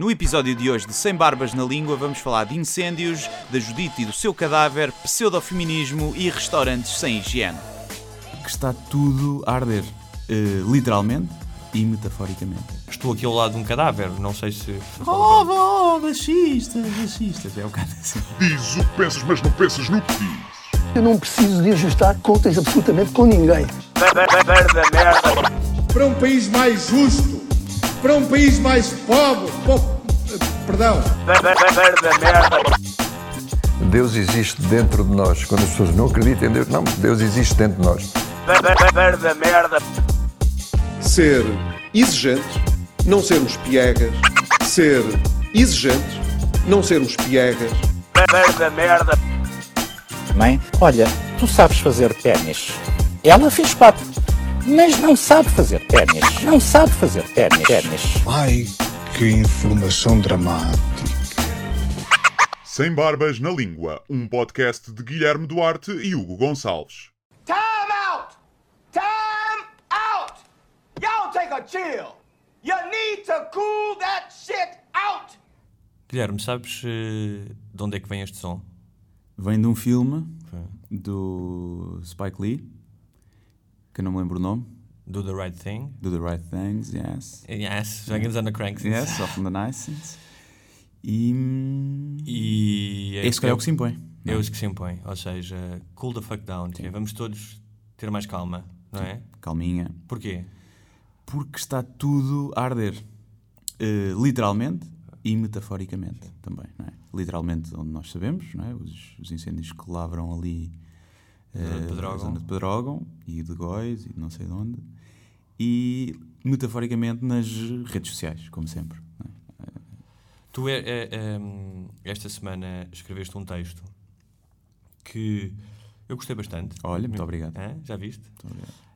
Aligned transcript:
No 0.00 0.10
episódio 0.10 0.54
de 0.54 0.70
hoje 0.70 0.86
de 0.86 0.94
Sem 0.94 1.14
Barbas 1.14 1.52
na 1.52 1.62
Língua 1.62 1.94
vamos 1.94 2.20
falar 2.20 2.44
de 2.44 2.56
incêndios, 2.56 3.28
da 3.50 3.58
Judite 3.58 4.00
e 4.00 4.06
do 4.06 4.14
seu 4.14 4.32
cadáver, 4.32 4.90
pseudofeminismo 5.04 6.14
e 6.16 6.30
restaurantes 6.30 6.98
sem 6.98 7.18
higiene. 7.18 7.58
Que 8.42 8.48
está 8.48 8.72
tudo 8.88 9.44
a 9.46 9.52
arder, 9.52 9.84
uh, 9.84 10.72
literalmente 10.72 11.28
e 11.74 11.84
metaforicamente. 11.84 12.64
Estou 12.88 13.12
aqui 13.12 13.26
ao 13.26 13.34
lado 13.34 13.52
de 13.52 13.58
um 13.58 13.62
cadáver, 13.62 14.08
não 14.18 14.32
sei 14.32 14.52
se. 14.52 14.74
Oh, 15.06 15.44
oh, 15.44 16.00
machistas, 16.00 16.86
machistas, 16.96 17.58
é 17.58 17.60
o 17.60 17.68
bocado 17.68 17.90
assim. 18.00 18.22
Diz 18.38 18.76
o 18.76 18.78
que 18.78 18.96
pensas, 18.96 19.22
mas 19.24 19.42
não 19.42 19.50
pensas 19.50 19.90
no 19.90 20.00
que 20.00 20.14
diz. 20.14 20.38
Eu 20.94 21.02
não 21.02 21.18
preciso 21.18 21.62
de 21.62 21.72
ajustar 21.72 22.18
contas 22.20 22.56
absolutamente 22.56 23.10
com 23.12 23.26
ninguém. 23.26 23.66
Para 25.92 26.06
um 26.06 26.14
país 26.14 26.48
mais 26.48 26.88
justo, 26.88 27.39
para 28.02 28.14
um 28.14 28.26
país 28.26 28.58
mais 28.58 28.88
pobre, 29.06 29.50
po- 29.64 30.00
perdão, 30.66 31.02
Deus 33.90 34.14
existe 34.14 34.60
dentro 34.62 35.04
de 35.04 35.14
nós. 35.14 35.44
Quando 35.44 35.62
as 35.64 35.70
pessoas 35.70 35.94
não 35.94 36.06
acreditam 36.06 36.48
em 36.48 36.52
Deus, 36.52 36.68
não, 36.68 36.84
Deus 36.98 37.20
existe 37.20 37.54
dentro 37.54 37.80
de 37.80 37.86
nós. 37.86 38.12
ser 41.00 41.44
exigentes, 41.94 42.44
não 43.04 43.22
sermos 43.22 43.56
piegas, 43.58 44.12
ser 44.62 45.02
exigentes, 45.54 46.20
não 46.66 46.82
sermos 46.82 47.16
piegas, 47.16 47.70
Mãe, 50.36 50.60
olha, 50.80 51.06
tu 51.38 51.46
sabes 51.46 51.78
fazer 51.80 52.14
ténis. 52.14 52.70
Ela 53.24 53.50
fez 53.50 53.74
quatro, 53.74 54.04
mas 54.70 54.98
não 55.00 55.16
sabe 55.16 55.48
fazer 55.50 55.84
ténis. 55.86 56.42
Não 56.44 56.60
sabe 56.60 56.92
fazer 56.92 57.24
ténis. 57.34 57.66
ténis. 57.66 58.02
Ai, 58.26 58.64
que 59.18 59.28
informação 59.30 60.20
dramática. 60.20 60.80
Sem 62.64 62.94
Barbas 62.94 63.40
na 63.40 63.50
Língua, 63.50 64.02
um 64.08 64.28
podcast 64.28 64.92
de 64.92 65.02
Guilherme 65.02 65.46
Duarte 65.46 65.90
e 65.90 66.14
Hugo 66.14 66.36
Gonçalves. 66.36 67.10
Time 67.44 67.58
out! 68.08 68.36
Time 68.92 69.66
out! 69.90 70.34
Y'all 71.02 71.30
take 71.32 71.52
a 71.52 71.66
chill. 71.66 72.14
You 72.62 72.76
need 72.90 73.24
to 73.26 73.48
cool 73.52 73.96
that 73.98 74.32
shit 74.32 74.78
out. 74.94 75.36
Guilherme, 76.08 76.40
sabes 76.40 76.82
eh, 76.84 77.52
de 77.74 77.82
onde 77.82 77.96
é 77.96 78.00
que 78.00 78.08
vem 78.08 78.22
este 78.22 78.36
som? 78.36 78.62
Vem 79.36 79.60
de 79.60 79.66
um 79.66 79.74
filme 79.74 80.26
do 80.90 82.00
Spike 82.04 82.40
Lee, 82.40 82.64
que 83.94 84.00
eu 84.00 84.04
não 84.04 84.12
me 84.12 84.18
lembro 84.18 84.38
o 84.38 84.40
nome, 84.42 84.66
Do 85.06 85.22
The 85.24 85.32
Right 85.32 85.58
Thing? 85.58 85.92
do 86.00 86.10
The 86.10 86.18
Right 86.18 86.44
Things, 86.48 86.92
yes. 86.92 87.44
Yes, 87.48 88.04
Dragons 88.06 88.36
on 88.36 88.44
the 88.44 88.52
Cranks. 88.52 88.84
Yes, 88.84 89.18
Often 89.20 89.44
the 89.44 89.50
Nice. 89.50 89.90
E. 91.02 91.34
E. 92.26 93.16
É 93.16 93.32
se 93.32 93.40
calhar 93.40 93.54
o 93.54 93.58
que 93.58 93.64
se 93.64 93.70
impõe. 93.70 93.98
É 94.24 94.36
o 94.36 94.40
que 94.40 94.56
se 94.56 94.66
impõe. 94.66 95.00
Ou 95.04 95.16
seja, 95.16 95.80
cool 95.94 96.12
the 96.14 96.20
fuck 96.20 96.44
down. 96.44 96.70
tia. 96.70 96.90
Vamos 96.90 97.12
todos 97.12 97.60
ter 97.96 98.10
mais 98.10 98.26
calma, 98.26 98.64
não 98.92 99.00
é? 99.00 99.22
Calminha. 99.40 99.90
Porquê? 100.06 100.44
Porque 101.26 101.58
está 101.58 101.82
tudo 101.82 102.52
a 102.54 102.62
arder. 102.62 102.94
Eh, 103.78 104.12
literalmente 104.20 104.86
e 105.24 105.34
metaforicamente 105.36 106.30
também, 106.42 106.66
não 106.78 106.86
é? 106.86 106.92
Literalmente, 107.14 107.74
onde 107.74 107.90
nós 107.90 108.10
sabemos, 108.10 108.54
não 108.54 108.64
é? 108.64 108.74
Os, 108.74 109.16
os 109.18 109.32
incêndios 109.32 109.72
que 109.72 109.90
lavram 109.90 110.32
ali 110.32 110.70
Zona 111.56 111.80
de 111.80 111.86
Pedrógão. 111.88 112.18
zona 112.18 112.38
de 112.38 112.44
Pedrógão 112.44 113.06
e 113.26 113.42
de 113.42 113.54
Góis 113.54 114.06
e 114.06 114.12
de 114.12 114.20
não 114.20 114.30
sei 114.30 114.46
de 114.46 114.52
onde. 114.52 114.78
E 115.58 116.16
metaforicamente 116.44 117.24
nas 117.24 117.46
redes 117.86 118.12
sociais, 118.12 118.48
como 118.48 118.66
sempre. 118.68 118.98
é? 119.24 119.70
Tu, 120.52 120.68
é, 120.68 121.08
é, 121.10 121.38
hum, 121.38 121.88
esta 122.04 122.28
semana, 122.28 122.88
escreveste 122.92 123.36
um 123.36 123.44
texto 123.44 123.82
que 125.04 125.52
eu 126.08 126.16
gostei 126.16 126.34
bastante. 126.34 126.76
Olha, 126.82 127.08
muito 127.08 127.22
obrigado. 127.22 127.54
Já 127.84 127.96
viste? 127.96 128.22
Muito 128.42 128.46
obrigado. 128.46 128.90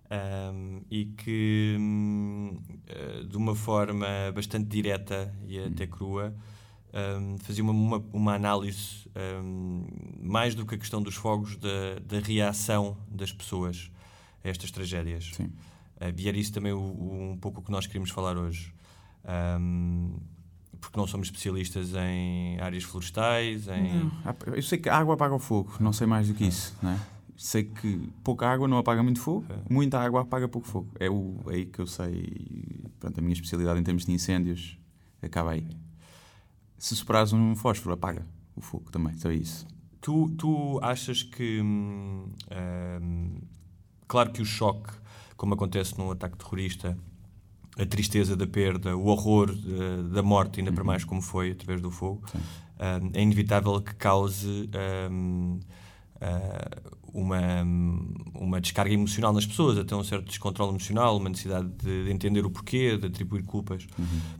Um, 0.54 0.82
e 0.90 1.06
que 1.06 1.76
hum, 1.78 2.58
eh, 2.86 3.24
de 3.28 3.36
uma 3.36 3.54
forma 3.54 4.06
bastante 4.34 4.66
direta 4.68 5.34
e 5.48 5.58
até 5.58 5.86
crua 5.86 6.34
um, 6.94 7.36
fazia 7.38 7.62
uma, 7.64 7.72
uma, 7.72 8.04
uma 8.12 8.34
análise 8.34 9.08
um, 9.42 9.84
mais 10.22 10.54
do 10.54 10.64
que 10.64 10.74
a 10.76 10.78
questão 10.78 11.02
dos 11.02 11.14
fogos 11.16 11.56
da, 11.56 11.98
da 12.06 12.18
reação 12.20 12.96
das 13.08 13.32
pessoas 13.32 13.90
a 14.44 14.48
estas 14.48 14.70
tragédias 14.70 15.32
Sim. 15.34 15.44
Uh, 16.00 16.12
e 16.16 16.28
era 16.28 16.36
isso 16.36 16.52
também 16.52 16.72
o- 16.72 16.78
o- 16.78 17.30
um 17.32 17.36
pouco 17.38 17.60
o 17.60 17.62
que 17.64 17.70
nós 17.70 17.86
queríamos 17.86 18.10
falar 18.10 18.36
hoje 18.36 18.72
Um, 19.26 20.18
porque 20.80 20.98
não 20.98 21.06
somos 21.06 21.28
especialistas 21.28 21.94
em 21.94 22.60
áreas 22.60 22.84
florestais 22.84 23.66
em 23.68 24.10
Ah, 24.24 24.34
Eu 24.54 24.62
sei 24.62 24.76
que 24.78 24.88
a 24.88 24.98
água 24.98 25.14
apaga 25.14 25.34
o 25.34 25.38
fogo, 25.38 25.72
não 25.80 25.92
sei 25.94 26.06
mais 26.06 26.28
do 26.28 26.34
que 26.34 26.44
isso, 26.44 26.76
não 26.82 26.90
é? 26.90 27.00
Sei 27.36 27.64
que 27.64 28.06
pouca 28.22 28.46
água 28.46 28.68
não 28.68 28.76
apaga 28.76 29.02
muito 29.02 29.18
fogo, 29.20 29.46
muita 29.68 29.98
água 29.98 30.20
apaga 30.20 30.46
pouco 30.46 30.68
fogo. 30.68 30.88
É 31.00 31.08
o, 31.10 31.40
é 31.48 31.54
aí 31.54 31.64
que 31.66 31.78
eu 31.80 31.86
sei. 31.86 32.22
Pronto, 33.00 33.18
a 33.18 33.22
minha 33.22 33.32
especialidade 33.32 33.80
em 33.80 33.82
termos 33.82 34.04
de 34.04 34.12
incêndios 34.12 34.78
acaba 35.22 35.52
aí. 35.52 35.66
Se 36.84 36.94
superares 36.94 37.32
um 37.32 37.56
fósforo, 37.56 37.94
apaga 37.94 38.26
o 38.54 38.60
fogo 38.60 38.90
também, 38.90 39.14
só 39.14 39.32
isso. 39.32 39.66
Tu, 40.02 40.28
tu 40.36 40.78
achas 40.82 41.22
que. 41.22 41.58
hum, 41.62 42.28
hum, 43.00 43.38
claro 44.06 44.30
que 44.30 44.42
o 44.42 44.44
choque, 44.44 44.92
como 45.34 45.54
acontece 45.54 45.96
num 45.96 46.10
ataque 46.10 46.36
terrorista, 46.36 46.94
a 47.78 47.86
tristeza 47.86 48.36
da 48.36 48.46
perda, 48.46 48.94
o 48.94 49.06
horror 49.06 49.48
eh, 49.50 50.02
da 50.12 50.22
morte, 50.22 50.60
ainda 50.60 50.72
para 50.72 50.84
mais 50.84 51.04
como 51.06 51.22
foi 51.22 51.52
através 51.52 51.80
do 51.80 51.90
fogo, 51.90 52.22
hum, 52.34 53.10
é 53.14 53.22
inevitável 53.22 53.80
que 53.80 53.94
cause. 53.94 54.68
hum, 55.10 55.60
ah, 56.20 56.82
uma, 57.14 57.38
uma 58.34 58.60
descarga 58.60 58.92
emocional 58.92 59.32
nas 59.32 59.46
pessoas, 59.46 59.78
até 59.78 59.94
um 59.94 60.02
certo 60.02 60.26
descontrole 60.26 60.70
emocional, 60.70 61.16
uma 61.16 61.28
necessidade 61.30 61.68
de, 61.82 62.04
de 62.06 62.10
entender 62.12 62.44
o 62.44 62.50
porquê, 62.50 62.98
de 62.98 63.06
atribuir 63.06 63.44
culpas. 63.44 63.86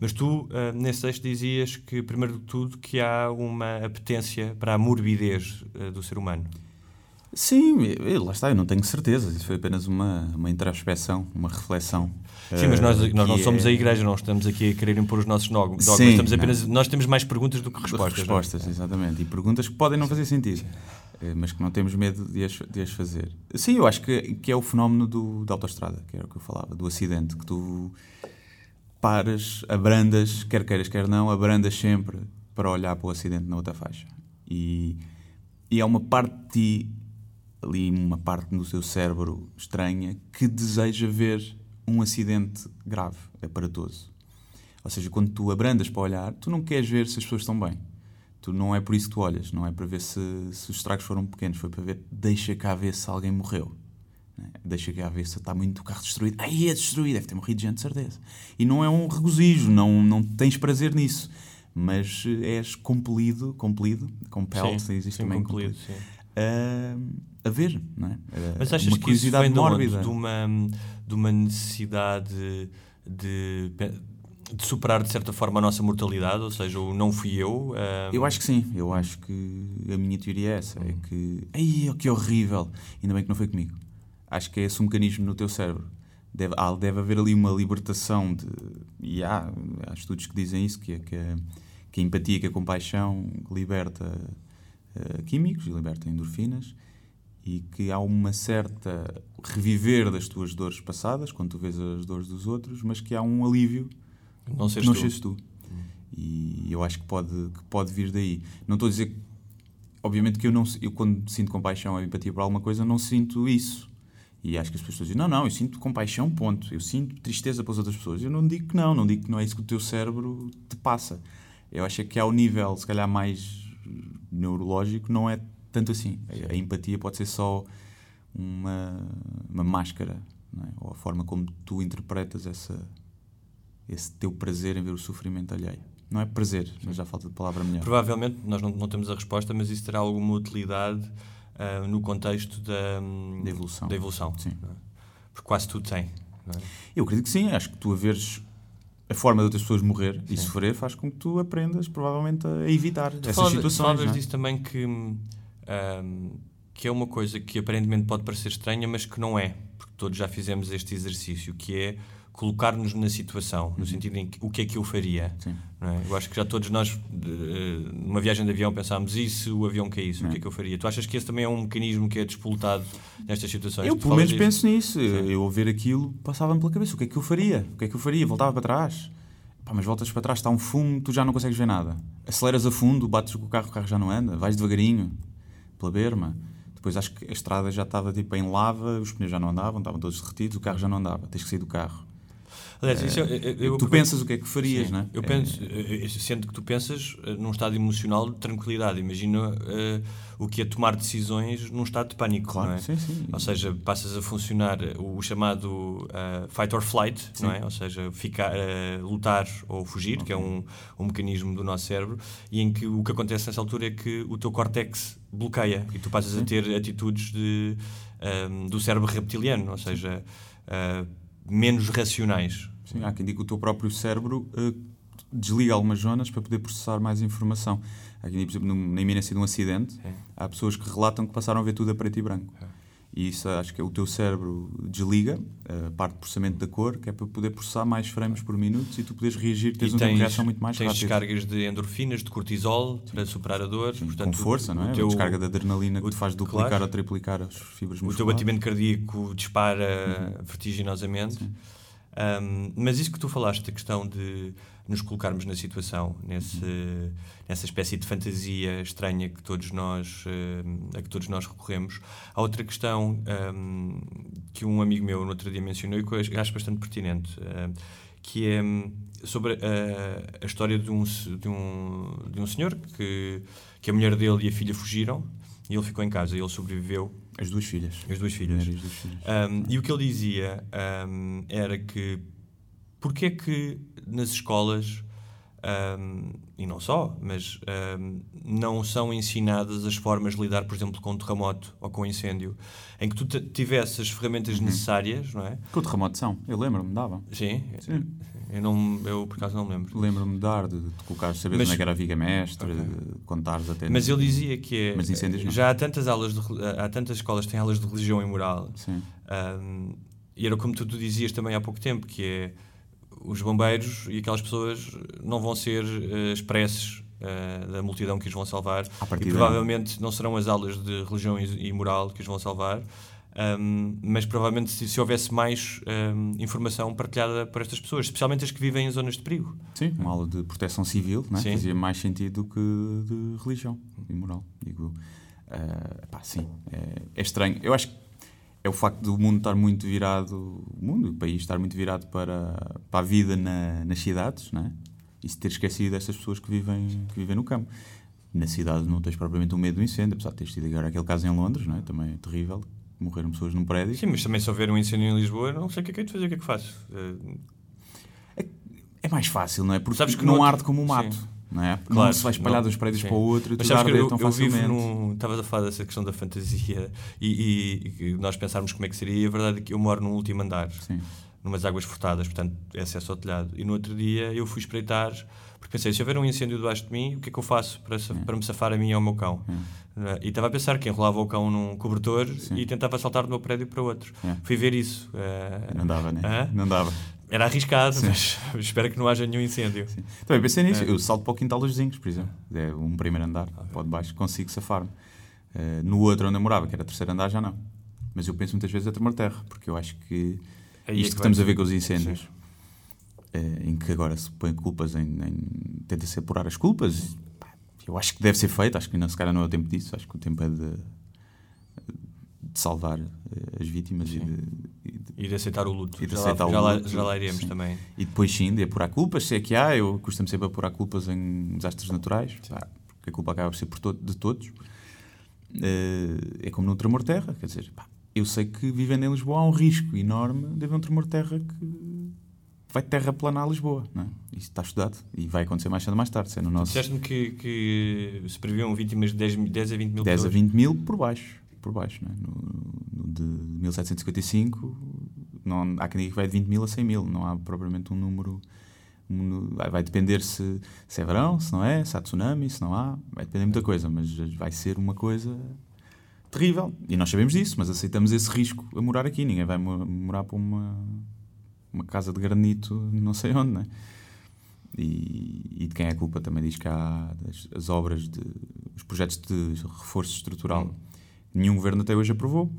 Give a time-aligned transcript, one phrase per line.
[0.01, 4.75] Mas tu, ah, nesse texto, dizias que, primeiro de tudo, que há uma apetência para
[4.75, 6.45] a morbidez ah, do ser humano.
[7.33, 9.29] Sim, eu- lá está, eu não tenho certeza.
[9.31, 12.09] Isso foi apenas uma, uma introspeção, uma reflexão.
[12.57, 14.97] Sim, mas nós, eh, nós não somos é- a igreja, não estamos aqui a querer
[14.99, 15.85] impor os nossos no- dogmas.
[15.85, 16.39] Sim, estamos não.
[16.39, 18.25] apenas, nós temos mais perguntas do que respostas.
[18.27, 18.39] não é?
[18.39, 19.23] Respostas, exatamente.
[19.23, 20.63] E perguntas que podem não fazer sentido,
[21.35, 23.31] mas que não temos medo de as, de as fazer.
[23.55, 26.37] Sim, eu acho que, que é o fenómeno do, da autoestrada, que era o que
[26.37, 27.93] eu falava, do acidente, que tu
[29.01, 32.19] paras, abrandas, quer queiras, quer não, abrandas sempre
[32.55, 34.07] para olhar para o acidente na outra faixa.
[34.49, 34.97] E,
[35.71, 36.91] e há uma parte de ti,
[37.63, 41.57] ali uma parte no teu cérebro estranha, que deseja ver
[41.87, 44.13] um acidente grave, aparatoso.
[44.83, 47.59] Ou seja, quando tu abrandas para olhar, tu não queres ver se as pessoas estão
[47.59, 47.79] bem.
[48.45, 50.21] Tu não é por isso que tu olhas, não é para ver se,
[50.53, 53.75] se os estragos foram pequenos, foi para ver, deixa cá ver se alguém morreu.
[54.37, 54.51] né?
[54.63, 56.37] Deixa cá ver se está muito o carro destruído.
[56.39, 58.21] Aí é destruído, deve ter morrido gente, de certeza.
[58.59, 61.31] E não é um regozijo, não, não tens prazer nisso.
[61.75, 66.05] Mas eh, és compelido, compelido, compelled, Sim, existe sim, também compelido, compelido,
[66.37, 68.13] a, a ver, não é?
[68.13, 70.03] A- Mas achas uma que isso vem mórbida.
[70.03, 70.47] De uma,
[71.09, 72.35] de uma necessidade
[73.07, 73.93] de, de
[74.61, 76.43] superar, de certa forma, a nossa mortalidade?
[76.43, 77.73] Ou seja, o não fui eu?
[77.77, 81.49] ah, Eu acho que sim, eu acho que a minha teoria é essa, é que
[81.53, 82.71] ai, que horrível,
[83.03, 83.75] ainda bem que não foi comigo.
[84.29, 85.87] Acho que é esse um mecanismo no teu cérebro.
[86.33, 88.47] Deve, há- deve haver ali uma libertação de.
[89.01, 89.49] E há,
[89.87, 91.37] há estudos que dizem isso, que, é que, a,
[91.93, 94.21] que a empatia, que a compaixão liberta
[94.97, 96.75] eh, químicos e liberta endorfinas
[97.47, 102.27] e que há uma certa reviver das tuas dores passadas, quando tu vês as dores
[102.27, 103.89] dos outros, mas que há um alívio
[104.57, 105.01] Não seres não tu.
[105.01, 105.37] seres tu.
[106.17, 108.43] E, eu acho que pode, que pode vir daí.
[108.67, 109.17] Não estou a dizer.
[110.03, 113.49] Obviamente que eu, não, eu, quando sinto compaixão ou empatia por alguma coisa, não sinto
[113.49, 113.91] isso.
[114.43, 116.73] E acho que as pessoas dizem: não, não, eu sinto compaixão, ponto.
[116.73, 118.23] Eu sinto tristeza pelas outras pessoas.
[118.23, 120.51] Eu não digo que não, não digo que não é isso que o teu cérebro
[120.69, 121.21] te passa.
[121.73, 123.65] Eu acho que ao nível, se calhar, mais
[124.31, 125.41] neurológico, não é
[125.73, 126.21] tanto assim.
[126.29, 127.65] A, a empatia pode ser só
[128.35, 129.09] uma,
[129.49, 130.23] uma máscara,
[130.57, 130.69] é?
[130.81, 132.87] ou a forma como tu interpretas essa,
[133.89, 135.81] esse teu prazer em ver o sofrimento alheio.
[136.11, 137.83] Não é prazer, mas já falta de palavra melhor.
[137.83, 141.01] Provavelmente, nós não, não temos a resposta, mas isso terá alguma utilidade
[141.55, 143.01] uh, no contexto da,
[143.43, 143.89] da evolução.
[143.89, 144.51] Da evolução Sim.
[144.51, 144.67] É?
[145.33, 146.05] Porque quase tudo tem.
[146.05, 146.59] É?
[146.95, 147.51] Eu acredito que sim.
[147.51, 148.41] Acho que tu a veres
[149.09, 150.35] a forma de outras pessoas morrer sim.
[150.35, 153.77] e sofrer faz com que tu aprendas, provavelmente, a evitar tu essas falas, situações.
[153.77, 154.13] Tu falas é?
[154.13, 155.19] disso também que, um,
[156.73, 159.57] que é uma coisa que aparentemente pode parecer estranha, mas que não é.
[159.77, 161.99] Porque todos já fizemos este exercício, que é
[162.35, 165.33] colocar-nos na situação, no sentido em que o que é que eu faria.
[165.81, 166.09] É?
[166.09, 166.99] Eu acho que já todos nós,
[167.93, 170.77] numa viagem de avião, pensámos isso, o avião caísse, o que é que eu faria?
[170.77, 172.85] Tu achas que esse também é um mecanismo que é despoltado
[173.27, 173.87] nestas situações?
[173.87, 174.99] Eu, pelo menos, penso nisso.
[174.99, 175.31] Sim.
[175.31, 177.65] Eu, ao ver aquilo, passava-me pela cabeça o que é que eu faria?
[177.73, 178.27] O que é que eu faria?
[178.27, 179.11] Voltava para trás.
[179.65, 181.97] Pá, mas voltas para trás, está um fumo, tu já não consegues ver nada.
[182.27, 185.13] Aceleras a fundo, bates com o carro, o carro já não anda, vais devagarinho,
[185.79, 186.37] pela berma.
[186.75, 189.79] Depois acho que a estrada já estava tipo em lava, os pneus já não andavam,
[189.79, 192.05] estavam todos derretidos, o carro já não andava, tens que sair do carro.
[192.85, 195.07] Aliás, isso eu, eu, tu pensas o que é que farias, sim, não é?
[195.13, 196.09] Eu penso, é...
[196.09, 199.01] sendo que tu pensas num estado emocional de tranquilidade.
[199.01, 200.03] Imagina uh,
[200.39, 202.81] o que é tomar decisões num estado de pânico, claro, não é?
[202.81, 203.27] Sim, sim.
[203.33, 207.65] Ou seja, passas a funcionar o chamado uh, fight or flight, não é?
[207.65, 210.27] Ou seja, ficar, uh, lutar ou fugir, okay.
[210.27, 210.63] que é um,
[210.99, 212.19] um mecanismo do nosso cérebro,
[212.53, 215.99] e em que o que acontece nessa altura é que o teu córtex bloqueia e
[215.99, 217.77] tu passas a ter atitudes de,
[218.51, 220.23] um, do cérebro reptiliano, ou seja,
[221.49, 222.69] menos racionais.
[222.95, 224.75] Sim, há quem diga que o teu próprio cérebro uh,
[225.33, 227.81] desliga algumas zonas para poder processar mais informação.
[228.23, 230.13] Há quem diga, por exemplo, na iminência de um acidente, é.
[230.37, 232.55] há pessoas que relatam que passaram a ver tudo a preto e branco.
[232.63, 232.85] É.
[233.17, 235.39] E isso acho que é o teu cérebro desliga
[235.69, 238.99] a parte de processamento da cor, que é para poder processar mais frames por minuto
[238.99, 241.07] e tu poderes reagir, teres uma reação muito mais tens rápida.
[241.07, 243.13] descargas de endorfinas, de cortisol, Sim.
[243.13, 243.95] para superar a dor.
[243.95, 244.93] Sim, portanto, com força, não é?
[244.93, 248.15] Teu, a descarga de adrenalina que te faz duplicar claro, ou triplicar as fibras musculares.
[248.15, 250.45] O teu batimento cardíaco dispara uhum.
[250.45, 251.35] vertiginosamente.
[251.35, 251.55] Sim.
[252.17, 254.55] Um, mas isso que tu falaste, a questão de
[254.87, 257.13] nos colocarmos na situação, nesse,
[257.49, 262.01] nessa espécie de fantasia estranha que todos nós, uh, a que todos nós recorremos.
[262.35, 263.23] Há outra questão
[263.55, 264.01] um,
[264.53, 267.73] que um amigo meu no outro dia mencionou e que eu acho bastante pertinente, uh,
[268.23, 268.63] que é
[269.25, 273.43] sobre a, a história de um, de, um, de um senhor que,
[273.81, 275.25] que a mulher dele e a filha fugiram
[275.69, 277.95] e ele ficou em casa e ele sobreviveu as duas filhas.
[278.09, 278.61] As duas filhas.
[278.61, 279.19] As duas filhas.
[279.51, 280.65] Um, e o que ele dizia
[281.09, 282.21] um, era que
[283.01, 285.05] porque é que nas escolas
[285.99, 287.59] um, e não só, mas
[288.45, 292.07] não são ensinadas as formas de lidar, por exemplo, com um terremoto ou com um
[292.07, 292.57] incêndio,
[293.01, 294.67] em que tu tivesse as ferramentas uhum.
[294.67, 295.59] necessárias, não é?
[295.73, 297.23] Que o terremoto são, eu lembro-me, dava.
[297.33, 298.07] Sim, Sim.
[298.55, 299.99] Eu, não, eu por acaso não me lembro.
[299.99, 302.85] Lembro-me de dar, de, de colocar, saber onde é que era a viga mestre, okay.
[302.85, 303.89] de contares até.
[303.89, 305.51] Mas ele dizia que é, Mas incêndios não.
[305.51, 306.41] já há tantas aulas, de,
[306.79, 308.71] há tantas escolas que têm aulas de religião e moral.
[308.77, 309.03] Sim.
[309.61, 309.95] Um,
[310.37, 312.53] e era como tu, tu dizias também há pouco tempo, que é
[313.25, 318.35] os bombeiros e aquelas pessoas não vão ser uh, expressos uh, da multidão que os
[318.35, 318.87] vão salvar
[319.21, 322.83] e provavelmente não serão as aulas de religião e, e moral que os vão salvar
[323.59, 325.81] um, mas provavelmente se, se houvesse mais
[326.15, 329.57] um, informação partilhada por estas pessoas, especialmente as que vivem em zonas de perigo.
[329.75, 331.41] Sim, uma aula de proteção civil né?
[331.41, 334.95] fazia mais sentido do que de religião e moral, digo
[335.49, 337.59] uh, pá, sim, é, é estranho.
[337.63, 337.95] Eu acho que
[338.63, 342.07] é o facto do mundo estar muito virado, o mundo, o país estar muito virado
[342.07, 344.73] para, para a vida na, nas cidades, não é?
[345.23, 347.71] e se ter esquecido destas pessoas que vivem, que vivem no campo.
[348.33, 351.05] Na cidade não tens propriamente um medo do incêndio, apesar de teres tido agora aquele
[351.05, 351.81] caso em Londres, não é?
[351.81, 352.63] também é terrível,
[352.99, 353.97] morreram pessoas num prédio.
[353.97, 356.01] Sim, mas também se houver um incêndio em Lisboa, não sei o que é que
[356.01, 356.75] é de fazer, o que é que faço?
[358.37, 358.45] É,
[359.03, 359.79] é mais fácil, não é?
[359.79, 360.49] Porque Sabes que não outro...
[360.49, 361.15] arde como o mato.
[361.15, 361.29] Sim.
[361.55, 361.79] Não é?
[361.87, 363.07] Claro, não se vai espalhar não, dos prédios sim.
[363.07, 365.13] para o outro e Mas sabes que eu, tão eu facilmente.
[365.13, 367.29] Estavas a falar dessa questão da fantasia e,
[368.01, 369.29] e, e, nós pensarmos como é que seria.
[369.29, 371.01] A verdade é que eu moro num último andar, sim.
[371.45, 373.51] Numas águas furtadas, portanto, é acesso ao telhado.
[373.55, 375.13] E no outro dia eu fui espreitar,
[375.61, 377.81] porque pensei, se houver um incêndio debaixo de mim, o que é que eu faço
[377.83, 379.45] para, para me safar a mim e ao meu cão?
[380.21, 382.57] E estava a pensar que enrolava o cão num cobertor Sim.
[382.57, 384.13] e tentava saltar de um prédio para outro.
[384.25, 384.37] É.
[384.43, 385.09] Fui ver isso.
[385.15, 386.21] Uh, não dava, né?
[386.21, 386.93] Uh, não dava.
[387.31, 388.09] Era arriscado, Sim.
[388.09, 389.89] mas espero que não haja nenhum incêndio.
[389.89, 390.03] Sim.
[390.27, 390.83] Também pensei nisso.
[390.83, 390.91] É.
[390.91, 392.31] Eu salto para o quintal dos vizinhos, por exemplo.
[392.53, 394.89] É um primeiro andar, para baixo, consigo safar-me.
[395.85, 397.57] No outro onde eu morava, que era terceiro andar, já não.
[398.13, 400.41] Mas eu penso muitas vezes a tremor terra, porque eu acho que
[400.87, 402.29] Aí isto é que, que estamos a ver com os incêndios.
[403.33, 405.37] eh, em que agora se põe culpas em, em
[405.89, 407.17] tenta-se apurar as culpas.
[407.41, 407.53] Pá,
[407.87, 409.69] Eu acho que deve ser feito, acho que ainda se calhar não é o tempo
[409.69, 410.71] disso, acho que o tempo é de,
[412.43, 413.07] de salvar eh,
[413.61, 414.33] as vítimas e de,
[414.85, 416.03] e de- E de aceitar o luto.
[416.03, 417.49] e de já, aceitar lá, o já, lá, já lá iremos Sim.
[417.49, 417.79] também.
[417.97, 421.09] E depois sim, de apurar culpas, se é que há, eu costumo sempre apurar culpas
[421.09, 424.53] em desastres naturais, pá, porque a culpa acaba por ser por to- de todos.
[425.61, 429.41] Eh, é como no tremor terra, quer dizer, pá, eu sei que vivendo em Lisboa
[429.41, 432.13] há um risco enorme de haver um tremor de terra que
[432.73, 434.07] vai terraplanar Lisboa, não é?
[434.33, 436.73] Isso está estudado e vai acontecer mais cedo ou mais tarde, se é no nosso
[436.73, 440.35] Disseste-me que, que se previam vítimas de 10, 10 a 20 mil 10 a pessoas.
[440.35, 442.09] 20 mil por baixo, por baixo, é?
[442.21, 444.77] no, no de 1755
[445.45, 447.93] não, há quem diga que vai de 20 mil a 100 mil, não há propriamente
[447.93, 448.41] um número
[449.09, 452.75] um vai depender se, se é verão, se não é, se há tsunami, se não
[452.75, 455.39] há, vai depender de muita coisa, mas vai ser uma coisa
[456.39, 456.75] terrível.
[456.89, 459.25] E nós sabemos disso, mas aceitamos esse risco a morar aqui.
[459.25, 460.77] Ninguém vai mo- morar para uma,
[461.73, 463.67] uma casa de granito, não sei onde, né?
[464.77, 468.21] E, e de quem é a culpa também diz que há as, as obras, de,
[468.77, 470.75] os projetos de reforço estrutural.
[471.33, 472.53] Nenhum governo até hoje aprovou,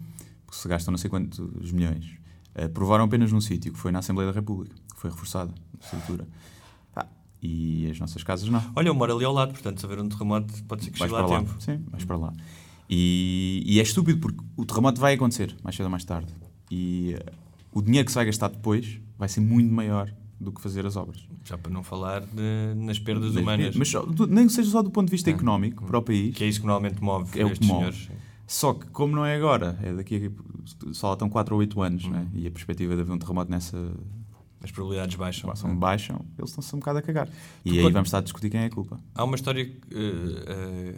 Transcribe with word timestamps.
porque 0.45 0.57
se 0.59 0.67
gastam 0.67 0.91
não 0.91 0.97
sei 0.97 1.09
quantos 1.09 1.71
milhões. 1.71 2.17
Aprovaram 2.53 3.03
apenas 3.03 3.31
num 3.31 3.41
sítio, 3.41 3.73
que 3.73 3.79
foi 3.79 3.91
na 3.91 3.99
Assembleia 3.99 4.31
da 4.31 4.35
República, 4.39 4.73
que 4.93 4.99
foi 4.99 5.09
reforçada 5.09 5.53
a 5.79 5.83
estrutura. 5.83 6.25
Pá, 6.93 7.05
e 7.41 7.89
as 7.91 7.99
nossas 7.99 8.23
casas 8.23 8.47
não. 8.47 8.63
Olha, 8.75 8.87
eu 8.87 8.93
moro 8.95 9.13
ali 9.13 9.25
ao 9.25 9.33
lado, 9.33 9.51
portanto, 9.51 9.79
se 9.79 9.85
haver 9.85 9.99
um 9.99 10.07
terremoto, 10.07 10.53
pode 10.63 10.85
ser 10.85 10.91
que 10.91 10.97
chegue 10.97 11.11
lá 11.11 11.19
a 11.25 11.27
tempo. 11.27 11.61
Sim, 11.61 11.83
vais 11.91 12.05
para 12.05 12.15
lá. 12.17 12.33
E, 12.89 13.63
e 13.65 13.79
é 13.79 13.83
estúpido 13.83 14.19
porque 14.19 14.39
o 14.55 14.65
terremoto 14.65 14.99
vai 15.01 15.13
acontecer, 15.13 15.55
mais 15.63 15.75
cedo 15.75 15.85
ou 15.85 15.91
mais 15.91 16.05
tarde. 16.05 16.31
E 16.71 17.13
eh, 17.17 17.31
o 17.71 17.81
dinheiro 17.81 18.05
que 18.05 18.11
se 18.11 18.15
vai 18.15 18.25
gastar 18.25 18.49
depois 18.49 18.99
vai 19.17 19.27
ser 19.27 19.41
muito 19.41 19.71
maior 19.73 20.11
do 20.39 20.51
que 20.51 20.61
fazer 20.61 20.85
as 20.85 20.95
obras. 20.95 21.25
Já 21.43 21.57
para 21.57 21.71
não 21.71 21.81
falar 21.83 22.21
de- 22.21 22.75
nas 22.75 22.99
perdas 22.99 23.33
Mas- 23.33 23.41
humanas. 23.41 23.75
Mas 23.75 23.89
só- 23.89 24.05
do- 24.05 24.27
nem 24.27 24.45
que 24.47 24.53
seja 24.53 24.69
só 24.69 24.81
do 24.83 24.91
ponto 24.91 25.07
de 25.07 25.11
vista 25.11 25.29
económico 25.29 25.83
para 25.85 25.97
o 25.97 26.01
país. 26.01 26.35
Que 26.35 26.43
é 26.43 26.47
isso 26.47 26.59
que 26.61 26.67
normalmente 26.67 27.01
move 27.01 27.39
é 27.39 27.45
o 27.45 27.51
que 27.51 27.65
move. 27.65 27.79
senhores. 27.79 28.09
Só 28.47 28.73
que, 28.75 28.85
como 28.87 29.15
não 29.15 29.25
é 29.25 29.35
agora, 29.35 29.79
é 29.81 29.91
daqui 29.93 30.31
a. 30.31 30.93
Só 30.93 31.07
lá 31.07 31.13
estão 31.13 31.27
4 31.29 31.55
ou 31.55 31.61
8 31.61 31.81
anos, 31.81 32.03
Uhum. 32.03 32.11
né? 32.11 32.27
e 32.33 32.45
a 32.45 32.51
perspectiva 32.51 32.95
de 32.95 33.01
haver 33.01 33.11
um 33.11 33.17
terremoto 33.17 33.49
nessa. 33.49 33.77
As 34.61 34.71
probabilidades 34.71 35.15
baixam. 35.15 35.55
São, 35.55 35.75
baixam, 35.75 36.25
eles 36.37 36.49
estão-se 36.51 36.75
um 36.75 36.79
bocado 36.79 36.99
a 36.99 37.01
cagar. 37.01 37.29
E 37.63 37.79
aí 37.79 37.91
vamos 37.91 38.07
estar 38.07 38.17
a 38.19 38.21
discutir 38.21 38.49
quem 38.49 38.61
é 38.61 38.65
a 38.65 38.69
culpa. 38.69 38.99
Há 39.15 39.23
uma 39.23 39.35
história 39.35 39.61
eh, 39.63 40.45
eh, 40.47 40.95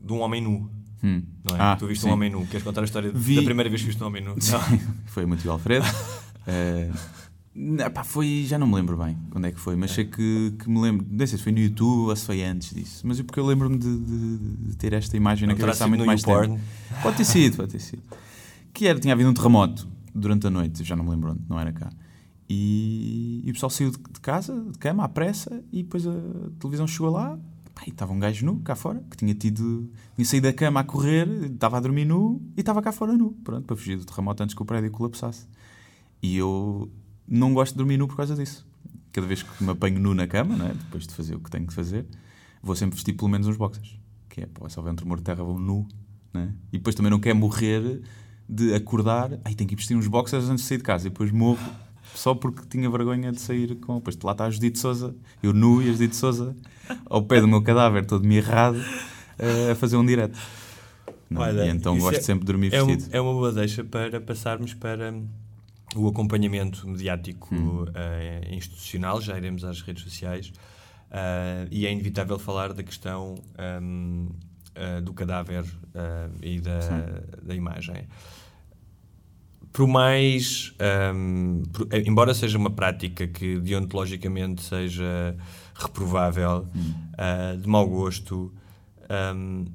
de 0.00 0.12
um 0.12 0.20
homem 0.20 0.40
nu. 0.42 0.70
Hum. 1.02 1.22
É? 1.52 1.56
Ah, 1.58 1.76
tu 1.76 1.86
viste 1.86 2.02
sim. 2.02 2.08
um 2.08 2.12
homem 2.12 2.30
nu. 2.30 2.46
Queres 2.46 2.62
contar 2.64 2.80
a 2.80 2.84
história 2.84 3.10
Vi- 3.14 3.36
da 3.36 3.42
primeira 3.42 3.68
vez 3.70 3.80
que 3.82 3.86
viste 3.88 4.02
um 4.02 4.06
homem 4.06 4.22
nu? 4.24 4.34
Foi 5.06 5.24
muito 5.26 5.46
o 5.46 5.50
Alfredo. 5.50 5.86
Eh, 6.50 6.90
não, 7.54 7.90
pá, 7.90 8.02
foi, 8.02 8.46
já 8.48 8.58
não 8.58 8.66
me 8.66 8.74
lembro 8.76 8.96
bem 8.96 9.18
quando 9.28 9.44
é 9.46 9.52
que 9.52 9.60
foi, 9.60 9.76
mas 9.76 9.90
sei 9.90 10.06
que, 10.06 10.54
que 10.58 10.70
me 10.70 10.80
lembro, 10.80 11.06
não 11.10 11.26
sei 11.26 11.36
se 11.36 11.44
foi 11.44 11.52
no 11.52 11.58
YouTube 11.58 12.08
ou 12.08 12.16
se 12.16 12.24
foi 12.24 12.42
antes 12.42 12.74
disso, 12.74 13.06
mas 13.06 13.20
é 13.20 13.22
porque 13.22 13.38
eu 13.38 13.44
lembro-me 13.44 13.76
de, 13.76 13.98
de- 13.98 14.38
de 14.70 14.76
ter 14.78 14.94
esta 14.94 15.14
imagem 15.14 15.46
na 15.46 15.52
Não 15.52 15.58
terá 15.58 15.66
cabeça 15.72 15.84
há 15.84 15.88
muito 15.88 16.06
mais 16.06 16.22
tempo. 16.22 16.58
Pode 17.02 17.18
ter 17.18 17.24
sido, 17.26 17.56
pode 17.58 17.72
ter 17.72 17.80
sido. 17.80 18.02
Que 18.72 18.86
era, 18.86 18.98
tinha 18.98 19.12
havido 19.12 19.28
um 19.28 19.34
terremoto 19.34 19.86
durante 20.14 20.46
a 20.46 20.50
noite, 20.50 20.82
já 20.82 20.96
não 20.96 21.04
me 21.04 21.10
lembro 21.10 21.32
onde, 21.32 21.40
não 21.50 21.60
era 21.60 21.70
cá. 21.70 21.90
E, 22.48 23.42
e 23.44 23.50
o 23.50 23.52
pessoal 23.52 23.68
saiu 23.68 23.90
de, 23.90 23.98
de 23.98 24.20
casa, 24.20 24.58
de 24.72 24.78
cama, 24.78 25.04
à 25.04 25.08
pressa, 25.08 25.62
e 25.70 25.82
depois 25.82 26.06
a 26.06 26.14
televisão 26.58 26.86
chegou 26.86 27.10
lá, 27.10 27.38
e 27.86 27.90
estava 27.90 28.12
um 28.12 28.18
gajo 28.18 28.44
nu 28.44 28.60
cá 28.60 28.74
fora, 28.74 29.02
que 29.10 29.16
tinha 29.16 29.34
tido, 29.34 29.90
tinha 30.14 30.24
saído 30.24 30.46
da 30.46 30.52
cama 30.52 30.80
a 30.80 30.84
correr, 30.84 31.28
estava 31.44 31.76
a 31.76 31.80
dormir 31.80 32.04
nu, 32.04 32.42
e 32.56 32.60
estava 32.60 32.82
cá 32.82 32.92
fora 32.92 33.16
nu, 33.16 33.32
pronto, 33.44 33.66
para 33.66 33.76
fugir 33.76 33.96
do 33.96 34.04
terremoto 34.04 34.42
antes 34.42 34.54
que 34.54 34.62
o 34.62 34.64
prédio 34.64 34.90
colapsasse. 34.90 35.46
E 36.22 36.36
eu 36.36 36.90
não 37.26 37.54
gosto 37.54 37.72
de 37.72 37.78
dormir 37.78 37.96
nu 37.96 38.08
por 38.08 38.16
causa 38.16 38.34
disso. 38.34 38.66
Cada 39.12 39.26
vez 39.26 39.42
que 39.42 39.64
me 39.64 39.70
apanho 39.70 39.98
nu 39.98 40.14
na 40.14 40.26
cama, 40.26 40.56
não 40.56 40.66
é? 40.66 40.74
depois 40.74 41.06
de 41.06 41.14
fazer 41.14 41.34
o 41.34 41.40
que 41.40 41.50
tenho 41.50 41.66
que 41.66 41.72
fazer, 41.72 42.06
vou 42.62 42.74
sempre 42.74 42.96
vestir 42.96 43.14
pelo 43.14 43.28
menos 43.28 43.46
uns 43.46 43.56
boxers. 43.56 43.98
Que 44.28 44.42
é, 44.42 44.46
pô, 44.46 44.68
se 44.68 44.78
houver 44.78 44.92
um 44.92 44.96
tremor 44.96 45.18
de 45.18 45.24
terra, 45.24 45.42
vou 45.42 45.58
nu. 45.58 45.86
Não 46.32 46.42
é? 46.42 46.52
E 46.72 46.78
depois 46.78 46.94
também 46.94 47.10
não 47.10 47.20
quero 47.20 47.36
morrer 47.36 48.02
de 48.48 48.74
acordar, 48.74 49.38
ai, 49.44 49.54
tenho 49.54 49.68
que 49.68 49.74
ir 49.74 49.76
vestir 49.76 49.96
uns 49.96 50.06
boxers 50.06 50.48
antes 50.48 50.62
de 50.62 50.68
sair 50.68 50.78
de 50.78 50.84
casa. 50.84 51.06
E 51.06 51.10
depois 51.10 51.30
morro 51.30 51.58
só 52.14 52.34
porque 52.34 52.62
tinha 52.68 52.88
vergonha 52.90 53.30
de 53.32 53.40
sair 53.40 53.74
com. 53.76 53.96
Depois 53.96 54.16
lá 54.22 54.32
está 54.32 54.44
a 54.46 54.50
Judite 54.50 54.78
Souza, 54.78 55.14
eu 55.42 55.52
nu 55.52 55.82
e 55.82 55.88
a 55.88 55.92
Judite 55.92 56.16
Souza 56.16 56.54
ao 57.06 57.22
pé 57.22 57.40
do 57.40 57.48
meu 57.48 57.62
cadáver, 57.62 58.04
todo 58.06 58.24
mirrado, 58.26 58.82
eh, 59.38 59.70
a 59.72 59.74
fazer 59.74 59.96
um 59.96 60.04
direto. 60.06 60.38
Não, 61.30 61.42
Olha, 61.42 61.66
e 61.66 61.68
então 61.68 61.98
gosto 61.98 62.18
é- 62.18 62.22
sempre 62.22 62.40
de 62.40 62.46
dormir 62.46 62.72
é 62.72 62.82
um- 62.82 62.86
vestido. 62.86 63.14
é 63.14 63.20
uma 63.20 63.32
boa 63.32 63.52
deixa 63.52 63.84
para 63.84 64.18
passarmos 64.20 64.72
para 64.74 65.14
o 65.94 66.08
acompanhamento 66.08 66.88
mediático 66.88 67.54
Hum. 67.54 67.84
eh, 67.94 68.48
institucional, 68.50 69.20
já 69.20 69.36
iremos 69.36 69.62
às 69.64 69.80
redes 69.82 70.02
sociais, 70.04 70.52
eh, 71.10 71.68
e 71.70 71.86
é 71.86 71.92
inevitável 71.92 72.38
falar 72.38 72.72
da 72.72 72.82
questão 72.82 73.34
eh, 74.74 75.00
do 75.02 75.12
cadáver 75.12 75.64
e 76.42 76.60
da, 76.60 76.78
da 77.42 77.54
imagem. 77.54 78.06
Por 79.72 79.86
mais, 79.86 80.72
ehm, 80.78 81.62
por- 81.72 81.88
embora 82.06 82.34
seja 82.34 82.56
uma 82.58 82.70
prática 82.70 83.26
que 83.26 83.58
deontologicamente 83.60 84.62
seja 84.62 85.36
reprovável, 85.74 86.66
eh, 87.16 87.56
de 87.56 87.68
mau 87.68 87.86
gosto, 87.88 88.52
ehm, 89.08 89.66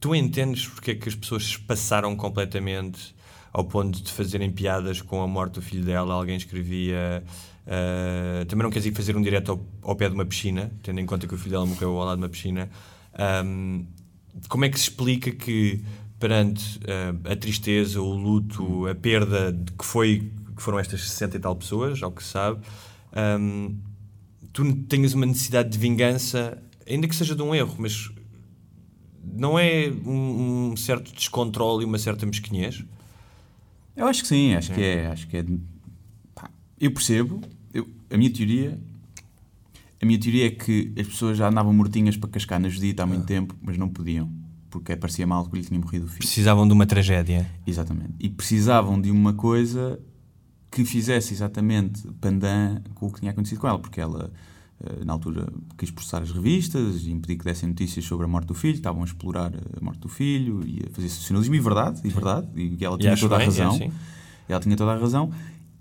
tu 0.00 0.14
entendes 0.14 0.66
porque 0.66 0.92
é 0.92 0.94
que 0.94 1.08
as 1.08 1.14
pessoas 1.14 1.44
se 1.44 1.58
passaram 1.58 2.14
completamente 2.16 3.14
ao 3.52 3.64
ponto 3.64 4.00
de 4.02 4.12
fazerem 4.12 4.50
piadas 4.50 5.02
com 5.02 5.20
a 5.22 5.26
morte 5.26 5.54
do 5.54 5.62
filho 5.62 5.84
dela? 5.84 6.14
Alguém 6.14 6.36
escrevia. 6.36 7.22
ah, 7.66 8.44
também 8.46 8.62
não 8.62 8.70
queres 8.70 8.86
ir 8.86 8.94
fazer 8.94 9.14
um 9.16 9.20
direto 9.22 9.52
ao, 9.52 9.66
ao 9.82 9.94
pé 9.96 10.08
de 10.08 10.14
uma 10.14 10.24
piscina, 10.24 10.70
tendo 10.82 11.00
em 11.00 11.04
conta 11.06 11.26
que 11.26 11.34
o 11.34 11.36
filho 11.36 11.50
dela 11.50 11.66
morreu 11.66 11.90
ao 11.98 12.06
lado 12.06 12.16
de 12.18 12.22
uma 12.24 12.28
piscina. 12.30 12.70
Ahm, 13.18 13.84
como 14.48 14.64
é 14.64 14.68
que 14.70 14.78
se 14.78 14.84
explica 14.88 15.30
que 15.32 15.82
perante 16.18 16.80
ah, 16.86 17.32
a 17.32 17.36
tristeza, 17.36 18.00
o 18.00 18.12
luto, 18.14 18.86
a 18.86 18.94
perda 18.94 19.52
de 19.52 19.72
que, 19.72 19.84
foi, 19.84 20.32
que 20.56 20.62
foram 20.62 20.78
estas 20.78 21.08
60 21.08 21.36
e 21.36 21.40
tal 21.40 21.54
pessoas, 21.56 22.02
ao 22.02 22.10
que 22.10 22.22
se 22.22 22.30
sabe, 22.30 22.60
ahm, 23.12 23.74
tu 24.52 24.74
tenhas 24.88 25.14
uma 25.14 25.26
necessidade 25.26 25.68
de 25.68 25.78
vingança, 25.78 26.60
ainda 26.88 27.06
que 27.06 27.14
seja 27.14 27.34
de 27.36 27.42
um 27.42 27.54
erro, 27.54 27.76
mas 27.78 28.10
não 29.24 29.58
é 29.58 29.88
um, 30.04 30.70
um 30.72 30.76
certo 30.76 31.12
descontrole 31.14 31.82
e 31.82 31.86
uma 31.86 31.98
certa 31.98 32.26
mesquinhez? 32.26 32.84
Eu 33.94 34.06
acho 34.06 34.22
que 34.22 34.28
sim, 34.28 34.54
acho 34.54 34.72
que 34.72 34.80
é. 34.80 35.06
Acho 35.08 35.26
que 35.28 35.36
é 35.36 35.44
pá, 36.34 36.50
eu 36.80 36.90
percebo. 36.92 37.40
eu- 37.74 37.88
a 38.10 38.16
minha 38.16 38.32
teoria. 38.32 38.78
A 40.00 40.06
minha 40.06 40.18
teoria 40.18 40.46
é 40.46 40.50
que 40.50 40.92
as 40.98 41.06
pessoas 41.08 41.36
já 41.36 41.48
andavam 41.48 41.72
mortinhas 41.72 42.16
para 42.16 42.30
cascar 42.30 42.60
na 42.60 42.68
Judita 42.68 43.02
há 43.02 43.06
muito 43.06 43.24
tempo, 43.26 43.54
mas 43.60 43.76
não 43.76 43.88
podiam, 43.88 44.30
porque 44.70 44.94
parecia 44.96 45.26
mal 45.26 45.46
que 45.46 45.56
lhe 45.58 45.64
tinha 45.64 45.78
morrido 45.80 46.04
o 46.04 46.08
filho. 46.08 46.18
Precisavam 46.18 46.66
de 46.66 46.72
uma 46.72 46.86
tragédia. 46.86 47.50
Exatamente. 47.66 48.14
E 48.20 48.28
precisavam 48.28 49.00
de 49.00 49.10
uma 49.10 49.32
coisa 49.32 49.98
que 50.70 50.84
fizesse 50.84 51.32
exatamente 51.32 52.06
pandan 52.20 52.82
com 52.94 53.06
o 53.06 53.12
que 53.12 53.20
tinha 53.20 53.32
acontecido 53.32 53.58
com 53.60 53.66
ela, 53.68 53.78
porque 53.78 54.00
ela, 54.00 54.30
eh, 54.84 55.04
na 55.04 55.14
altura, 55.14 55.50
quis 55.78 55.90
processar 55.90 56.22
as 56.22 56.30
revistas 56.30 57.06
e 57.06 57.10
impedir 57.10 57.38
que 57.38 57.44
dessem 57.44 57.70
notícias 57.70 58.04
sobre 58.04 58.26
a 58.26 58.28
morte 58.28 58.48
do 58.48 58.54
filho, 58.54 58.74
estavam 58.74 59.00
a 59.02 59.04
explorar 59.06 59.50
a 59.54 59.82
morte 59.84 60.00
do 60.00 60.08
filho 60.08 60.62
e 60.66 60.82
a 60.86 60.90
fazer 60.94 61.08
sensacionalismo, 61.08 61.54
e 61.54 61.60
verdade, 61.60 62.00
e 62.04 62.08
verdade, 62.10 62.48
e 62.54 62.84
ela 62.84 62.96
E 62.96 62.98
tinha 63.00 63.12
acho 63.14 63.22
toda 63.22 63.36
a 63.36 63.38
bem, 63.38 63.46
é 63.46 63.50
razão. 63.50 63.70
assim. 63.74 63.90
Ela 64.46 64.60
tinha 64.60 64.76
toda 64.76 64.92
a 64.92 64.98
razão, 64.98 65.30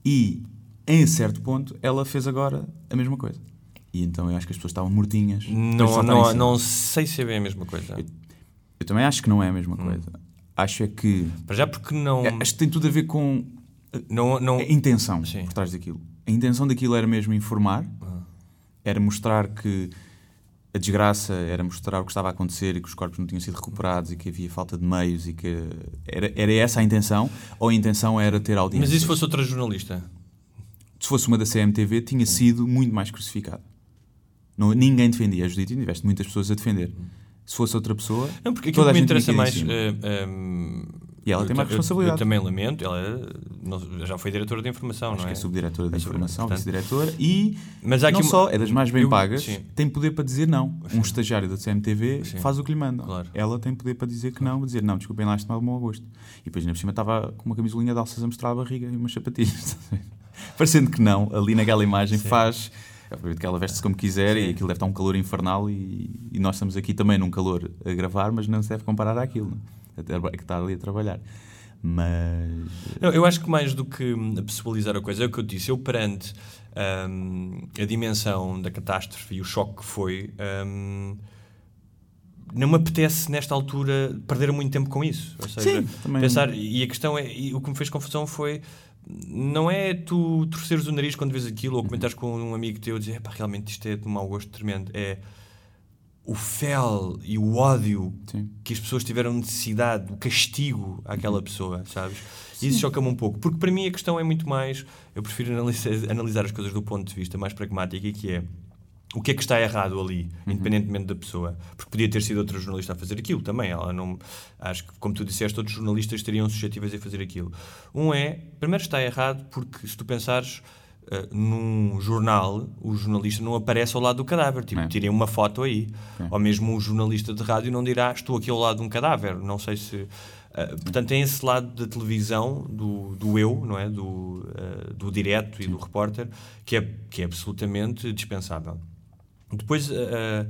e 0.05 0.41
em 0.87 1.05
certo 1.05 1.41
ponto 1.41 1.75
ela 1.81 2.05
fez 2.05 2.25
agora 2.25 2.65
a 2.89 2.95
mesma 2.95 3.17
coisa. 3.17 3.39
E 3.93 4.03
então 4.03 4.29
eu 4.31 4.37
acho 4.37 4.47
que 4.47 4.53
as 4.53 4.57
pessoas 4.57 4.71
estavam 4.71 4.89
mortinhas. 4.89 5.45
Não, 5.49 6.01
não, 6.01 6.33
não 6.33 6.57
sei 6.57 7.05
se 7.05 7.21
é 7.21 7.25
bem 7.25 7.37
a 7.37 7.41
mesma 7.41 7.65
coisa. 7.65 7.95
Eu 7.97 8.05
também 8.85 9.03
acho 9.03 9.21
que 9.23 9.29
não 9.29 9.41
é 9.41 9.49
a 9.49 9.53
mesma 9.53 9.75
coisa. 9.75 10.11
Acho 10.55 10.83
é 10.83 10.87
que. 10.87 11.27
Para 11.45 11.55
já 11.55 11.67
porque 11.67 11.93
não. 11.95 12.25
É, 12.25 12.29
Acho 12.39 12.53
que 12.53 12.59
tem 12.59 12.69
tudo 12.69 12.87
a 12.87 12.91
ver 12.91 13.03
com 13.03 13.45
não, 14.09 14.39
não... 14.39 14.57
a 14.57 14.63
intenção 14.63 15.23
Sim. 15.25 15.45
por 15.45 15.53
trás 15.53 15.71
daquilo. 15.71 16.01
A 16.25 16.31
intenção 16.31 16.67
daquilo 16.67 16.95
era 16.95 17.07
mesmo 17.07 17.33
informar, 17.33 17.85
Ah. 18.01 18.21
era 18.83 18.99
mostrar 18.99 19.47
que 19.49 19.89
a 20.73 20.77
desgraça 20.79 21.33
era 21.33 21.63
mostrar 21.63 22.01
o 22.01 22.05
que 22.05 22.11
estava 22.11 22.27
a 22.27 22.31
acontecer 22.31 22.75
e 22.75 22.81
que 22.81 22.87
os 22.87 22.93
corpos 22.93 23.17
não 23.17 23.25
tinham 23.25 23.39
sido 23.39 23.55
recuperados 23.55 24.11
e 24.11 24.15
que 24.15 24.29
havia 24.29 24.49
falta 24.49 24.77
de 24.77 24.85
meios 24.85 25.27
e 25.27 25.33
que 25.33 25.47
era, 26.07 26.31
era 26.35 26.53
essa 26.53 26.79
a 26.79 26.83
intenção 26.83 27.29
ou 27.59 27.69
a 27.69 27.73
intenção 27.73 28.19
era 28.19 28.39
ter 28.39 28.57
audiência? 28.57 28.87
Mas 28.87 28.95
e 28.95 28.99
se 28.99 29.05
fosse 29.05 29.23
outra 29.23 29.43
jornalista? 29.43 30.03
Se 30.99 31.07
fosse 31.07 31.27
uma 31.27 31.37
da 31.37 31.45
CMTV, 31.45 32.01
tinha 32.01 32.25
sido 32.25 32.67
muito 32.67 32.93
mais 32.93 33.09
crucificado. 33.11 33.61
Não, 34.57 34.73
ninguém 34.73 35.09
defendia. 35.09 35.45
A 35.45 35.47
Judite 35.47 35.75
tiveste 35.75 36.03
muitas 36.03 36.25
pessoas 36.25 36.49
a 36.51 36.55
defender. 36.55 36.91
Se 37.47 37.55
fosse 37.55 37.75
outra 37.77 37.95
pessoa, 37.95 38.29
Não, 38.43 38.53
porque 38.53 38.69
aquilo 38.69 38.85
que 38.85 38.93
me 38.93 38.99
interessa 38.99 39.31
mais. 39.33 39.53
cima. 39.53 39.71
eh, 39.73 39.95
ehm, 40.03 40.83
E 41.25 41.31
ela 41.31 41.45
tem 41.45 41.55
mais 41.55 41.67
ta- 41.67 41.73
eu- 41.73 41.77
responsabilidade. 41.77 42.15
Eu, 42.21 42.25
também 42.25 42.39
lamento, 42.39 42.83
ela 42.85 43.21
não- 43.63 44.05
já 44.05 44.17
foi 44.17 44.31
diretora 44.31 44.61
de 44.61 44.67
informação, 44.69 45.09
Acho 45.13 45.17
não 45.19 45.23
que 45.25 45.29
é? 45.29 45.31
é 45.31 45.35
subdiretora 45.35 45.89
de 45.89 45.95
É 45.95 45.97
informação, 45.97 46.47
vice-diretora 46.47 47.13
e 47.19 47.57
Mas 47.81 48.03
há 48.03 48.09
aqui 48.09 48.21
não 48.21 48.29
só, 48.29 48.49
é 48.49 48.57
das 48.57 48.69
mais 48.71 48.91
bem 48.91 49.03
eu- 49.03 49.09
pagas, 49.09 49.43
sim. 49.43 49.59
tem 49.75 49.89
poder 49.89 50.11
para 50.11 50.23
dizer 50.25 50.45
não. 50.47 50.77
Um 50.93 50.99
estagiário 51.01 51.47
da 51.49 51.55
CMTV 51.57 52.23
Sim. 52.25 52.37
faz 52.39 52.59
o 52.59 52.63
que 52.65 52.71
lhe 52.73 52.77
mandam. 52.77 53.05
Claro. 53.05 53.29
Ela 53.33 53.57
tem 53.59 53.73
poder 53.73 53.95
para 53.95 54.07
dizer 54.07 54.33
que 54.33 54.43
não, 54.43 54.65
dizer 54.65 54.83
não, 54.83 54.97
desculpem 54.97 55.25
lá, 55.25 55.35
isto 55.35 55.47
não 55.47 55.55
é 55.55 55.59
do 55.59 55.65
meu 55.65 55.79
gosto. 55.79 56.03
E 56.41 56.45
depois, 56.45 56.63
ainda 56.65 56.73
por 56.73 56.79
cima, 56.79 56.91
estava 56.91 57.33
com 57.37 57.45
uma 57.45 57.55
camisolinha 57.55 57.93
de 57.93 57.99
alças 57.99 58.21
a 58.23 58.25
mostrar 58.25 58.51
a 58.51 58.55
barriga 58.55 58.87
e 58.91 58.95
umas 58.95 59.11
sapatilhas. 59.13 59.77
Parecendo 60.57 60.91
que 60.91 61.01
não, 61.01 61.29
ali 61.33 61.55
naquela 61.55 61.83
imagem 61.83 62.17
faz. 62.19 62.71
Obviamente 63.11 63.39
que 63.39 63.45
ela 63.45 63.57
veste-se 63.57 63.81
como 63.81 63.95
quiser 63.95 64.35
e 64.37 64.49
aquilo 64.49 64.67
deve 64.67 64.77
estar 64.77 64.85
um 64.85 64.93
calor 64.93 65.15
infernal 65.15 65.69
e, 65.69 66.09
e 66.31 66.39
nós 66.39 66.55
estamos 66.55 66.75
aqui 66.75 66.93
também 66.93 67.17
num 67.17 67.31
calor 67.31 67.71
a 67.85 67.93
gravar, 67.93 68.31
mas 68.31 68.47
não 68.47 68.61
se 68.61 68.69
deve 68.69 68.83
comparar 68.83 69.17
àquilo, 69.17 69.51
não? 69.51 69.57
é? 69.97 70.01
Até 70.01 70.37
que 70.37 70.43
está 70.43 70.57
ali 70.57 70.73
a 70.73 70.77
trabalhar. 70.77 71.19
Mas 71.81 72.99
Não, 72.99 73.11
eu 73.11 73.25
acho 73.25 73.39
que 73.39 73.49
mais 73.49 73.73
do 73.73 73.85
que 73.85 74.15
pessoalizar 74.45 74.95
a 74.95 75.01
coisa, 75.01 75.23
é 75.23 75.27
o 75.27 75.31
que 75.31 75.39
eu 75.39 75.43
disse. 75.43 75.69
Eu, 75.69 75.77
perante 75.77 76.33
hum, 77.09 77.67
a 77.79 77.85
dimensão 77.85 78.61
da 78.61 78.71
catástrofe 78.71 79.35
e 79.35 79.41
o 79.41 79.43
choque 79.43 79.77
que 79.77 79.85
foi, 79.85 80.33
hum, 80.65 81.17
não 82.53 82.67
me 82.67 82.75
apetece, 82.75 83.31
nesta 83.31 83.53
altura, 83.53 84.19
perder 84.27 84.51
muito 84.51 84.71
tempo 84.71 84.89
com 84.89 85.03
isso. 85.03 85.35
Ou 85.41 85.49
seja, 85.49 85.81
Sim, 85.81 85.87
pensar. 86.19 86.53
E 86.53 86.81
a 86.83 86.87
questão 86.87 87.17
é. 87.17 87.31
E 87.31 87.53
o 87.53 87.61
que 87.61 87.69
me 87.69 87.75
fez 87.75 87.89
confusão 87.89 88.25
foi. 88.25 88.61
Não 89.27 89.71
é 89.71 89.93
tu 89.93 90.45
torceres 90.47 90.85
o 90.87 90.91
nariz 90.91 91.15
quando 91.15 91.31
vês 91.31 91.45
aquilo 91.45 91.77
ou 91.77 91.83
comentares 91.83 92.13
com 92.13 92.35
um 92.35 92.53
amigo 92.53 92.79
teu 92.79 92.97
e 92.97 92.99
dizer 92.99 93.15
"Epá, 93.15 93.31
realmente 93.31 93.71
isto 93.71 93.87
é 93.87 93.95
de 93.95 94.05
um 94.07 94.11
mau 94.11 94.27
gosto 94.27 94.49
tremendo. 94.49 94.91
É 94.93 95.19
o 96.27 96.35
fel 96.35 97.17
e 97.23 97.37
o 97.37 97.55
ódio 97.55 98.13
Sim. 98.29 98.49
que 98.61 98.73
as 98.73 98.79
pessoas 98.81 99.01
tiveram 99.05 99.33
necessidade, 99.33 100.11
o 100.11 100.17
castigo 100.17 101.01
àquela 101.05 101.41
pessoa, 101.41 101.83
sabes? 101.85 102.17
E 102.61 102.67
isso 102.67 102.79
choca-me 102.79 103.07
um 103.07 103.15
pouco. 103.15 103.39
Porque 103.39 103.57
para 103.57 103.71
mim 103.71 103.87
a 103.87 103.91
questão 103.91 104.19
é 104.19 104.23
muito 104.23 104.47
mais. 104.47 104.85
Eu 105.15 105.23
prefiro 105.23 105.53
analisar, 105.53 105.93
analisar 106.11 106.43
as 106.43 106.51
coisas 106.51 106.73
do 106.73 106.81
ponto 106.81 107.07
de 107.07 107.15
vista 107.15 107.37
mais 107.37 107.53
pragmático 107.53 108.05
e 108.05 108.11
que 108.11 108.31
é. 108.31 108.43
O 109.15 109.21
que 109.21 109.31
é 109.31 109.33
que 109.33 109.41
está 109.41 109.59
errado 109.59 109.99
ali, 109.99 110.29
independentemente 110.45 111.05
da 111.05 111.15
pessoa? 111.15 111.57
Porque 111.77 111.89
podia 111.89 112.09
ter 112.09 112.21
sido 112.21 112.37
outro 112.39 112.59
jornalista 112.59 112.91
a 112.91 112.95
fazer 112.95 113.17
aquilo 113.17 113.41
também. 113.41 113.71
Ela 113.71 113.93
não, 113.93 114.19
acho 114.59 114.83
que, 114.85 114.91
como 114.99 115.13
tu 115.13 115.23
disseste, 115.23 115.55
todos 115.55 115.71
os 115.71 115.77
jornalistas 115.77 116.19
estariam 116.19 116.47
suscetíveis 116.49 116.93
a 116.93 116.99
fazer 116.99 117.21
aquilo. 117.21 117.51
Um 117.95 118.13
é, 118.13 118.39
primeiro 118.59 118.83
está 118.83 119.01
errado 119.01 119.45
porque 119.49 119.87
se 119.87 119.95
tu 119.95 120.03
pensares 120.03 120.61
eh, 121.09 121.25
num 121.31 121.99
jornal, 122.01 122.67
o 122.81 122.95
jornalista 122.95 123.41
não 123.41 123.55
aparece 123.55 123.95
ao 123.95 124.01
lado 124.01 124.17
do 124.17 124.25
cadáver. 124.25 124.65
Tipo, 124.65 124.81
É. 124.81 124.87
tirem 124.87 125.09
uma 125.09 125.25
foto 125.25 125.63
aí. 125.63 125.87
É. 126.19 126.27
Ou 126.29 126.37
mesmo 126.37 126.75
o 126.75 126.79
jornalista 126.81 127.33
de 127.33 127.41
rádio 127.41 127.71
não 127.71 127.81
dirá 127.83 128.11
estou 128.11 128.35
aqui 128.37 128.49
ao 128.49 128.59
lado 128.59 128.79
de 128.79 128.83
um 128.83 128.89
cadáver. 128.89 129.37
Não 129.37 129.57
sei 129.57 129.77
se. 129.77 130.05
eh, 130.53 130.65
portanto, 130.67 131.07
tem 131.07 131.21
esse 131.21 131.43
lado 131.45 131.67
da 131.73 131.87
televisão, 131.87 132.65
do, 132.69 133.15
do 133.15 133.39
eu, 133.39 133.63
não 133.65 133.79
é? 133.79 133.89
Do, 133.89 134.45
eh, 134.53 134.93
do 134.95 135.09
direto 135.09 135.61
e 135.61 135.67
do 135.67 135.77
repórter, 135.77 136.27
que 136.65 136.75
é, 136.75 136.81
que 137.09 137.21
é 137.21 137.25
absolutamente 137.25 138.11
dispensável. 138.11 138.77
Depois, 139.53 139.89
eh, 139.91 140.45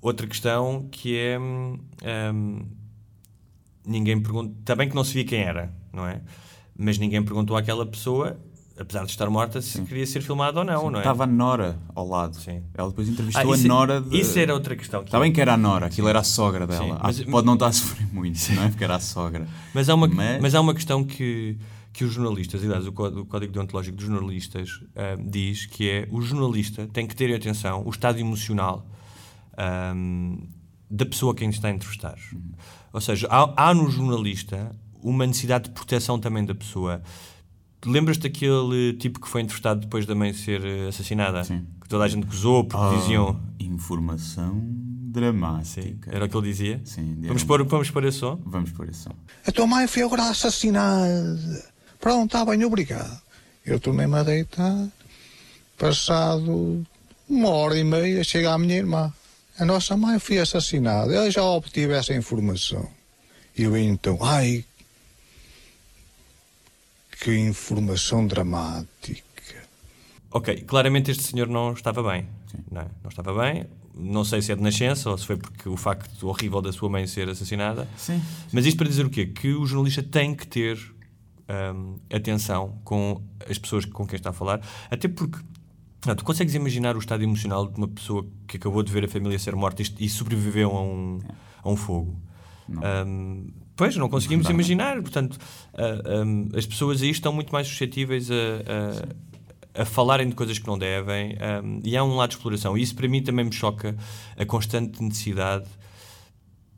outra 0.00 0.26
questão 0.26 0.88
que 0.90 1.16
é. 1.16 1.38
hum, 1.38 1.78
hum, 2.34 2.66
ninguém 3.86 4.20
pergunta. 4.20 4.54
Está 4.60 4.74
bem 4.74 4.88
que 4.88 4.94
não 4.94 5.04
se 5.04 5.14
via 5.14 5.24
quem 5.24 5.40
era, 5.40 5.72
não 5.92 6.06
é? 6.06 6.20
Mas 6.76 6.98
ninguém 6.98 7.22
perguntou 7.22 7.56
àquela 7.56 7.84
pessoa, 7.86 8.40
apesar 8.78 9.04
de 9.04 9.10
estar 9.10 9.28
morta, 9.30 9.60
se 9.60 9.80
queria 9.82 10.06
ser 10.06 10.20
filmado 10.22 10.58
ou 10.58 10.64
não, 10.64 10.90
não 10.90 10.98
é? 10.98 11.02
estava 11.02 11.24
a 11.24 11.26
Nora 11.26 11.78
ao 11.94 12.06
lado. 12.08 12.36
Sim. 12.36 12.62
Ela 12.74 12.88
depois 12.88 13.08
Ah, 13.08 13.12
entrevistou 13.12 13.54
isso, 13.54 13.64
a 13.64 13.68
Nora 13.68 14.00
de... 14.00 14.18
isso 14.18 14.38
era 14.38 14.52
outra 14.54 14.74
questão. 14.74 15.00
que 15.02 15.08
Está 15.08 15.20
bem 15.20 15.32
que 15.32 15.40
era 15.40 15.54
a 15.54 15.56
Nora, 15.56 15.86
aquilo 15.86 16.08
era 16.08 16.20
a 16.20 16.24
sogra 16.24 16.66
dela. 16.66 16.84
Sim, 16.84 16.90
Ah, 16.92 17.00
mas- 17.04 17.20
pode 17.24 17.46
não 17.46 17.54
estar 17.54 17.66
a 17.66 17.72
sofrer 17.72 18.08
muito, 18.12 18.38
não 18.54 18.64
é? 18.64 18.68
Porque 18.68 18.82
era 18.84 18.96
a 18.96 19.00
sogra. 19.00 19.46
Mas 19.74 19.88
há 19.88 19.94
uma, 19.94 20.08
Mas- 20.08 20.40
mas... 20.40 20.54
há 20.54 20.60
uma 20.60 20.74
questão 20.74 21.04
que, 21.04 21.56
que 21.92 22.04
os 22.04 22.12
jornalistas, 22.12 22.62
aliás, 22.64 22.86
o 22.86 22.92
Código, 22.92 23.20
o 23.20 23.26
Código 23.26 23.52
Deontológico 23.52 23.96
dos 23.96 24.06
Jornalistas 24.06 24.80
ah, 24.96 25.16
diz 25.22 25.66
que 25.66 25.88
é 25.90 26.08
o 26.10 26.20
jornalista 26.22 26.88
tem 26.92 27.06
que 27.06 27.14
ter 27.14 27.34
atenção 27.34 27.82
o 27.86 27.90
estado 27.90 28.18
emocional 28.18 28.86
ahm, 29.56 30.38
da 30.90 31.04
pessoa 31.06 31.32
a 31.32 31.36
quem 31.36 31.50
está 31.50 31.68
a 31.68 31.70
entrevistar. 31.70 32.16
Ou 32.92 33.00
seja, 33.00 33.26
há, 33.30 33.68
há 33.68 33.74
no 33.74 33.90
jornalista 33.90 34.74
uma 35.02 35.26
necessidade 35.26 35.64
de 35.64 35.70
proteção 35.70 36.18
também 36.18 36.44
da 36.44 36.54
pessoa. 36.54 37.02
Lembras-te 37.84 38.22
daquele 38.22 38.92
tipo 38.94 39.20
que 39.20 39.28
foi 39.28 39.40
entrevistado 39.40 39.80
depois 39.80 40.06
da 40.06 40.14
mãe 40.14 40.32
ser 40.32 40.64
eh, 40.64 40.88
assassinada? 40.88 41.42
Sim. 41.42 41.66
Que 41.80 41.88
toda 41.88 42.04
a 42.04 42.08
gente 42.08 42.24
gozou 42.26 42.62
porque 42.64 42.94
Ah, 42.94 42.98
diziam. 43.00 43.40
Informação 43.58 44.62
dramática. 45.12 46.10
Sim, 46.10 46.16
era 46.16 46.24
o 46.24 46.28
que 46.28 46.36
ele 46.36 46.46
dizia? 46.46 46.80
Sim, 46.84 47.16
Vamos 47.22 47.42
pôr, 47.44 47.64
vamos 47.66 47.90
pôr 47.90 48.04
esse 48.04 48.18
som? 48.18 48.40
Vamos 48.46 48.70
por 48.70 48.88
isso. 48.88 49.10
A 49.46 49.50
tua 49.52 49.66
mãe 49.66 49.86
foi 49.88 50.02
agora 50.02 50.28
assassinada. 50.28 51.71
Pronto, 52.02 52.36
está 52.36 52.44
bem, 52.44 52.64
obrigado. 52.64 53.22
Eu 53.64 53.78
tornei-me 53.78 54.16
a 54.16 54.24
deitar. 54.24 54.88
Passado 55.78 56.84
uma 57.28 57.48
hora 57.50 57.78
e 57.78 57.84
meia, 57.84 58.24
chega 58.24 58.52
a 58.52 58.58
minha 58.58 58.76
irmã. 58.76 59.14
A 59.56 59.64
nossa 59.64 59.96
mãe 59.96 60.18
foi 60.18 60.38
assassinada. 60.38 61.12
Eu 61.12 61.30
já 61.30 61.44
obtive 61.44 61.92
essa 61.92 62.12
informação. 62.12 62.90
E 63.56 63.62
eu 63.62 63.76
então, 63.76 64.18
ai, 64.20 64.64
que 67.20 67.32
informação 67.38 68.26
dramática. 68.26 69.22
Ok, 70.32 70.64
claramente 70.66 71.12
este 71.12 71.22
senhor 71.22 71.46
não 71.46 71.72
estava 71.72 72.02
bem. 72.02 72.26
Não, 72.68 72.80
é? 72.80 72.86
não 73.00 73.10
estava 73.10 73.32
bem. 73.32 73.64
Não 73.94 74.24
sei 74.24 74.42
se 74.42 74.50
é 74.50 74.56
de 74.56 74.62
nascença 74.62 75.08
ou 75.08 75.16
se 75.16 75.24
foi 75.24 75.36
porque 75.36 75.68
o 75.68 75.76
facto 75.76 76.26
horrível 76.26 76.60
da 76.60 76.72
sua 76.72 76.88
mãe 76.88 77.06
ser 77.06 77.28
assassinada. 77.28 77.86
Sim. 77.96 78.20
Mas 78.52 78.66
isto 78.66 78.76
para 78.76 78.88
dizer 78.88 79.06
o 79.06 79.10
quê? 79.10 79.26
Que 79.26 79.54
o 79.54 79.64
jornalista 79.64 80.02
tem 80.02 80.34
que 80.34 80.48
ter 80.48 80.91
hum, 81.48 81.98
atenção 82.12 82.78
com 82.84 83.22
as 83.48 83.58
pessoas 83.58 83.84
com 83.84 84.06
quem 84.06 84.16
está 84.16 84.30
a 84.30 84.32
falar. 84.32 84.60
Até 84.90 85.08
porque 85.08 85.38
não, 86.06 86.16
tu 86.16 86.24
consegues 86.24 86.54
imaginar 86.54 86.96
o 86.96 86.98
estado 86.98 87.22
emocional 87.22 87.68
de 87.68 87.78
uma 87.78 87.88
pessoa 87.88 88.26
que 88.48 88.56
acabou 88.56 88.82
de 88.82 88.92
ver 88.92 89.04
a 89.04 89.08
família 89.08 89.38
ser 89.38 89.54
morta 89.54 89.82
e, 89.82 90.08
sobreviveu 90.08 90.70
a 90.70 90.82
um, 90.82 91.18
a 91.62 91.70
um 91.70 91.76
fogo. 91.76 92.20
Hum, 92.68 93.48
pois, 93.76 93.96
não 93.96 94.08
conseguimos 94.08 94.46
Não 94.46 94.52
imaginar. 94.52 95.00
Portanto, 95.00 95.38
ah, 95.74 96.24
hum, 96.24 96.48
as 96.56 96.66
pessoas 96.66 97.02
aí 97.02 97.10
estão 97.10 97.32
muito 97.32 97.52
mais 97.52 97.68
suscetíveis 97.68 98.30
a, 98.30 98.34
a, 99.76 99.82
a 99.82 99.84
falarem 99.84 100.28
de 100.28 100.34
coisas 100.34 100.58
que 100.58 100.66
não 100.66 100.76
devem 100.76 101.36
hum, 101.62 101.80
e 101.84 101.96
há 101.96 102.02
um 102.02 102.16
lado 102.16 102.30
de 102.30 102.36
exploração. 102.36 102.76
E 102.76 102.82
isso 102.82 102.96
para 102.96 103.06
mim 103.06 103.22
também 103.22 103.44
me 103.44 103.52
choca 103.52 103.96
a 104.36 104.44
constante 104.44 105.00
necessidade 105.02 105.66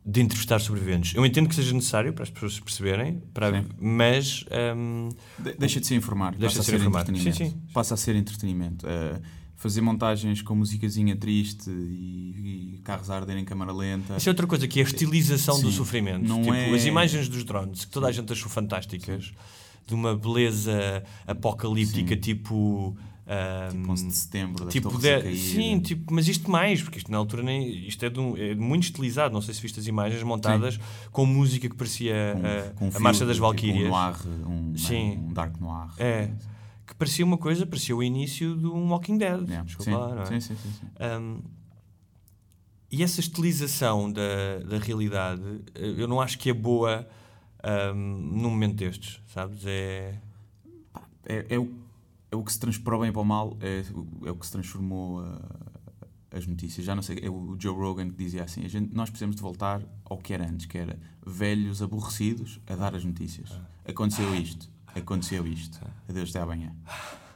de 0.06 0.20
entrevistar 0.20 0.58
sobreviventes. 0.60 1.14
Eu 1.14 1.24
entendo 1.24 1.48
que 1.48 1.54
seja 1.54 1.72
necessário 1.72 2.12
para 2.12 2.24
as 2.24 2.30
pessoas 2.30 2.60
perceberem, 2.60 3.22
para, 3.32 3.62
Sim. 3.62 3.68
mas 3.80 4.44
hum, 4.76 5.08
De- 5.38 5.54
Deixa 5.54 5.80
de 5.80 5.86
ser 5.86 5.94
informar, 5.94 6.34
Deixa 6.34 6.58
de 6.58 6.64
ser 6.64 6.72
ser 6.72 6.76
informar. 6.80 7.00
entretenimento. 7.02 7.36
Sim, 7.38 7.50
sim. 7.50 7.62
Passa 7.72 7.94
a 7.94 7.96
ser 7.96 8.14
entretenimento. 8.14 8.86
Eh, 8.86 9.20
fazer 9.56 9.80
montagens 9.80 10.42
com 10.42 10.54
musicazinha 10.54 11.16
triste 11.16 11.70
e, 11.70 12.74
e 12.76 12.80
carros 12.84 13.08
a 13.08 13.16
arder 13.16 13.38
em 13.38 13.44
câmara 13.46 13.72
lenta. 13.72 14.14
isso 14.16 14.28
é 14.28 14.30
outra 14.32 14.46
coisa 14.46 14.68
que 14.68 14.78
é 14.78 14.82
a 14.82 14.86
estilização 14.86 15.58
do 15.62 15.70
sofrimento. 15.70 16.26
Não 16.28 16.42
tipo, 16.42 16.52
é- 16.54 16.74
As 16.74 16.84
imagens 16.84 17.26
dos 17.28 17.42
drones, 17.44 17.86
que 17.86 17.90
toda 17.90 18.06
a 18.08 18.12
gente 18.12 18.30
achou 18.30 18.50
fantásticas, 18.50 19.32
de 19.86 19.94
uma 19.94 20.14
beleza 20.14 21.02
apocalíptica, 21.26 22.14
Sim. 22.14 22.20
Tipo. 23.70 23.76
hum, 23.88 23.90
11 23.92 24.06
de 24.06 24.12
setembro, 24.14 24.68
tipo 24.68 24.98
de- 24.98 25.08
a 25.14 25.22
cair. 25.22 25.36
sim, 25.36 25.80
tipo, 25.80 26.12
mas 26.12 26.28
isto 26.28 26.50
mais, 26.50 26.82
porque 26.82 26.98
isto 26.98 27.10
na 27.10 27.16
altura 27.18 27.42
nem, 27.42 27.86
isto 27.86 28.04
é, 28.04 28.10
de 28.10 28.20
um- 28.20 28.36
é 28.36 28.54
muito 28.54 28.84
estilizado. 28.84 29.32
Não 29.32 29.40
sei 29.40 29.54
se 29.54 29.62
viste 29.62 29.80
as 29.80 29.86
imagens 29.86 30.22
montadas 30.22 30.78
com 31.10 31.24
música 31.26 31.68
que 31.68 31.74
parecia 31.74 32.36
Com- 32.38 32.46
eh, 32.46 32.72
com 32.90 32.96
a 32.96 33.00
Marcha 33.00 33.24
das 33.24 33.36
tipo, 33.36 33.46
Valquírias. 33.46 33.86
Um 33.86 33.90
noir, 33.90 34.16
um, 34.46 34.76
Sim. 34.76 35.18
um 35.18 35.32
dark 35.32 35.58
noir. 35.60 35.88
É. 35.98 36.30
Que 36.86 36.94
parecia 36.94 37.24
uma 37.24 37.38
coisa, 37.38 37.64
parecia 37.64 37.96
o 37.96 38.02
início 38.02 38.54
de 38.56 38.66
um 38.66 38.90
Walking 38.90 39.16
Dead. 39.16 39.40
Yeah. 39.44 39.62
Desculpa 39.64 39.90
Sim. 39.90 39.96
lá, 39.96 40.14
não 40.14 40.22
é? 40.22 40.26
sim, 40.26 40.40
sim, 40.40 40.56
sim, 40.62 40.70
sim. 40.80 40.86
Um, 41.18 41.40
e 42.90 43.02
essa 43.02 43.20
estilização 43.20 44.12
da, 44.12 44.58
da 44.68 44.78
realidade, 44.78 45.42
eh, 45.74 45.94
eu 45.96 46.06
não 46.06 46.20
acho 46.20 46.38
que 46.38 46.50
é 46.50 46.52
boa 46.52 47.06
um, 47.64 47.96
num 47.96 48.50
momento 48.50 48.76
destes, 48.76 49.20
sabes? 49.32 49.64
É. 49.66 50.14
É, 51.26 51.46
é 51.48 51.58
o, 51.58 51.72
é 52.34 52.36
o 52.36 52.42
que 52.44 52.52
se 52.52 52.58
transformou 52.60 52.84
para 52.84 52.96
o 52.96 53.00
bem 53.00 53.08
e 53.10 53.12
para 53.12 53.22
o 53.22 53.24
mal, 53.24 53.56
é, 53.60 53.84
o- 53.94 54.26
é 54.26 54.30
o 54.30 54.36
que 54.36 54.44
se 54.46 54.52
transformou 54.52 55.20
ah, 55.20 55.40
as 56.32 56.46
notícias. 56.46 56.84
Já 56.84 56.94
não 56.94 57.02
sei, 57.02 57.18
é 57.22 57.30
o 57.30 57.56
Joe 57.58 57.74
Rogan 57.74 58.10
que 58.10 58.16
dizia 58.16 58.42
assim: 58.44 58.64
a 58.64 58.68
gente, 58.68 58.94
nós 58.94 59.08
precisamos 59.08 59.36
de 59.36 59.42
voltar 59.42 59.82
ao 60.04 60.18
que 60.18 60.32
era 60.34 60.48
antes, 60.48 60.66
que 60.66 60.76
era 60.76 60.98
velhos 61.24 61.80
aborrecidos 61.80 62.60
a 62.66 62.74
dar 62.74 62.94
as 62.94 63.04
notícias. 63.04 63.50
Aconteceu 63.88 64.34
isto, 64.34 64.68
aconteceu 64.94 65.46
isto, 65.46 65.80
adeus 66.08 66.30
até 66.30 66.40
amanhã. 66.40 66.74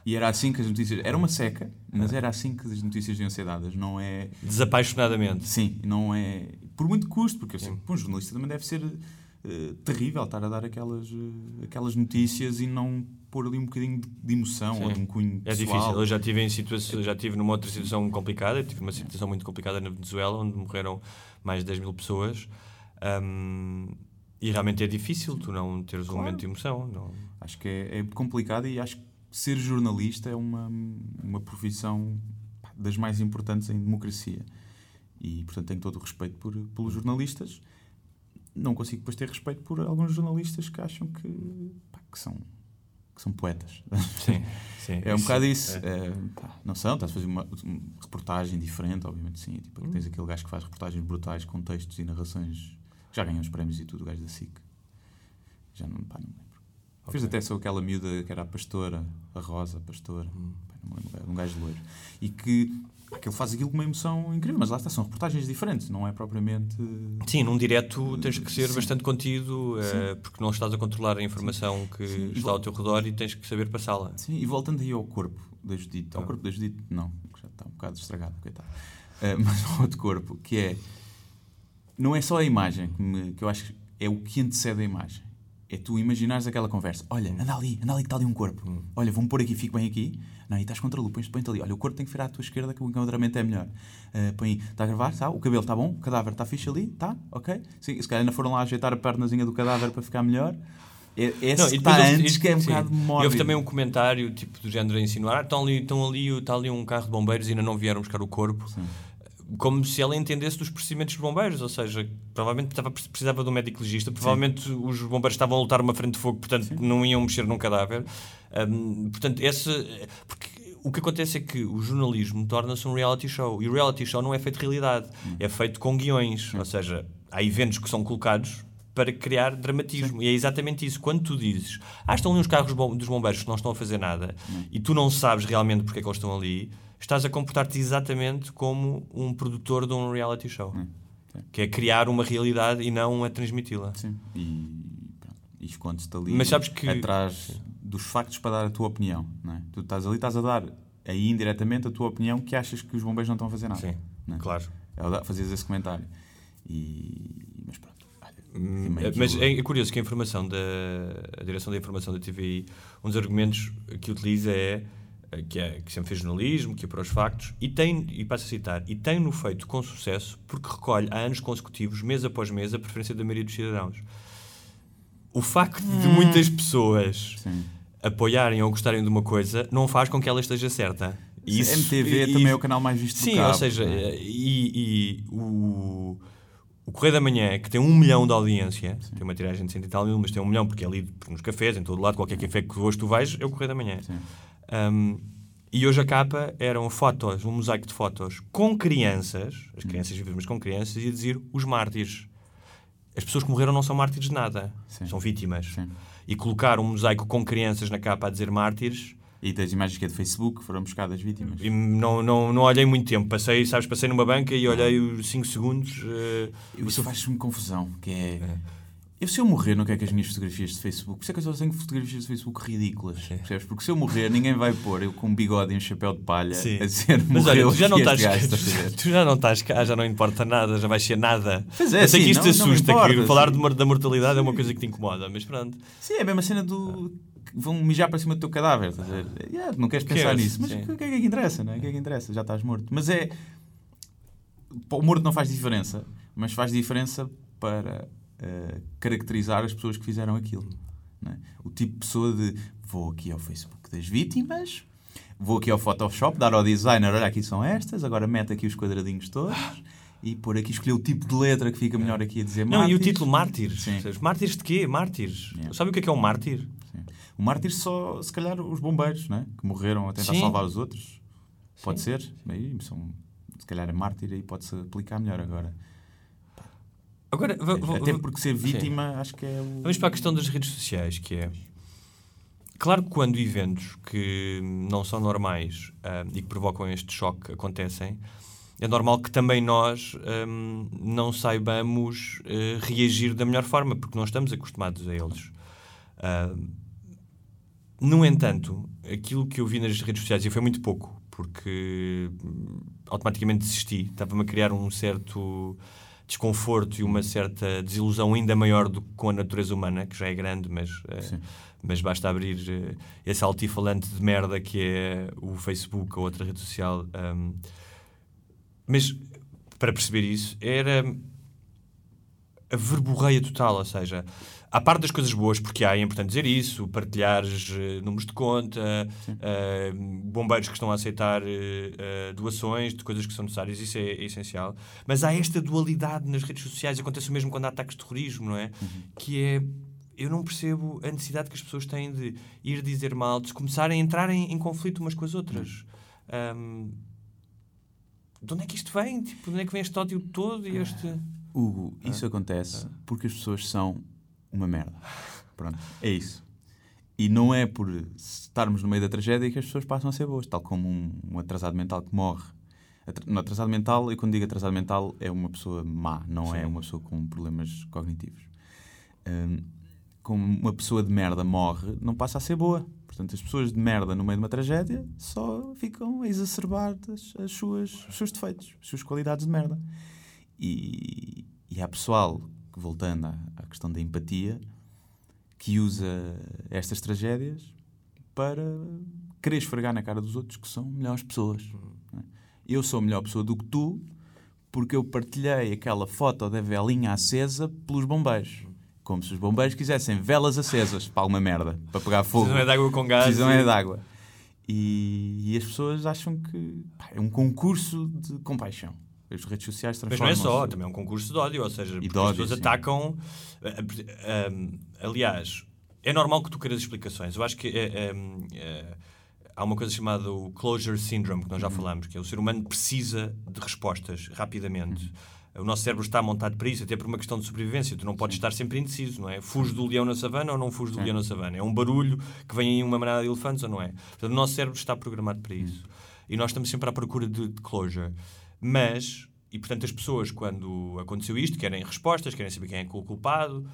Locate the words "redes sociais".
280.47-281.19, 300.01-300.45, 336.43-336.99, 409.45-409.97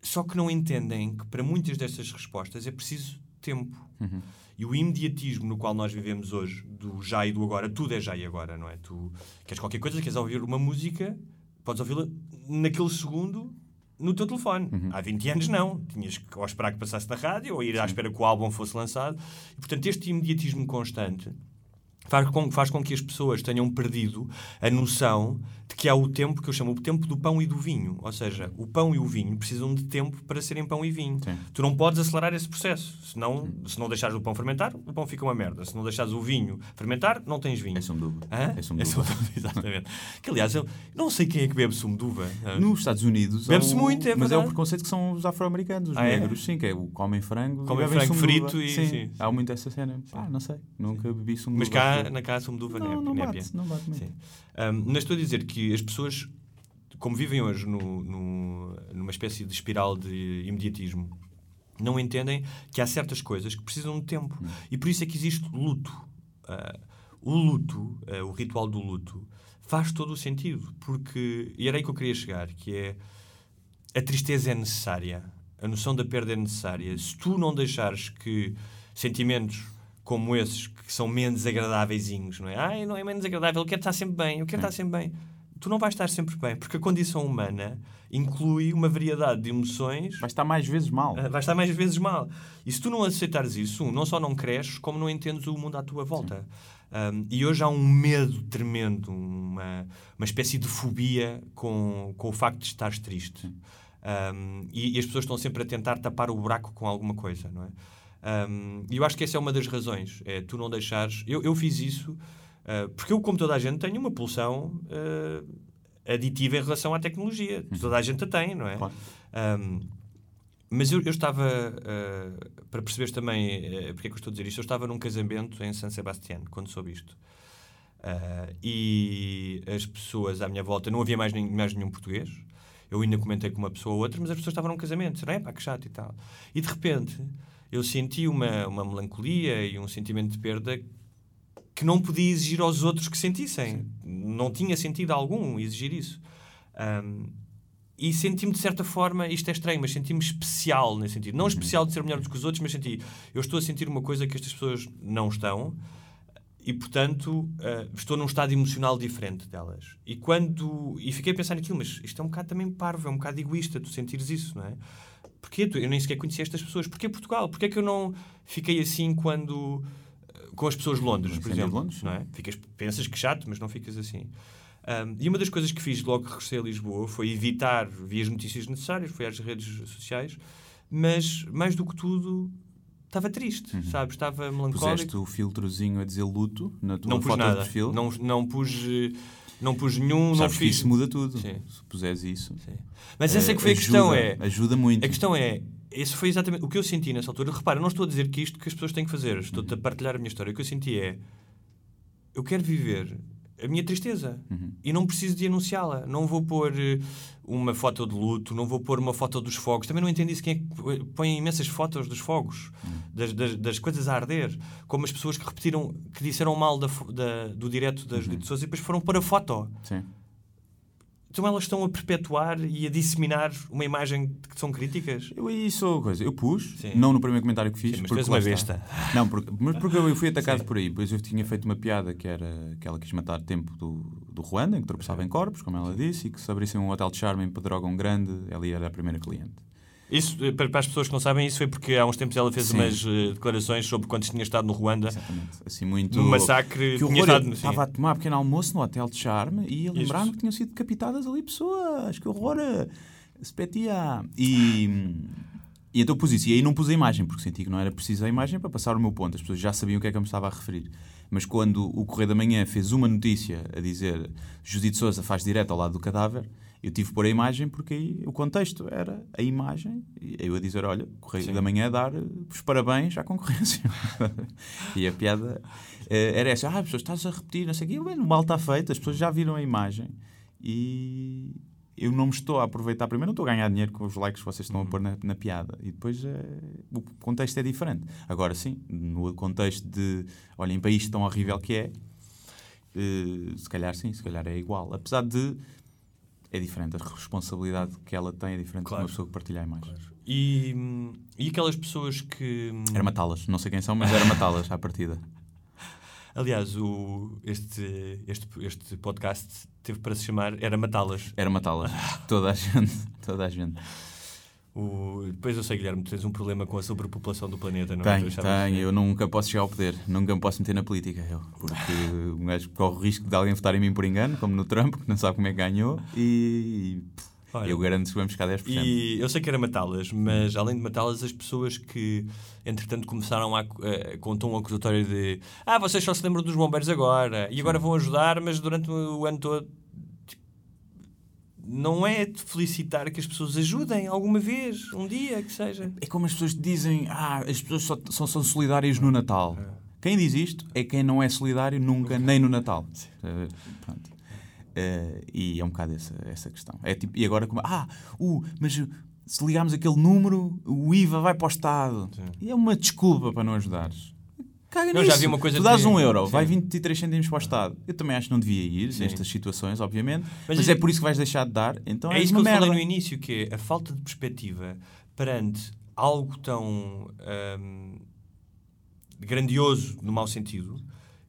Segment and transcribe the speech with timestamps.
[0.00, 3.76] só que não entendem que para muitas destas respostas é preciso tempo.
[4.00, 4.20] Uhum.
[4.56, 8.00] E o imediatismo no qual nós vivemos hoje, do já e do agora, tudo é
[8.00, 8.76] já e agora, não é?
[8.76, 9.12] Tu
[9.46, 11.18] queres qualquer coisa, queres ouvir uma música,
[11.64, 12.06] podes ouvi-la
[12.48, 13.52] naquele segundo
[13.98, 14.68] no teu telefone.
[14.72, 14.90] Uhum.
[14.92, 15.80] Há 20 anos não.
[15.86, 18.50] Tinhas que ou esperar que passasse na rádio ou ir à espera que o álbum
[18.50, 19.18] fosse lançado.
[19.52, 21.32] E, portanto, este imediatismo constante
[22.04, 24.28] faz com, faz com que as pessoas tenham perdido
[24.60, 27.46] a noção de que há o tempo que eu chamo o tempo do pão e
[27.46, 27.96] do vinho.
[28.02, 31.18] Ou seja, o pão e o vinho precisam de tempo para serem pão e vinho.
[31.24, 31.36] Sim.
[31.52, 32.98] Tu não podes acelerar esse processo.
[33.02, 35.64] Senão, se não deixares o pão fermentar, o pão fica uma merda.
[35.64, 37.78] Se não deixares o vinho fermentar, não tens vinho.
[37.78, 38.20] É sumo de uva.
[38.56, 39.06] É sumo de uva.
[39.36, 39.90] Exatamente.
[40.22, 42.28] que, aliás, eu não sei quem é que bebe sumo de uva.
[42.60, 43.46] Nos Estados Unidos...
[43.46, 46.18] Bebe-se muito, é Mas é o preconceito que são os afro-americanos, os ah, é?
[46.20, 46.40] negros.
[46.40, 46.44] É?
[46.44, 48.68] Sim, que é o comem frango comem frango frito e...
[48.68, 50.02] Sim, sim, há muito essa cena.
[50.12, 50.56] Ah, não sei.
[50.78, 51.74] Nunca bebi sumo de uva.
[51.74, 54.04] Mas cá, na casa sumo de uva não, não, bate, não bate muito.
[54.56, 56.28] Um, mas estou a dizer que as pessoas
[57.04, 61.18] como vivem hoje no, no, numa espécie de espiral de imediatismo,
[61.78, 64.38] não entendem que há certas coisas que precisam de tempo.
[64.42, 64.46] Hum.
[64.70, 65.92] E por isso é que existe luto.
[66.44, 66.80] Uh,
[67.20, 69.28] o luto, uh, o ritual do luto,
[69.66, 70.74] faz todo o sentido.
[70.80, 72.96] Porque, e era aí que eu queria chegar, que é
[73.94, 75.24] a tristeza é necessária.
[75.60, 76.96] A noção da perda é necessária.
[76.96, 78.54] Se tu não deixares que
[78.94, 79.62] sentimentos
[80.02, 82.08] como esses, que são menos agradáveis,
[82.40, 82.56] não é?
[82.56, 85.12] Ai, não é menos agradável, eu quero estar sempre bem, eu quero estar sempre bem
[85.60, 87.78] tu não vais estar sempre bem, porque a condição humana
[88.10, 90.18] inclui uma variedade de emoções.
[90.20, 91.14] Vai estar mais vezes mal.
[91.14, 92.28] Uh, vai estar mais vezes mal.
[92.64, 95.54] E se tu não aceitares isso, um, não só não cresces, como não entendes o
[95.54, 96.46] mundo à tua volta.
[96.92, 99.86] Um, e hoje há um medo tremendo, uma,
[100.16, 103.52] uma espécie de fobia com, com o facto de estares triste.
[104.32, 107.50] Um, e, e, as pessoas estão sempre a tentar tapar o buraco com alguma coisa,
[107.50, 107.68] não é?
[108.90, 110.22] E eu acho que essa é uma das razões.
[110.24, 111.24] É tu não deixares.
[111.26, 112.16] Eu, eu fiz isso
[112.64, 115.46] Uh, porque eu, como toda a gente, tenho uma pulsão uh,
[116.06, 117.64] aditiva em relação à tecnologia.
[117.70, 117.78] Uhum.
[117.78, 118.76] Toda a gente a tem, não é?
[118.76, 118.94] Claro.
[119.60, 119.80] Um,
[120.70, 124.32] mas eu, eu estava, uh, para perceberes também uh, porque é que eu estou a
[124.32, 127.16] dizer isto, eu estava num casamento em San Sebastián, quando soube isto.
[128.62, 132.28] E as pessoas à minha volta, não havia mais, nem, mais nenhum português.
[132.90, 135.32] Eu ainda comentei com uma pessoa ou outra, mas as pessoas estavam num casamento, não
[135.32, 135.40] é?
[135.40, 136.14] Pá, que chato e tal.
[136.54, 137.18] E de repente
[137.72, 140.78] eu senti uma, uma melancolia e um sentimento de perda
[141.74, 143.78] que não podia exigir aos outros que sentissem.
[143.78, 143.90] Sim.
[144.04, 146.20] Não tinha sentido algum exigir isso.
[147.04, 147.26] Um,
[147.96, 151.36] e senti-me de certa forma, isto é estranho, mas senti-me especial nesse sentido.
[151.36, 151.48] Não uhum.
[151.48, 153.00] especial de ser melhor do que os outros, mas senti,
[153.32, 155.76] eu estou a sentir uma coisa que estas pessoas não estão.
[156.66, 159.96] e portanto eh, estou num estado emocional diferente delas.
[160.06, 163.10] E quando e fiquei a pensar naquilo, mas isto é um bocado também parvo, é
[163.10, 164.76] um bocado egoísta tu sentires isso, não é?
[165.42, 165.66] Porquê?
[165.66, 166.86] Tu- Eu nem sequer conhecia estas pessoas.
[166.86, 167.48] Porquê Portugal?
[167.50, 169.84] Porquê é que eu não fiquei assim quando
[170.54, 171.78] com as pessoas de Londres, por Incêndio de exemplo?
[171.80, 172.26] Londres, não é?
[172.32, 174.26] Ficas, pensas que chato, mas não ficas assim.
[174.86, 178.20] Ahm, e uma das coisas que fiz logo que regressei a Lisboa foi evitar, vi
[178.22, 180.36] as notícias necessárias, fui às redes sociais,
[180.90, 182.50] mas mais do que tudo
[183.06, 184.14] estava triste, sabes?
[184.14, 184.80] Estava melancólico.
[184.80, 187.52] Puseste o filtrozinho a dizer luto na tua Não pus foto nada.
[187.52, 187.92] de perfil.
[187.92, 188.74] Não, não pus,
[189.60, 190.76] não pus nenhum, não Sabes que fiz.
[190.76, 191.38] isso muda tudo.
[191.38, 191.54] Sim.
[191.68, 192.54] Se puseres isso.
[192.64, 192.74] Sim.
[193.18, 194.36] Mas essa é eh, que foi a ajuda- questão, é.
[194.40, 195.04] Ajuda muito.
[195.04, 195.62] A questão é,
[195.94, 197.52] esse foi exatamente o que eu senti nessa altura.
[197.52, 199.76] Repara, não estou a dizer que isto que as pessoas têm que fazer, estou-te a
[199.76, 200.50] partilhar a minha história.
[200.50, 201.18] O que eu senti é,
[202.34, 203.18] eu quero viver
[203.62, 204.38] a minha tristeza
[204.82, 206.04] e não preciso de anunciá-la.
[206.06, 206.98] Não vou pôr eh,
[207.44, 209.86] uma foto de luto, não vou pôr uma foto dos fogos.
[209.86, 210.42] Também não entendi isso.
[210.42, 210.56] Quem é
[210.98, 212.72] que põe imensas fotos dos fogos,
[213.14, 216.88] das, das, das coisas a arder, como as pessoas que repetiram, que disseram mal da
[217.12, 219.68] da- do direto das Rede Sousa e depois foram pôr a foto.
[219.84, 220.02] Sim.
[221.34, 225.32] Então elas estão a perpetuar e a disseminar uma imagem de que são críticas?
[225.36, 226.22] Eu aí sou coisa.
[226.22, 226.92] Eu pus, Sim.
[226.94, 227.96] não no primeiro comentário que fiz.
[227.96, 228.74] Sim, mas porque fez uma está.
[228.74, 229.12] besta.
[229.12, 230.88] Não, porque, mas porque eu fui atacado por aí.
[230.88, 234.42] Depois eu tinha feito uma piada que era que ela quis matar tempo do, do
[234.42, 237.10] Ruanda, em que tropeçava em corpos, como ela disse, e que se abrissem um hotel
[237.10, 239.54] de charme em Pedrógão Grande, ela era a primeira cliente.
[240.10, 242.52] Isso, eh, para as pessoas que não sabem, isso foi porque há uns tempos ela
[242.52, 242.76] fez Sim.
[242.76, 245.08] umas eh, declarações sobre quando tinha estado no Ruanda.
[245.08, 245.50] Exatamente.
[245.64, 246.18] Assim, muito.
[246.18, 249.66] No massacre, Que tinha horror, estado estava a tomar pequeno almoço no hotel de charme
[249.66, 252.18] e lembrar-me que tinham sido decapitadas ali pessoas.
[252.18, 252.56] Que horror!
[253.42, 254.24] Spetia!
[254.36, 255.16] E.
[255.92, 256.48] E então pus isso.
[256.48, 258.68] E aí não pus a imagem, porque senti que não era preciso a imagem para
[258.68, 259.36] passar o meu ponto.
[259.36, 260.90] As pessoas já sabiam o que é que eu me estava a referir.
[261.30, 264.28] Mas quando o Correio da Manhã fez uma notícia a dizer
[264.62, 266.48] Judite Souza faz direto ao lado do cadáver,
[266.84, 270.54] eu tive que pôr a imagem porque aí o contexto era a imagem e eu
[270.54, 273.82] a dizer, olha, Correio da Manhã a dar eh, os parabéns à concorrência.
[274.94, 275.62] e a piada
[276.10, 276.68] eh, era essa.
[276.68, 278.00] Ah, as pessoas estás a repetir, não sei o quê.
[278.00, 280.10] Bem, o mal está feito, as pessoas já viram a imagem
[280.60, 281.56] e
[281.96, 283.08] eu não me estou a aproveitar.
[283.08, 285.16] Primeiro, não estou a ganhar dinheiro com os likes que vocês estão a pôr na,
[285.22, 285.78] na piada.
[285.80, 286.60] E depois eh,
[286.92, 288.06] o contexto é diferente.
[288.28, 290.26] Agora, sim, no contexto de
[290.58, 291.92] olhem para isto tão horrível que é,
[292.94, 294.92] eh, se calhar sim, se calhar é igual.
[294.92, 295.56] Apesar de.
[296.56, 299.02] É diferente, a responsabilidade que ela tem é diferente Claro.
[299.02, 299.94] de uma pessoa que partilha a imagem.
[300.26, 302.70] E, hum, e aquelas pessoas que.
[302.72, 305.18] hum, Era matá-las, não sei quem são, mas era matá-las à partida.
[306.34, 311.32] Aliás, o, este, este, este podcast teve para se chamar Era Matá-las.
[311.36, 311.90] Era matá-las.
[312.28, 312.92] Toda a gente.
[313.24, 313.80] Toda a gente.
[314.74, 318.04] O, depois eu sei, Guilherme, tu tens um problema com a sobrepopulação do planeta, não
[318.04, 318.18] é?
[318.18, 318.76] Tenho, tenho.
[318.76, 319.94] Eu nunca posso chegar ao poder.
[320.08, 321.40] Nunca me posso meter na política, eu.
[321.60, 321.92] Porque
[322.40, 324.96] um gajo corre o risco de alguém votar em mim por engano, como no Trump,
[324.96, 327.04] que não sabe como é que ganhou, e
[327.54, 328.64] Olha, eu garanto que vamos ficar 10%.
[328.66, 332.26] E eu sei que era matá-las, mas além de matá-las, as pessoas que,
[332.66, 336.56] entretanto, começaram a, a, com um tom acusatório de ah, vocês só se lembram dos
[336.56, 339.68] bombeiros agora e agora vão ajudar, mas durante o ano todo.
[341.66, 345.92] Não é de felicitar que as pessoas ajudem alguma vez, um dia que seja.
[346.00, 349.56] É como as pessoas dizem, ah, as pessoas só, só são solidárias no Natal.
[350.00, 352.86] Quem diz isto é quem não é solidário nunca, nem no Natal.
[353.22, 353.48] Eh,
[353.80, 354.10] pronto.
[354.76, 356.78] Eh, e é um bocado essa, essa questão.
[356.82, 357.88] É tipo, e agora como, ah,
[358.20, 358.74] uh, mas
[359.26, 362.10] se ligarmos aquele número, o IVA vai para o Estado.
[362.40, 364.14] E é uma desculpa para não ajudares.
[364.74, 365.12] Caga Não, nisso.
[365.14, 366.32] já vi uma coisa tu dás que- um euro, Sim.
[366.32, 367.76] vai 23 cêntimos para o Estado.
[367.86, 370.26] Eu também acho que não devia ir nestas situações, obviamente.
[370.48, 371.76] Mas Mas, é- é por isso que vais deixar de dar.
[371.86, 372.74] Então é és isso que eu falei merda.
[372.74, 374.76] no início, que é a falta de perspectiva
[375.14, 377.08] perante algo tão
[377.60, 377.98] hum,
[379.20, 380.76] grandioso, no mau sentido,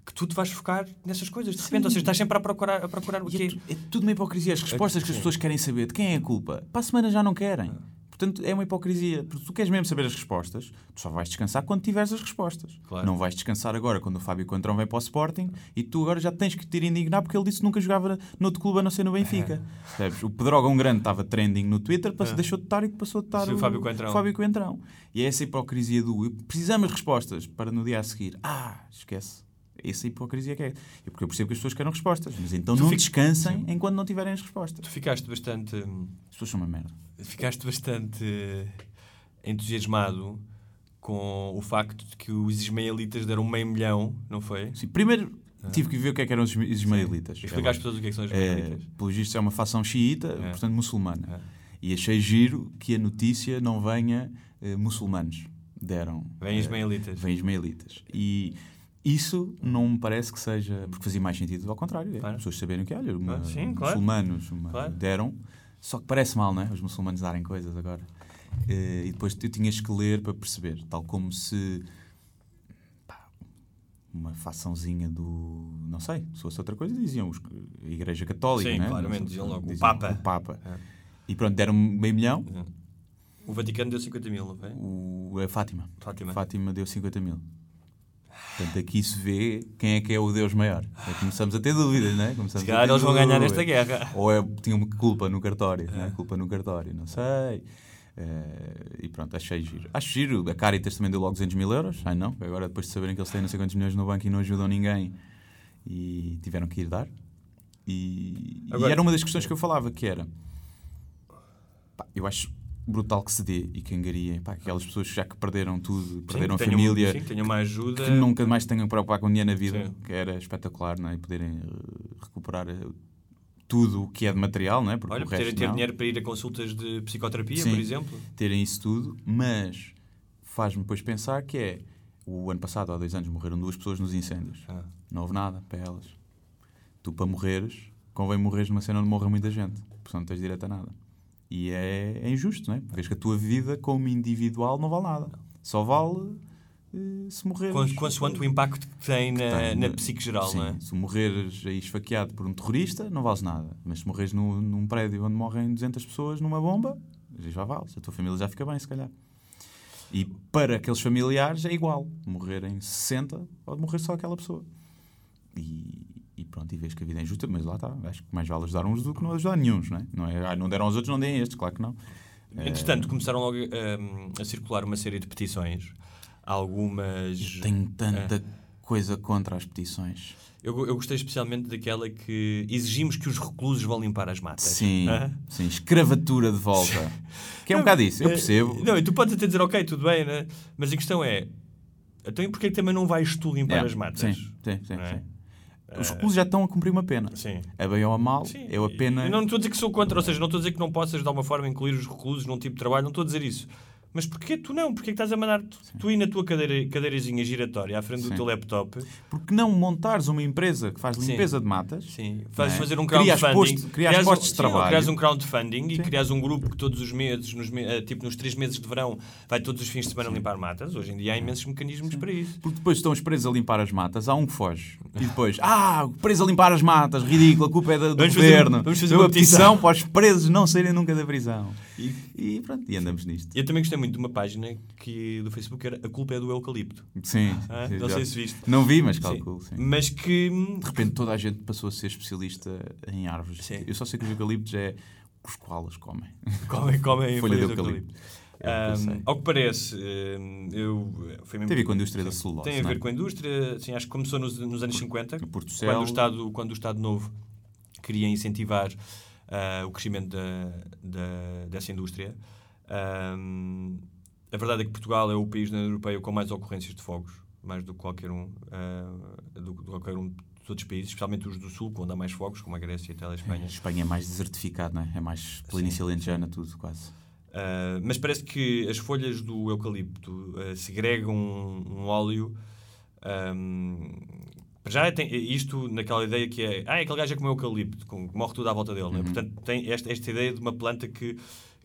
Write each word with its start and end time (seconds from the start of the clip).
que 0.05 0.13
tu 0.13 0.25
te 0.27 0.35
vais 0.35 0.49
focar 0.51 0.87
nessas 1.05 1.29
coisas. 1.29 1.55
De 1.55 1.61
repente, 1.61 1.85
ou 1.85 1.89
seja, 1.91 1.99
estás 2.01 2.17
sempre 2.17 2.37
a 2.37 2.41
procurar, 2.41 2.83
a 2.83 2.87
procurar 2.89 3.23
o 3.23 3.29
E 3.29 3.35
é, 3.35 3.37
quê? 3.37 3.47
tu- 3.49 3.59
é 3.69 3.75
tudo 3.89 4.03
uma 4.03 4.11
hipocrisia. 4.11 4.53
As 4.53 4.61
respostas 4.61 5.03
que 5.03 5.09
as 5.09 5.15
Sim. 5.15 5.19
pessoas 5.19 5.35
querem 5.37 5.57
saber 5.57 5.87
de 5.87 5.93
quem 5.93 6.13
é 6.13 6.15
a 6.15 6.21
culpa, 6.21 6.63
para 6.71 6.79
a 6.79 6.83
semana 6.83 7.09
já 7.09 7.21
não 7.23 7.33
querem. 7.33 7.71
Portanto, 8.17 8.41
é 8.45 8.53
uma 8.53 8.63
hipocrisia. 8.63 9.25
Porque 9.25 9.45
tu 9.45 9.51
queres 9.51 9.69
mesmo 9.69 9.83
saber 9.85 10.05
as 10.05 10.15
respostas, 10.15 10.71
tu 10.93 11.01
só 11.01 11.09
vais 11.09 11.27
descansar 11.27 11.63
quando 11.63 11.81
tiveres 11.81 12.13
as 12.13 12.21
respostas. 12.21 12.79
Claro. 12.87 13.05
Não 13.05 13.17
vais 13.17 13.33
descansar 13.35 13.75
agora 13.75 13.99
quando 13.99 14.15
o 14.15 14.19
Fábio 14.21 14.45
Contrão 14.45 14.75
vem 14.77 14.87
para 14.87 14.95
o 14.95 14.99
Sporting 14.99 15.49
e 15.75 15.83
tu 15.83 16.01
agora 16.03 16.19
já 16.21 16.31
tens 16.31 16.55
que 16.55 16.65
te 16.65 16.77
ir 16.77 16.83
indignar 16.83 17.21
porque 17.21 17.35
ele 17.35 17.43
disse 17.43 17.57
que 17.59 17.65
nunca 17.65 17.81
jogava 17.81 18.17
noutro 18.39 18.61
clube 18.61 18.79
a 18.79 18.83
não 18.83 18.89
ser 18.89 19.03
no 19.03 19.11
Benfica. 19.11 19.61
Percebes? 19.97 20.23
O 20.23 20.29
Pedrógão 20.29 20.77
Grande 20.77 20.99
estava 20.99 21.23
trending 21.25 21.65
no 21.65 21.77
Twitter, 21.79 22.13
passou, 22.13 22.35
deixou 22.35 22.57
de 22.57 22.63
estar 22.63 22.83
e 22.85 22.89
passou 22.89 23.21
de 23.21 23.27
estar 23.27 23.45
Sim, 23.45 23.53
o 23.53 23.57
Fábio 23.57 23.81
Coentrão. 23.81 24.13
Fábio 24.13 24.33
Coentrão. 24.33 24.79
E 25.13 25.21
é 25.21 25.25
essa 25.25 25.43
hipocrisia 25.43 26.01
do 26.01 26.31
precisamos 26.47 26.87
de 26.87 26.93
respostas 26.93 27.45
para 27.45 27.69
no 27.71 27.83
dia 27.83 27.99
a 27.99 28.03
seguir. 28.03 28.37
Ah, 28.41 28.85
esquece. 28.89 29.43
Essa 29.83 30.07
hipocrisia 30.07 30.55
que 30.55 30.63
é. 30.63 30.67
É 31.05 31.09
porque 31.09 31.25
eu 31.25 31.27
percebo 31.27 31.49
que 31.49 31.53
as 31.53 31.59
pessoas 31.59 31.73
querem 31.73 31.91
respostas, 31.91 32.33
mas 32.39 32.53
então 32.53 32.75
Tu 32.77 32.83
não 32.83 32.89
descansem 32.91 33.65
enquanto 33.67 33.93
não 33.95 34.05
tiverem 34.05 34.31
as 34.31 34.41
respostas. 34.41 34.79
Tu 34.79 34.89
ficaste 34.89 35.27
bastante. 35.27 35.75
hum, 35.75 36.07
As 36.29 36.35
pessoas 36.35 36.49
são 36.51 36.59
uma 36.61 36.67
merda. 36.67 36.89
Ficaste 37.17 37.65
bastante 37.65 38.23
entusiasmado 39.43 40.39
com 40.99 41.53
o 41.55 41.61
facto 41.61 42.03
de 42.05 42.17
que 42.17 42.31
os 42.31 42.61
ismaelitas 42.61 43.25
deram 43.25 43.43
meio 43.43 43.67
milhão, 43.67 44.15
não 44.29 44.41
foi? 44.41 44.71
Sim, 44.73 44.87
primeiro 44.87 45.31
tive 45.71 45.89
que 45.89 45.97
ver 45.97 46.09
o 46.09 46.13
que 46.13 46.21
é 46.21 46.25
que 46.25 46.33
eram 46.33 46.43
os 46.43 46.51
isma- 46.51 46.65
ismaelitas. 46.65 47.37
Explica 47.43 47.69
às 47.71 47.77
pessoas 47.77 47.97
o 47.97 48.01
que 48.01 48.07
é 48.07 48.09
que 48.09 48.15
são 48.15 48.25
os 48.25 48.31
ismaelitas. 48.31 48.81
É, 48.81 48.85
pelos 48.97 49.15
vistos 49.15 49.35
é 49.35 49.39
uma 49.39 49.51
facção 49.51 49.83
xiita, 49.83 50.27
É. 50.29 50.49
portanto 50.51 50.73
muçulmana. 50.73 51.27
É. 51.35 51.55
E 51.81 51.93
achei 51.93 52.19
giro 52.19 52.71
que 52.79 52.95
a 52.95 52.99
notícia 52.99 53.59
não 53.61 53.81
venha 53.81 54.31
eh, 54.61 54.75
muçulmanos. 54.75 55.45
Deram. 55.79 56.25
Vêm 56.41 56.55
eh, 56.57 56.59
ismaelitas. 56.59 57.19
Vêm 57.19 57.35
ismaelitas. 57.35 58.03
E 58.11 58.55
isso 59.03 59.55
não 59.61 59.87
me 59.89 59.99
parece 59.99 60.33
que 60.33 60.39
seja. 60.39 60.87
Porque 60.89 61.03
fazia 61.03 61.21
mais 61.21 61.37
sentido 61.37 61.69
ao 61.69 61.75
contrário. 61.75 62.15
É, 62.15 62.19
Claro. 62.19 62.35
As 62.35 62.41
pessoas 62.41 62.57
saberem 62.57 62.83
que, 62.85 62.93
olha, 62.93 63.15
uma, 63.15 63.35
Ah, 63.37 63.43
sim, 63.43 63.73
claro. 63.75 63.93
muçulmanos 63.99 64.49
uma- 64.51 64.69
Claro. 64.71 64.93
deram. 64.93 65.33
Só 65.85 65.99
que 65.99 66.05
parece 66.07 66.35
mal, 66.35 66.51
não 66.51 66.63
é? 66.63 66.65
Os 66.71 66.81
muçulmanos 66.81 67.21
darem 67.21 67.43
coisas 67.43 67.77
agora. 67.77 68.01
Eh, 68.67 69.03
e 69.05 69.11
depois 69.11 69.35
tu 69.35 69.47
tinhas 69.47 69.79
que 69.79 69.91
ler 69.91 70.19
para 70.19 70.33
perceber. 70.33 70.83
Tal 70.89 71.03
como 71.03 71.31
se. 71.31 71.85
pá, 73.07 73.29
uma 74.11 74.33
façãozinha 74.33 75.07
do. 75.07 75.69
Não 75.87 75.99
sei, 75.99 76.25
se 76.33 76.41
fosse 76.41 76.59
outra 76.59 76.75
coisa, 76.75 76.95
diziam 76.95 77.29
os- 77.29 77.39
a 77.83 77.87
Igreja 77.87 78.25
Católica, 78.25 78.71
Sim, 78.71 78.79
né? 78.79 78.87
claramente, 78.87 79.25
diziam 79.25 79.45
logo 79.45 79.67
o 79.67 79.69
diziam 79.69 79.87
Papa. 79.99 80.11
O 80.13 80.23
Papa. 80.23 80.59
É. 80.65 80.79
E 81.27 81.35
pronto, 81.35 81.53
deram 81.55 81.71
meio 81.73 82.15
milhão. 82.15 82.43
O 83.45 83.53
Vaticano 83.53 83.91
deu 83.91 83.99
50 83.99 84.27
mil, 84.27 84.43
não 84.43 84.57
foi? 84.57 84.71
O, 84.71 85.37
a 85.39 85.47
Fátima. 85.47 85.87
Fátima. 85.99 86.33
Fátima 86.33 86.73
deu 86.73 86.87
50 86.87 87.21
mil. 87.21 87.39
Portanto, 88.57 88.79
aqui 88.79 89.03
se 89.03 89.17
vê 89.19 89.67
quem 89.77 89.95
é 89.95 90.01
que 90.01 90.13
é 90.13 90.19
o 90.19 90.31
Deus 90.31 90.53
maior. 90.53 90.85
Aí 90.95 91.13
começamos 91.15 91.53
a 91.53 91.59
ter 91.59 91.73
dúvidas? 91.73 92.11
Começamos 92.35 92.51
Se 92.53 92.65
calhar 92.65 92.83
a 92.83 92.85
ter 92.85 92.91
eles 92.93 93.01
vão 93.03 93.13
ganhar 93.13 93.41
esta 93.41 93.63
guerra. 93.63 94.09
Ou 94.15 94.31
é, 94.31 94.41
tinham 94.61 94.79
culpa 94.91 95.27
no 95.29 95.41
cartório, 95.41 95.91
né? 95.91 96.13
Culpa 96.15 96.37
no 96.37 96.47
cartório, 96.47 96.93
não 96.93 97.05
sei. 97.05 97.63
Eh, 98.17 98.99
e 99.03 99.09
pronto, 99.09 99.35
achei 99.35 99.61
giro. 99.61 99.89
Acho 99.93 100.07
giro. 100.07 100.49
A 100.49 100.55
Caritas 100.55 100.95
também 100.95 101.11
deu 101.11 101.19
logo 101.19 101.33
200 101.33 101.53
mil 101.55 101.71
euros. 101.73 102.01
Ai 102.05 102.15
não, 102.15 102.35
agora 102.39 102.67
depois 102.69 102.87
de 102.87 102.93
saberem 102.93 103.13
que 103.13 103.19
eles 103.19 103.29
têm 103.29 103.41
não 103.41 103.49
sei 103.49 103.59
quantos 103.59 103.75
milhões 103.75 103.93
no 103.93 104.05
banco 104.05 104.25
e 104.25 104.29
não 104.29 104.39
ajudam 104.39 104.67
ninguém 104.67 105.13
e 105.85 106.39
tiveram 106.41 106.67
que 106.67 106.81
ir 106.81 106.87
dar. 106.87 107.07
E, 107.85 108.63
e 108.67 108.73
Agora- 108.73 108.91
era 108.93 109.01
uma 109.01 109.11
das 109.11 109.21
questões 109.23 109.45
que 109.45 109.51
eu 109.51 109.57
falava, 109.57 109.91
que 109.91 110.07
era 110.07 110.25
pá, 111.95 112.05
eu 112.15 112.25
acho 112.25 112.49
brutal 112.87 113.23
que 113.23 113.31
se 113.31 113.43
dê 113.43 113.69
e 113.73 113.81
que 113.81 113.95
angaria 113.95 114.39
pá, 114.41 114.53
aquelas 114.53 114.85
pessoas 114.85 115.07
já 115.07 115.25
que 115.25 115.35
perderam 115.35 115.79
tudo, 115.79 116.21
perderam 116.23 116.55
a 116.55 116.57
tenham- 116.57 116.71
família, 116.73 117.11
sim, 117.13 117.21
tenham 117.21 117.45
uma 117.45 117.55
ajuda. 117.55 118.03
que 118.05 118.11
nunca 118.11 118.45
mais 118.45 118.65
tenham 118.65 118.83
que 118.85 118.89
preocupar 118.89 119.19
com 119.19 119.27
dinheiro 119.27 119.49
na 119.49 119.55
vida, 119.55 119.85
Sim. 119.87 119.93
que 120.03 120.13
era 120.13 120.37
espetacular, 120.37 120.99
não 120.99 121.09
é? 121.09 121.15
E 121.15 121.17
poderem 121.17 121.57
eh, 121.63 122.15
recuperar 122.21 122.69
eh, 122.69 122.77
tudo 123.67 124.03
o 124.03 124.07
que 124.09 124.27
é 124.27 124.31
de 124.31 124.37
material, 124.37 124.83
não 124.83 124.91
é? 124.91 124.97
Porque 124.97 125.13
Olha, 125.15 125.25
poderem 125.25 125.55
ter 125.55 125.65
não. 125.65 125.73
dinheiro 125.73 125.93
para 125.95 126.05
ir 126.05 126.17
a 126.17 126.21
consultas 126.21 126.75
de 126.75 127.01
psicoterapia, 127.01 127.57
Sim, 127.63 127.71
por 127.71 127.79
exemplo. 127.79 128.19
Terem 128.35 128.61
isso 128.61 128.79
tudo, 128.81 129.17
mas 129.25 129.93
faz-me 130.43 130.83
depois 130.83 131.01
pensar 131.01 131.41
que 131.41 131.57
é 131.57 131.79
o 132.25 132.51
ano 132.51 132.59
passado, 132.59 132.91
há 132.91 132.97
dois 132.97 133.13
anos, 133.15 133.27
morreram 133.29 133.59
duas 133.59 133.75
pessoas 133.75 133.99
nos 133.99 134.13
incêndios. 134.13 134.63
Ah. 134.67 134.83
Não 135.11 135.23
houve 135.23 135.33
nada 135.33 135.63
para 135.67 135.79
elas. 135.79 136.05
Tu, 137.01 137.11
para 137.11 137.25
morreres, 137.25 137.91
convém 138.13 138.37
morreres 138.37 138.69
numa 138.69 138.81
cena 138.81 138.99
onde 138.99 139.07
morra 139.09 139.29
muita 139.29 139.49
gente, 139.51 139.81
porque 140.03 140.15
não 140.17 140.23
tens 140.25 140.39
direito 140.39 140.63
a 140.65 140.67
nada. 140.67 140.91
E 141.57 141.69
é, 141.71 142.19
é 142.23 142.29
injusto, 142.29 142.69
não 142.69 142.77
é? 142.77 142.81
Vês 142.93 143.07
que 143.07 143.13
a 143.13 143.17
tua 143.17 143.37
vida, 143.37 143.77
como 143.77 144.07
individual, 144.09 144.77
não 144.77 144.89
vale 144.89 145.03
nada. 145.03 145.27
Só 145.63 145.83
vale 145.83 146.35
eh, 146.93 147.27
se 147.29 147.47
morreres. 147.47 147.73
Cons- 147.73 147.93
Consoante 147.93 148.39
o 148.39 148.43
impacto 148.43 148.85
que 148.87 148.97
tem 149.05 149.31
na, 149.31 149.37
tem, 149.37 149.75
na 149.75 149.87
né? 149.87 149.89
psique 149.89 150.21
geral, 150.23 150.47
Sim, 150.49 150.57
não 150.57 150.65
é? 150.67 150.79
Se 150.81 150.93
morreres 150.93 151.63
aí 151.65 151.77
esfaqueado 151.79 152.33
por 152.33 152.45
um 152.45 152.53
terrorista, 152.53 153.09
não 153.09 153.23
vales 153.23 153.41
nada. 153.41 153.69
Mas 153.85 153.99
se 153.99 154.07
morreres 154.07 154.33
num, 154.33 154.59
num 154.59 154.85
prédio 154.85 155.23
onde 155.23 155.33
morrem 155.35 155.73
200 155.73 156.05
pessoas 156.05 156.41
numa 156.41 156.59
bomba, 156.59 156.97
já 157.49 157.63
vales. 157.63 157.97
A 157.97 158.01
tua 158.01 158.13
família 158.13 158.37
já 158.37 158.49
fica 158.49 158.65
bem, 158.65 158.77
se 158.77 158.87
calhar. 158.87 159.09
E 160.11 160.25
para 160.51 160.75
aqueles 160.75 160.99
familiares 160.99 161.63
é 161.65 161.71
igual. 161.71 162.05
Morrerem 162.27 162.79
60 162.81 163.41
pode 163.65 163.79
morrer 163.79 163.99
só 163.99 164.13
aquela 164.13 164.35
pessoa. 164.35 164.63
E, 165.57 166.05
e 166.37 166.43
pronto, 166.45 166.73
e 166.73 166.77
vês 166.77 166.93
que 166.93 167.03
a 167.03 167.05
vida 167.05 167.19
é 167.19 167.23
injusta, 167.23 167.47
mas 167.47 167.63
lá 167.63 167.75
está. 167.75 167.95
Acho 168.03 168.21
que 168.23 168.29
mais 168.33 168.47
vale 168.47 168.63
ajudar 168.65 168.85
uns 168.85 169.03
do 169.03 169.13
que 169.13 169.23
não 169.23 169.31
ajudar 169.33 169.55
nenhum, 169.57 169.81
não 169.89 169.97
é? 169.97 170.05
Não, 170.13 170.27
é, 170.27 170.45
ah, 170.47 170.55
não 170.55 170.67
deram 170.69 170.85
aos 170.85 170.95
outros, 170.95 171.09
não 171.11 171.19
deem 171.19 171.39
a 171.39 171.43
estes, 171.43 171.55
claro 171.57 171.75
que 171.75 171.81
não. 171.81 171.95
Eh, 172.57 172.69
Entretanto, 172.69 173.07
começaram 173.07 173.39
logo 173.39 173.57
hum, 173.57 174.31
a 174.39 174.45
circular 174.45 174.83
uma 174.83 174.95
série 174.97 175.19
de 175.19 175.27
petições. 175.27 175.91
Algumas. 176.43 177.59
Tenho 177.61 177.89
tanta 177.89 178.35
É. 178.35 178.41
coisa 178.81 179.17
contra 179.17 179.55
as 179.55 179.65
petições. 179.65 180.35
Eu, 180.63 180.87
eu 180.87 180.95
gostei 180.95 181.15
especialmente 181.15 181.67
daquela 181.69 182.09
que 182.09 182.65
exigimos 182.69 183.15
que 183.17 183.29
os 183.29 183.37
reclusos 183.37 183.83
vão 183.83 183.99
limpar 183.99 184.29
as 184.29 184.39
matas. 184.39 184.63
Sim, 184.65 185.07
Hã? 185.07 185.31
sim, 185.47 185.67
escravatura 185.67 186.51
de 186.51 186.57
volta. 186.57 187.11
Que 187.65 187.73
é 187.73 187.75
um 187.75 187.79
bocado 187.81 188.01
isso, 188.01 188.23
eu 188.23 188.27
É, 188.29 188.31
percebo. 188.31 188.83
Não, 188.83 188.97
e 188.97 189.03
tu 189.03 189.13
podes 189.13 189.33
até 189.35 189.45
dizer, 189.45 189.61
ok, 189.61 189.83
tudo 189.83 190.03
bem, 190.05 190.25
né? 190.25 190.47
mas 190.75 190.91
a 190.91 190.95
questão 190.95 191.23
é: 191.23 191.47
então 192.27 192.43
e 192.43 192.47
porquê 192.49 192.71
também 192.71 192.93
não 192.95 193.05
vais 193.05 193.35
tu 193.37 193.53
limpar 193.53 193.77
É, 193.83 193.85
as 193.85 193.93
matas? 193.93 194.21
Sim, 194.21 194.33
sim, 194.33 194.93
é? 194.93 195.05
sim. 195.15 195.21
Os 195.99 196.09
reclusos 196.09 196.35
já 196.35 196.43
estão 196.43 196.63
a 196.63 196.67
cumprir 196.67 196.91
uma 196.91 197.03
pena. 197.03 197.29
Sim. 197.35 197.61
A 197.77 197.87
bem 197.87 198.03
ou 198.05 198.13
a 198.13 198.17
mal, 198.17 198.45
Sim. 198.45 198.67
eu 198.69 198.85
a 198.85 198.89
pena. 198.89 199.25
Eu 199.25 199.29
não 199.29 199.43
estou 199.43 199.57
a 199.57 199.59
dizer 199.59 199.69
que 199.69 199.77
sou 199.77 199.91
contra, 199.91 200.17
ou 200.17 200.23
seja, 200.23 200.39
não 200.39 200.47
estou 200.47 200.57
a 200.57 200.61
dizer 200.61 200.71
que 200.71 200.79
não 200.79 200.91
possas 200.91 201.21
de 201.21 201.27
alguma 201.27 201.43
forma 201.43 201.67
incluir 201.67 201.93
os 201.93 202.07
reclusos 202.07 202.45
num 202.45 202.57
tipo 202.57 202.75
de 202.75 202.79
trabalho, 202.79 203.03
não 203.03 203.09
estou 203.09 203.21
a 203.21 203.25
dizer 203.25 203.41
isso. 203.41 203.67
Mas 204.15 204.25
porquê 204.25 204.55
tu 204.57 204.73
não? 204.73 204.93
Porquê 204.93 205.07
que 205.11 205.11
estás 205.11 205.31
a 205.33 205.37
mandar 205.37 205.61
tu, 205.61 205.77
tu 205.99 206.09
ir 206.09 206.15
na 206.15 206.25
tua 206.25 206.43
cadeira, 206.45 206.87
cadeirazinha 206.89 207.43
giratória 207.43 207.99
à 207.99 208.01
frente 208.01 208.21
do 208.23 208.29
Sim. 208.29 208.35
teu 208.35 208.45
laptop? 208.45 208.97
Porque 209.29 209.53
não 209.53 209.69
montares 209.71 210.29
uma 210.29 210.41
empresa 210.41 210.89
que 210.91 210.99
faz 211.01 211.17
Sim. 211.17 211.31
limpeza 211.31 211.59
de 211.59 211.65
matas? 211.65 212.05
Sim, 212.05 212.37
não 212.45 212.51
fazes 212.53 212.75
é? 212.75 212.79
fazer 212.79 212.97
um 212.97 213.05
Crias 213.05 213.39
crowdfunding. 213.41 213.53
posto- 213.75 213.89
crias 213.89 214.11
crias 214.13 214.25
postos 214.25 214.47
um, 214.47 214.51
de 214.51 214.57
trabalho. 214.57 214.83
Sim, 214.83 214.87
crias 214.89 215.07
um 215.09 215.15
crowdfunding 215.15 215.87
e 215.89 215.99
crias 215.99 216.31
um 216.31 216.39
grupo 216.39 216.69
que 216.69 216.77
todos 216.77 217.01
os 217.01 217.11
meses, 217.11 217.53
nos, 217.53 217.69
eh, 217.75 218.01
tipo 218.01 218.23
nos 218.23 218.37
três 218.37 218.55
meses 218.55 218.79
de 218.79 218.87
verão, 218.87 219.19
vai 219.49 219.59
todos 219.59 219.81
os 219.81 219.89
fins 219.89 220.05
de 220.05 220.11
semana 220.11 220.29
limpar 220.29 220.57
matas. 220.57 220.95
Hoje 220.95 221.11
em 221.11 221.17
dia 221.17 221.33
há 221.33 221.37
imensos 221.37 221.65
mecanismos 221.65 222.15
para 222.15 222.31
isso. 222.31 222.57
Porque 222.61 222.77
depois 222.77 222.97
estão 222.97 223.11
os 223.11 223.19
presos 223.19 223.45
a 223.45 223.51
limpar 223.51 223.81
as 223.81 223.91
matas, 223.91 224.29
há 224.29 224.33
um 224.33 224.45
que 224.45 224.53
foge. 224.53 224.97
E 225.19 225.25
depois, 225.25 225.57
ah, 225.61 226.07
preso 226.21 226.43
a 226.43 226.47
limpar 226.47 226.71
as 226.71 226.81
matas, 226.81 227.21
ridículo, 227.23 227.67
a 227.67 227.71
culpa 227.71 227.93
é 227.93 227.97
do, 227.97 228.09
do 228.09 228.15
Vamos 228.15 228.33
fazer- 228.33 228.47
governo. 228.49 228.81
vamos 228.83 228.99
fazer 228.99 229.15
uma 229.15 229.27
petição. 229.29 229.77
para 229.77 229.91
os 229.91 230.03
presos 230.03 230.49
não 230.49 230.65
saírem 230.65 230.93
nunca 230.93 231.13
da 231.13 231.25
prisão. 231.25 231.73
E, 231.97 232.61
pronto, 232.61 232.83
e 232.91 232.97
andamos 232.97 233.25
nisto. 233.25 233.55
Eu 233.55 233.63
também 233.65 233.81
gostei 233.81 233.97
muito 233.97 234.13
de 234.13 234.17
uma 234.19 234.29
página 234.29 234.67
que, 234.97 235.41
do 235.43 235.49
Facebook 235.51 235.79
que 235.81 235.87
era 235.87 236.05
A 236.05 236.09
Culpa 236.09 236.33
é 236.35 236.39
do 236.39 236.49
Eucalipto. 236.51 237.05
Sim, 237.23 237.51
Ah, 237.69 237.87
sim, 237.87 237.97
não 237.97 238.09
sei 238.09 238.25
se 238.25 238.35
viste. 238.35 238.57
Não 238.67 238.83
vi, 238.85 239.01
mas 239.01 239.15
Sim. 239.17 239.21
calculo, 239.21 239.61
sim. 239.61 239.75
Mas 239.77 240.09
que. 240.09 240.49
hum, 240.51 240.79
De 240.79 240.85
repente 240.85 241.11
toda 241.11 241.31
a 241.31 241.37
gente 241.37 241.59
passou 241.59 241.87
a 241.87 241.91
ser 241.91 242.07
especialista 242.07 242.69
em 243.11 243.27
árvores. 243.27 243.63
Sim. 243.65 243.83
Eu 243.87 243.95
só 243.95 244.03
sei 244.05 244.19
que 244.19 244.25
os 244.25 244.31
eucaliptos 244.31 244.73
é 244.73 244.95
os 245.47 245.55
koalas 245.55 245.95
comem. 245.97 246.29
Comem, 246.67 246.99
comem 247.01 247.37
Folha 247.39 247.55
de 247.55 247.61
folhas 247.61 247.67
de 247.67 247.79
eucalipto. 247.79 248.13
É 248.59 248.95
sei. 248.95 249.21
ao 249.25 249.35
que 249.37 249.43
parece, 249.43 249.95
ahm, 249.95 250.69
eu, 250.71 251.11
foi 251.43 251.59
mesmo- 251.59 251.67
Tem 251.69 251.75
a 251.75 251.79
ver 251.79 251.83
com 251.83 251.91
a 251.91 251.95
indústria 251.95 252.23
da 252.23 252.31
celulose, 252.31 252.69
Tem 252.69 252.79
a 252.79 252.83
ver 252.83 252.95
é? 252.95 252.99
com 252.99 253.07
a 253.07 253.11
indústria, 253.11 253.79
sim, 253.79 253.91
acho 253.93 254.05
que 254.05 254.11
começou 254.11 254.39
nos, 254.39 254.57
nos 254.57 254.81
anos 254.81 254.97
50, 254.97 255.39
Portocelo. 255.47 255.91
quando 255.91 256.01
o, 256.01 256.05
Estado, 256.05 256.51
quando 256.51 256.69
o 256.71 256.73
Estado 256.73 256.99
Novo 256.99 257.31
queria 258.01 258.27
incentivar 258.29 258.89
ah, 259.47 259.85
o 259.85 259.91
crescimento 259.91 260.29
da, 260.29 260.71
da- 261.03 261.65
dessa 261.69 261.91
indústria. 261.91 262.35
Ahm, 262.89 263.97
a 264.51 264.57
verdade 264.57 264.81
é 264.83 264.85
que 264.85 264.91
Portugal 264.91 265.29
é 265.31 265.35
o 265.35 265.45
país 265.47 265.69
na 265.71 265.77
União 265.77 265.89
Europeia 265.91 266.19
com 266.21 266.31
mais 266.31 266.51
ocorrências 266.51 266.93
de 266.95 267.01
fogos, 267.01 267.33
mais 267.63 267.83
do 267.83 267.93
que 267.93 267.99
qualquer 267.99 268.31
um, 268.31 268.51
ah, 268.71 269.59
do 269.59 269.75
que 269.75 269.83
qualquer 269.83 270.15
um 270.17 270.29
dos 270.29 270.69
outros 270.69 270.87
países, 270.87 271.07
especialmente 271.09 271.47
os 271.47 271.57
do 271.59 271.69
Sul, 271.69 271.93
onde 271.97 272.11
há 272.11 272.15
mais 272.15 272.31
fogos, 272.31 272.61
como 272.61 272.75
a 272.75 272.79
Grécia, 272.79 273.11
a 273.11 273.15
Itália, 273.15 273.33
a 273.33 273.35
A 273.35 273.39
Espanha. 273.41 273.65
Espanha 273.65 274.01
é 274.01 274.05
mais 274.05 274.27
desertificado, 274.27 274.95
não 274.95 275.01
é? 275.03 275.11
É 275.15 275.19
mais 275.19 275.61
planície 275.69 276.01
alentejana, 276.01 276.47
tudo 276.47 276.75
quase. 276.77 277.09
Uh, 277.49 278.01
mas 278.03 278.17
parece 278.17 278.43
que 278.43 278.87
as 278.89 278.97
folhas 278.97 279.41
do 279.41 279.69
eucalipto 279.69 280.31
uh, 280.57 280.75
segregam 280.75 281.33
um, 281.35 281.99
um 282.01 282.05
óleo. 282.07 282.55
um, 283.23 284.09
para 284.54 284.54
já 284.87 285.11
tem 285.11 285.27
isto 285.53 285.87
naquela 285.87 286.23
ideia 286.23 286.47
que 286.47 286.61
é 286.63 286.83
ah, 286.87 286.99
aquele 287.01 287.17
gajo 287.17 287.33
é 287.33 287.35
como 287.37 287.49
eucalipto, 287.49 288.05
com- 288.05 288.29
morre 288.33 288.53
tudo 288.53 288.69
à 288.69 288.73
volta 288.73 288.93
dele. 288.93 289.09
não 289.11 289.19
é? 289.19 289.23
Portanto, 289.23 289.51
tem 289.63 289.89
esta, 289.91 290.11
esta 290.11 290.29
ideia 290.31 290.53
de 290.53 290.59
uma 290.61 290.73
planta 290.73 291.07
que, 291.07 291.37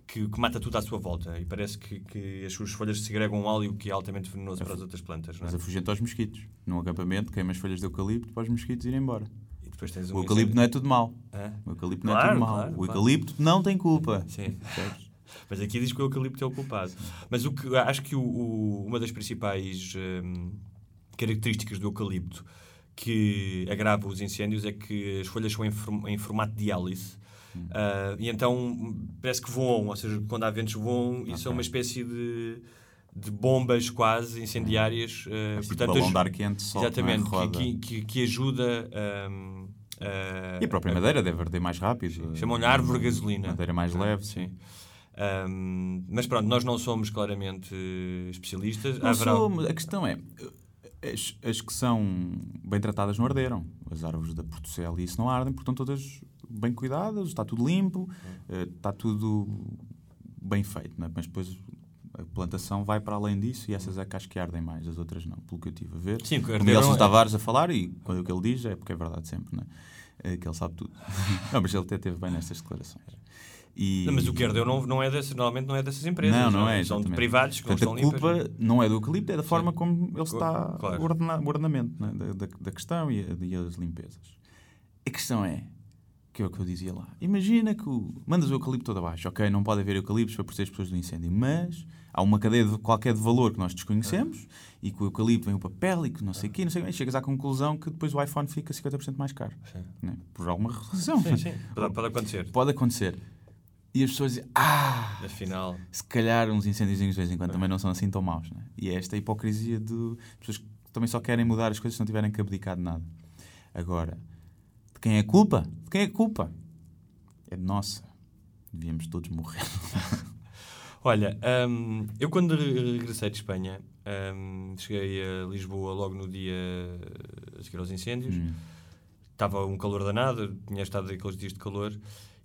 que, 0.06 0.28
que 0.28 0.40
mata 0.40 0.58
tudo 0.60 0.76
à 0.76 0.82
sua 0.82 0.98
volta. 0.98 1.38
E 1.38 1.44
parece 1.44 1.78
que, 1.78 2.00
que 2.00 2.44
as 2.44 2.52
suas 2.52 2.70
folhas 2.72 3.00
segregam 3.00 3.40
um 3.40 3.44
óleo 3.44 3.74
que 3.74 3.88
é 3.88 3.92
altamente 3.92 4.30
venenoso 4.30 4.62
para 4.64 4.74
as 4.74 4.80
outras 4.80 5.00
plantas. 5.00 5.36
É? 5.36 5.38
Mas 5.44 5.54
afugenta 5.54 5.90
aos 5.92 6.00
mosquitos. 6.00 6.40
Num 6.66 6.78
acampamento, 6.80 7.32
queima 7.32 7.52
as 7.52 7.58
folhas 7.58 7.80
de 7.80 7.86
eucalipto 7.86 8.32
para 8.32 8.42
os 8.42 8.48
mosquitos 8.48 8.84
irem 8.86 8.98
embora. 9.00 9.24
Um 10.12 10.16
O 10.16 10.20
eucalipto 10.20 10.54
não 10.54 10.62
é 10.62 10.68
tudo. 10.68 10.92
Hã? 10.92 11.54
O 11.64 11.70
eucalipto 11.70 12.06
não 12.06 12.12
é 12.12 12.16
Claro, 12.20 12.28
tudo 12.34 12.40
mau. 12.40 12.54
claro, 12.56 12.72
o 12.72 12.74
claro. 12.76 12.90
eucalipto 12.92 13.34
não 13.38 13.62
tem 13.62 13.78
culpa. 13.78 14.24
Sim. 14.28 14.58
Mas 15.48 15.60
aqui 15.60 15.80
diz 15.80 15.92
que 15.92 16.02
o 16.02 16.04
eucalipto 16.04 16.42
é 16.44 16.46
o 16.46 16.50
culpado. 16.50 16.92
Mas 17.30 17.44
o 17.46 17.52
que 17.52 17.74
acho 17.76 18.02
que 18.02 18.14
o- 18.14 18.20
o- 18.20 18.84
uma 18.84 18.98
das 19.00 19.10
principais 19.10 19.94
hum, 20.22 20.52
características 21.16 21.78
do 21.78 21.86
eucalipto 21.86 22.44
que 23.00 23.66
agrava 23.70 24.06
os 24.06 24.20
incêndios 24.20 24.64
é 24.64 24.72
que 24.72 25.20
as 25.20 25.26
folhas 25.26 25.52
são 25.52 25.64
em, 25.64 25.70
form- 25.70 26.06
em 26.06 26.18
formato 26.18 26.54
de 26.54 26.70
hélice. 26.70 27.18
Ah, 27.72 28.14
e 28.18 28.28
então 28.28 28.94
parece 29.22 29.40
que 29.42 29.50
voam, 29.50 29.86
ou 29.88 29.96
seja, 29.96 30.22
quando 30.28 30.44
há 30.44 30.50
ventos 30.50 30.74
voam 30.74 31.24
e 31.26 31.36
são 31.38 31.52
uma 31.52 31.62
espécie 31.62 32.04
de, 32.04 32.58
de 33.16 33.30
bombas 33.30 33.88
quase 33.90 34.40
incendiárias. 34.42 35.24
ah, 35.28 35.60
tipo 35.62 35.74
balão 35.86 36.10
de 36.10 36.16
ar 36.18 36.30
quente, 36.30 36.62
exatamente, 36.62 37.24
não 37.24 37.40
é? 37.40 37.44
Roda. 37.44 37.58
que, 37.58 37.74
que, 37.78 38.02
que 38.02 38.22
ajuda 38.22 38.88
hum, 39.30 39.68
a- 40.00 40.58
E 40.60 40.64
a 40.64 40.68
própria 40.68 40.92
madeira 40.94 41.22
deve 41.22 41.40
arder 41.40 41.60
mais 41.60 41.78
rápido. 41.78 42.36
Chamam-lhe 42.36 42.64
árvore 42.66 42.98
gasolina. 43.00 43.48
Madeira 43.48 43.72
mais 43.72 43.94
leve, 43.94 44.24
Sim. 44.26 44.50
Ahm, 45.16 46.04
mas 46.08 46.26
pronto, 46.26 46.46
nós 46.48 46.64
não 46.64 46.78
somos 46.78 47.10
claramente 47.10 47.74
eh, 47.74 48.30
especialistas. 48.30 48.98
Não 48.98 49.08
Haverá- 49.10 49.32
somos. 49.34 49.66
A 49.66 49.74
questão 49.74 50.06
é, 50.06 50.16
as, 51.02 51.36
as 51.42 51.60
que 51.60 51.72
são 51.72 52.02
bem 52.64 52.80
tratadas 52.80 53.18
não 53.18 53.24
arderam. 53.24 53.64
As 53.90 54.04
árvores 54.04 54.34
da 54.34 54.44
Portocelo 54.44 54.98
e 55.00 55.04
isso 55.04 55.18
não 55.18 55.28
ardem, 55.28 55.52
porque 55.52 55.62
estão 55.62 55.74
todas 55.74 56.20
bem 56.48 56.72
cuidadas, 56.72 57.28
está 57.28 57.44
tudo 57.44 57.66
limpo, 57.66 58.08
eh, 58.48 58.62
está 58.62 58.92
tudo 58.92 59.48
bem 60.40 60.62
feito. 60.62 61.02
É? 61.02 61.10
Mas 61.14 61.26
depois 61.26 61.58
a 62.14 62.24
plantação 62.34 62.84
vai 62.84 63.00
para 63.00 63.14
além 63.14 63.38
disso 63.38 63.70
e 63.70 63.74
essas 63.74 63.96
é 63.98 64.04
que 64.04 64.16
acho 64.16 64.28
que 64.28 64.38
ardem 64.38 64.60
mais, 64.60 64.86
as 64.86 64.98
outras 64.98 65.24
não, 65.24 65.36
pelo 65.38 65.60
que 65.60 65.68
eu 65.68 65.72
estive 65.72 65.94
a 65.94 65.98
ver. 65.98 66.26
Sim, 66.26 66.38
o 66.38 66.74
Sousa 66.82 66.94
é- 66.94 66.98
Tavares 66.98 67.34
a 67.34 67.38
falar 67.38 67.70
e 67.70 67.88
quando 68.04 68.20
o 68.20 68.24
que 68.24 68.32
ele 68.32 68.40
diz 68.40 68.64
é 68.64 68.76
porque 68.76 68.92
é 68.92 68.96
verdade 68.96 69.28
sempre. 69.28 69.58
É? 69.58 69.64
eh, 70.22 70.36
que 70.36 70.46
ele 70.46 70.54
sabe 70.54 70.74
tudo. 70.74 70.92
não, 71.52 71.60
mas 71.60 71.72
ele 71.72 71.84
até 71.84 71.98
teve 71.98 72.16
bem 72.16 72.30
nestas 72.30 72.60
declarações. 72.60 73.04
E... 73.76 74.04
Não, 74.06 74.12
mas 74.12 74.26
o 74.28 74.32
que 74.34 74.42
herdeu 74.42 74.64
não, 74.64 74.84
não 74.86 75.02
é 75.02 75.10
dessas, 75.10 75.34
normalmente 75.34 75.66
não 75.66 75.76
é 75.76 75.82
dessas 75.82 76.04
empresas. 76.04 76.36
Não, 76.36 76.50
não 76.50 76.68
é. 76.68 76.82
São 76.84 77.00
de 77.00 77.10
privados 77.10 77.60
que 77.60 77.68
não 77.68 77.76
Portanto, 77.76 77.96
estão 77.98 78.08
a 78.08 78.12
culpa 78.12 78.32
limpas. 78.42 78.56
não 78.58 78.82
é 78.82 78.88
do 78.88 78.94
eucalipto, 78.94 79.32
é 79.32 79.36
da 79.36 79.42
forma 79.42 79.72
como 79.72 80.10
ele 80.14 80.22
está 80.22 80.76
claro. 80.78 81.00
o, 81.00 81.04
ordena- 81.04 81.40
o 81.40 81.46
ordenamento 81.48 81.94
né, 81.98 82.12
da, 82.14 82.32
da, 82.32 82.48
da 82.60 82.70
questão 82.72 83.10
e, 83.10 83.24
e 83.40 83.54
as 83.54 83.74
limpezas. 83.76 84.20
A 85.06 85.10
questão 85.10 85.44
é, 85.44 85.64
que 86.32 86.42
é 86.42 86.46
o 86.46 86.50
que 86.50 86.58
eu 86.60 86.64
dizia 86.64 86.92
lá, 86.92 87.08
imagina 87.20 87.74
que 87.74 87.88
o, 87.88 88.12
mandas 88.26 88.50
o 88.50 88.54
eucalipto 88.54 88.84
todo 88.86 88.98
abaixo, 88.98 89.28
ok, 89.28 89.48
não 89.48 89.62
pode 89.62 89.80
haver 89.80 89.96
eucaliptos 89.96 90.34
para 90.36 90.44
proteger 90.44 90.64
as 90.64 90.70
pessoas 90.70 90.90
do 90.90 90.96
incêndio, 90.96 91.30
mas 91.30 91.86
há 92.12 92.22
uma 92.22 92.38
cadeia 92.38 92.64
de, 92.64 92.76
qualquer 92.78 93.14
de 93.14 93.20
valor 93.20 93.52
que 93.52 93.58
nós 93.58 93.72
desconhecemos 93.72 94.46
e 94.82 94.90
que 94.90 95.02
o 95.02 95.06
eucalipto 95.06 95.46
vem 95.46 95.54
o 95.54 95.58
papel 95.60 96.06
e 96.06 96.10
que 96.10 96.22
não 96.24 96.34
sei 96.34 96.50
o 96.50 96.52
quê, 96.52 96.64
não 96.64 96.70
sei 96.70 96.82
o 96.82 96.84
quê, 96.84 96.92
chegas 96.92 97.14
à 97.14 97.20
conclusão 97.22 97.78
que 97.78 97.88
depois 97.90 98.14
o 98.14 98.22
iPhone 98.22 98.46
fica 98.48 98.72
50% 98.74 99.16
mais 99.16 99.32
caro. 99.32 99.52
né, 100.02 100.16
Por 100.34 100.48
alguma 100.48 100.70
razão. 100.72 101.22
Sim, 101.22 101.36
sim. 101.36 101.52
Pode, 101.74 101.94
pode 101.94 102.06
acontecer. 102.08 102.50
Pode 102.50 102.70
acontecer. 102.70 103.18
E 103.92 104.04
as 104.04 104.10
pessoas 104.10 104.34
dizem, 104.34 104.48
ah, 104.54 105.20
Afinal. 105.24 105.76
se 105.90 106.04
calhar 106.04 106.48
uns 106.50 106.64
incêndios 106.64 106.98
de 106.98 107.10
vez 107.12 107.30
em 107.30 107.36
quando 107.36 107.50
também 107.52 107.68
não 107.68 107.78
são 107.78 107.90
assim 107.90 108.08
tão 108.08 108.22
maus. 108.22 108.48
Né? 108.50 108.64
E 108.78 108.88
é 108.88 108.94
esta 108.94 109.16
hipocrisia 109.16 109.80
de 109.80 110.16
pessoas 110.38 110.58
que 110.58 110.64
também 110.92 111.08
só 111.08 111.18
querem 111.20 111.44
mudar 111.44 111.72
as 111.72 111.78
coisas 111.80 111.96
se 111.96 112.00
não 112.00 112.06
tiverem 112.06 112.30
que 112.30 112.40
abdicar 112.40 112.76
de 112.76 112.82
nada. 112.82 113.02
Agora, 113.74 114.16
de 114.94 115.00
quem 115.00 115.16
é 115.16 115.18
a 115.20 115.24
culpa? 115.24 115.62
De 115.84 115.90
quem 115.90 116.02
é 116.02 116.04
a 116.04 116.10
culpa? 116.10 116.52
É 117.50 117.56
de 117.56 117.62
nossa. 117.62 118.04
Devíamos 118.72 119.08
todos 119.08 119.28
morrer. 119.30 119.60
Olha, 121.02 121.36
hum, 121.68 122.06
eu 122.20 122.28
quando 122.30 122.54
re- 122.54 122.92
regressei 122.98 123.30
de 123.30 123.36
Espanha, 123.38 123.80
hum, 124.34 124.74
cheguei 124.78 125.20
a 125.22 125.46
Lisboa 125.46 125.92
logo 125.94 126.14
no 126.14 126.28
dia 126.28 126.54
a 127.58 127.62
seguir 127.62 127.78
aos 127.78 127.90
incêndios. 127.90 128.36
Hum. 128.36 128.52
Estava 129.32 129.64
um 129.66 129.78
calor 129.78 130.04
danado, 130.04 130.56
tinha 130.68 130.82
estado 130.82 131.10
aqueles 131.10 131.36
dias 131.36 131.52
de 131.54 131.58
calor. 131.58 131.98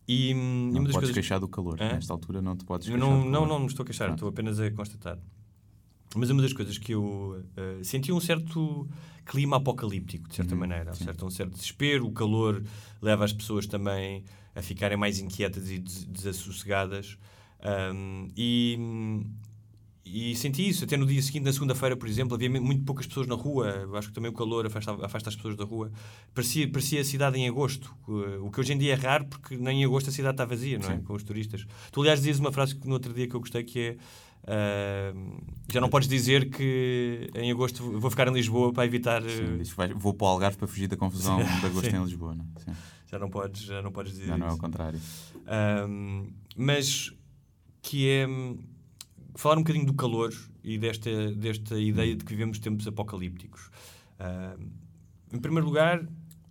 E, 0.08 0.34
hum, 0.34 0.70
e 0.70 0.72
Não 0.74 0.80
uma 0.80 0.84
das 0.86 0.92
podes 0.94 0.94
coisas... 1.00 1.14
queixar 1.14 1.40
do 1.40 1.48
calor. 1.48 1.82
Hã? 1.82 1.94
Nesta 1.94 2.14
altura 2.14 2.42
não 2.42 2.56
te 2.56 2.64
podes 2.66 2.88
Eu 2.88 2.94
queixar 2.94 3.10
não, 3.10 3.24
não, 3.26 3.32
calor. 3.32 3.48
não 3.48 3.60
me 3.62 3.66
estou 3.68 3.84
a 3.84 3.86
queixar, 3.86 4.08
Pronto. 4.08 4.18
estou 4.18 4.30
apenas 4.30 4.60
a 4.60 4.70
constatar. 4.72 5.18
Mas 6.16 6.30
uma 6.30 6.42
das 6.42 6.54
coisas 6.54 6.78
que 6.78 6.94
eu 6.94 7.44
eh, 7.58 7.80
senti 7.84 8.12
um 8.12 8.20
certo 8.22 8.88
clima 9.26 9.58
apocalíptico, 9.58 10.30
de 10.30 10.36
certa 10.36 10.54
Uhum, 10.54 10.60
maneira. 10.62 10.94
sim. 10.94 11.04
Certo? 11.04 11.26
Um 11.26 11.30
certo 11.30 11.54
desespero, 11.56 12.06
o 12.06 12.12
calor 12.12 12.64
leva 13.02 13.26
as 13.26 13.34
pessoas 13.34 13.66
também 13.66 14.24
a 14.56 14.62
ficarem 14.62 14.98
mais 14.98 15.20
inquietas 15.20 15.70
e 15.70 15.80
des 15.80 16.06
desassossegadas. 16.06 17.18
Ahm, 17.62 18.28
e, 18.38 18.78
e 20.06 20.36
senti 20.36 20.70
isso. 20.70 20.84
Até 20.84 20.96
no 20.96 21.06
dia 21.06 21.20
seguinte, 21.22 21.44
na 21.44 21.52
segunda-feira, 21.52 21.98
por 21.98 22.08
exemplo, 22.08 22.36
havia 22.36 22.50
muito 22.50 22.84
poucas 22.84 23.08
pessoas 23.08 23.26
na 23.26 23.34
rua. 23.34 23.90
Acho 23.96 24.10
que 24.10 24.14
também 24.14 24.30
o 24.30 24.34
calor 24.34 24.68
afasta, 24.68 24.92
afasta 25.04 25.30
as 25.30 25.36
pessoas 25.36 25.56
da 25.56 25.66
rua. 25.66 25.92
Parecia, 26.34 26.70
parecia 26.70 27.02
a 27.02 27.04
cidade 27.04 27.40
em 27.40 27.48
agosto. 27.48 27.92
O 28.42 28.52
que 28.52 28.60
hoje 28.60 28.74
em 28.74 28.78
dia 28.78 28.94
é 28.94 28.96
raro, 28.96 29.26
porque 29.26 29.58
nem 29.58 29.82
em 29.82 29.86
agosto 29.86 30.10
a 30.10 30.14
cidade 30.14 30.36
está 30.36 30.46
vazia, 30.46 30.78
não 30.78 30.88
é? 30.88 30.98
Sim. 30.98 31.02
Com 31.02 31.14
os 31.14 31.24
turistas. 31.24 31.66
Tu, 31.92 32.02
aliás, 32.02 32.22
dizes 32.22 32.40
uma 32.40 32.52
frase 32.52 32.76
que 32.76 32.88
no 32.88 32.94
outro 32.94 33.12
dia 33.14 33.28
que 33.28 33.36
eu 33.36 33.40
gostei, 33.40 33.64
que 33.64 33.80
é... 33.80 33.98
ah, 34.46 35.14
já 35.74 35.82
não 35.82 35.90
podes 35.90 36.08
dizer 36.08 36.52
que 36.52 37.28
em 37.34 37.52
agosto 37.52 38.00
vou 38.00 38.12
ficar 38.12 38.28
em 38.28 38.34
Lisboa 38.34 38.72
para 38.72 38.86
evitar... 38.86 39.24
Sim, 39.24 39.60
eh, 39.80 39.94
vou 39.96 40.14
para 40.14 40.26
o 40.26 40.30
Algarve 40.30 40.58
para 40.58 40.68
fugir 40.68 40.88
da 40.88 40.96
confusão 40.96 41.38
de 41.38 41.66
agosto 41.66 41.94
em 41.94 42.04
Lisboa. 42.04 42.36
Não? 42.36 42.46
é? 42.58 42.60
Sim. 42.72 42.78
já, 43.08 43.18
não 43.18 43.30
podes, 43.32 43.64
já 43.64 43.82
não 43.82 43.92
podes 43.92 44.14
dizer 44.14 44.28
Não, 44.28 44.38
não 44.38 44.48
é 44.48 44.50
ao 44.52 44.58
contrário. 44.60 45.00
Ahm, 45.48 46.28
mas 46.56 47.12
que 47.82 48.08
é 48.08 48.28
falar 49.36 49.56
um 49.56 49.60
bocadinho 49.64 49.86
do 49.86 49.94
calor 49.94 50.34
e 50.64 50.78
desta, 50.78 51.32
desta 51.34 51.80
ideia 51.80 52.16
de 52.16 52.24
que 52.24 52.32
vivemos 52.32 52.60
tempos 52.60 52.88
apocalípticos. 52.88 53.70
Ahm, 54.20 54.68
em 55.34 55.40
primeiro 55.40 55.66
lugar, 55.66 56.06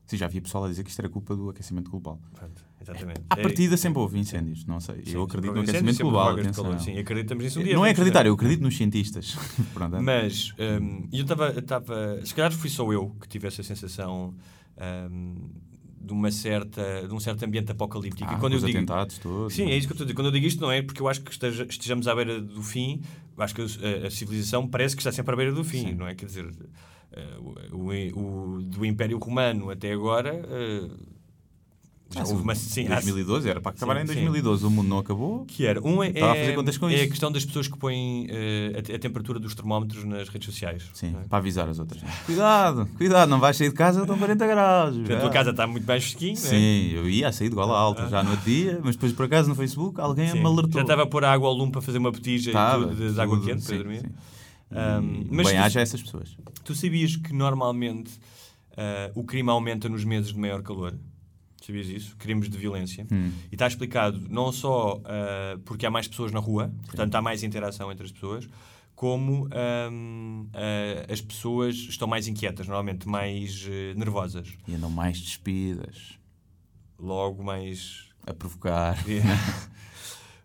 Sim, 0.06 0.18
já 0.18 0.26
havia 0.26 0.42
pessoal 0.42 0.64
a 0.64 0.68
dizer 0.68 0.84
que 0.84 0.90
isto 0.90 0.98
era 1.00 1.08
culpa 1.08 1.34
do 1.34 1.48
aquecimento 1.48 1.90
global. 1.90 2.20
pronto, 2.34 2.62
exatamente. 2.80 3.22
À 3.30 3.38
É- 3.38 3.42
partida 3.42 3.74
sempre 3.76 3.98
houve 4.00 4.18
incêndios, 4.18 4.66
não 4.66 4.78
sei. 4.78 5.02
Sim, 5.04 5.14
eu 5.14 5.22
acredito 5.22 5.54
no 5.54 5.60
aquecimento 5.62 6.02
global. 6.02 6.36
calor. 6.52 6.78
Sim, 6.78 6.98
acreditamos 6.98 7.42
nisso 7.42 7.60
um 7.60 7.62
dia. 7.62 7.74
não 7.74 7.86
é 7.86 7.90
acreditar, 7.90 8.18
fazer. 8.18 8.28
eu 8.28 8.34
acredito 8.34 8.60
nos 8.62 8.76
cientistas. 8.76 9.34
Pronto, 9.72 9.96
é. 9.96 10.00
Mas 10.00 10.52
hum, 10.82 11.08
eu 11.10 11.22
estava. 11.24 12.24
Se 12.26 12.34
calhar 12.34 12.52
fui 12.52 12.68
só 12.68 12.92
eu 12.92 13.16
que 13.20 13.26
tive 13.28 13.46
essa 13.48 13.62
sensação 13.62 14.34
hum, 15.10 15.48
de 16.04 16.12
uma 16.12 16.30
certa 16.30 17.06
de 17.08 17.14
um 17.14 17.18
certo 17.20 17.42
ambiente 17.44 17.72
apocalíptico. 17.72 18.28
Ah, 18.30 18.36
e 18.36 18.40
quando 18.40 18.52
eu 18.54 18.60
digo, 18.60 18.84
todos. 18.86 19.54
Sim, 19.54 19.70
é 19.70 19.76
isso 19.76 19.86
que 19.86 19.92
eu 19.92 19.94
estou 19.94 20.04
a 20.04 20.06
dizer. 20.06 20.14
Quando 20.14 20.26
eu 20.26 20.32
digo 20.32 20.46
isto, 20.46 20.60
não 20.60 20.70
é 20.70 20.82
porque 20.82 21.00
eu 21.00 21.08
acho 21.08 21.20
que 21.22 21.30
esteja- 21.32 21.66
estejamos 21.68 22.06
à 22.08 22.14
beira 22.14 22.40
do 22.40 22.62
fim. 22.62 23.00
Acho 23.38 23.54
que 23.54 23.62
a, 23.62 24.06
a 24.06 24.10
civilização 24.10 24.66
parece 24.68 24.94
que 24.94 25.00
está 25.00 25.10
sempre 25.10 25.32
à 25.32 25.36
beira 25.36 25.52
do 25.52 25.64
fim, 25.64 25.86
Sim. 25.88 25.94
não 25.94 26.06
é? 26.06 26.14
Quer 26.14 26.26
dizer, 26.26 26.46
eh, 27.12 27.36
o, 27.72 27.88
o- 28.58 28.62
do 28.62 28.84
Império 28.84 29.18
Romano 29.18 29.70
até 29.70 29.92
agora. 29.92 30.30
eh, 30.48 30.88
já 32.10 32.20
Ah, 32.20 32.24
sim, 32.26 32.32
houve 32.32 32.44
uma. 32.44 32.54
Sim, 32.54 32.86
há- 32.86 32.94
2012 32.94 33.48
era 33.48 33.60
para 33.60 33.72
acabar 33.72 33.96
Sim, 33.96 34.02
em 34.02 34.06
sim. 34.06 34.14
2012. 34.14 34.66
O 34.66 34.70
mundo 34.70 34.88
não 34.88 34.98
acabou. 34.98 35.44
que 35.46 35.66
era. 35.66 35.80
Um 35.84 36.02
é, 36.02 36.08
Estava 36.10 36.32
a 36.32 36.36
fazer 36.36 36.54
contas 36.54 36.76
com 36.78 36.88
é 36.88 36.94
a 36.94 36.98
isso. 36.98 37.08
questão 37.08 37.32
das 37.32 37.44
pessoas 37.44 37.66
que 37.66 37.76
põem 37.78 38.26
eh, 38.30 38.72
a, 38.92 38.96
a 38.96 38.98
temperatura 38.98 39.40
dos 39.40 39.54
termómetros 39.54 40.04
nas 40.04 40.28
redes 40.28 40.46
sociais. 40.46 40.84
Sim, 40.92 41.16
é? 41.22 41.26
para 41.28 41.38
avisar 41.38 41.68
as 41.68 41.78
outras. 41.78 42.00
Cuidado, 42.26 42.86
cuidado, 42.96 43.28
não 43.28 43.40
vais 43.40 43.56
sair 43.56 43.70
de 43.70 43.74
casa, 43.74 44.02
estão 44.02 44.16
40 44.18 44.46
graus. 44.46 44.94
Portanto, 44.96 45.16
a 45.16 45.20
tua 45.20 45.30
casa 45.30 45.50
está 45.50 45.66
muito 45.66 45.86
mais 45.86 46.04
fresquinho, 46.04 46.34
não 46.38 46.46
é? 46.46 46.50
Sim, 46.50 46.90
eu 46.94 47.08
ia 47.08 47.28
a 47.28 47.32
sair 47.32 47.48
de 47.48 47.54
gola 47.54 47.76
alta 47.76 48.06
já 48.08 48.22
no 48.22 48.30
outro 48.30 48.44
dia, 48.44 48.80
mas 48.84 48.94
depois 48.94 49.12
por 49.12 49.24
acaso 49.26 49.48
no 49.48 49.54
Facebook 49.54 50.00
alguém 50.00 50.28
Sim. 50.28 50.38
me 50.40 50.46
alertou. 50.46 50.72
Já 50.74 50.82
estava 50.82 51.02
a 51.02 51.06
pôr 51.06 51.24
a 51.24 51.32
água 51.32 51.48
ao 51.48 51.54
lume 51.54 51.72
para 51.72 51.80
fazer 51.82 51.98
uma 51.98 52.12
botija 52.12 52.50
Estava, 52.50 52.84
e 52.84 52.88
tudo, 52.88 53.08
de, 53.08 53.14
de 53.14 53.20
água 53.20 53.36
tudo, 53.38 53.46
quente 53.48 53.62
sim, 53.62 53.68
para 53.68 53.76
dormir. 53.78 54.00
sim. 54.00 54.08
Ahm, 54.70 55.22
E 55.22 55.28
mas 55.30 55.46
bem 55.48 55.56
tu- 55.56 55.62
haja 55.62 55.80
essas 55.80 56.02
pessoas. 56.02 56.36
Tu 56.64 56.74
sabias 56.74 57.16
que 57.16 57.32
normalmente 57.32 58.12
ah, 58.76 59.10
o 59.14 59.24
crime 59.24 59.50
aumenta 59.50 59.88
nos 59.88 60.04
meses 60.04 60.32
de 60.32 60.38
maior 60.38 60.62
calor? 60.62 60.94
Sabias 61.66 61.88
isso? 61.88 62.16
Crimes 62.16 62.48
de 62.48 62.58
violência. 62.58 63.06
Hum. 63.10 63.30
E 63.50 63.54
está 63.54 63.66
explicado 63.66 64.20
não 64.28 64.52
só 64.52 65.00
ah, 65.04 65.58
porque 65.64 65.86
há 65.86 65.90
mais 65.90 66.06
pessoas 66.08 66.30
na 66.32 66.40
rua, 66.40 66.72
portanto 66.86 67.14
há 67.14 67.22
mais 67.22 67.42
interação 67.42 67.90
entre 67.90 68.04
as 68.04 68.12
pessoas, 68.12 68.46
como 68.94 69.48
ahm, 69.52 70.46
ah, 70.52 71.12
as 71.12 71.20
pessoas 71.20 71.74
estão 71.74 72.06
mais 72.06 72.28
inquietas, 72.28 72.66
normalmente 72.66 73.08
mais 73.08 73.66
eh, 73.70 73.94
nervosas. 73.96 74.48
E 74.68 74.74
andam 74.74 74.90
mais 74.90 75.20
despidas, 75.20 76.18
Logo 76.98 77.42
mais 77.42 78.08
a 78.26 78.32
provocar. 78.34 78.96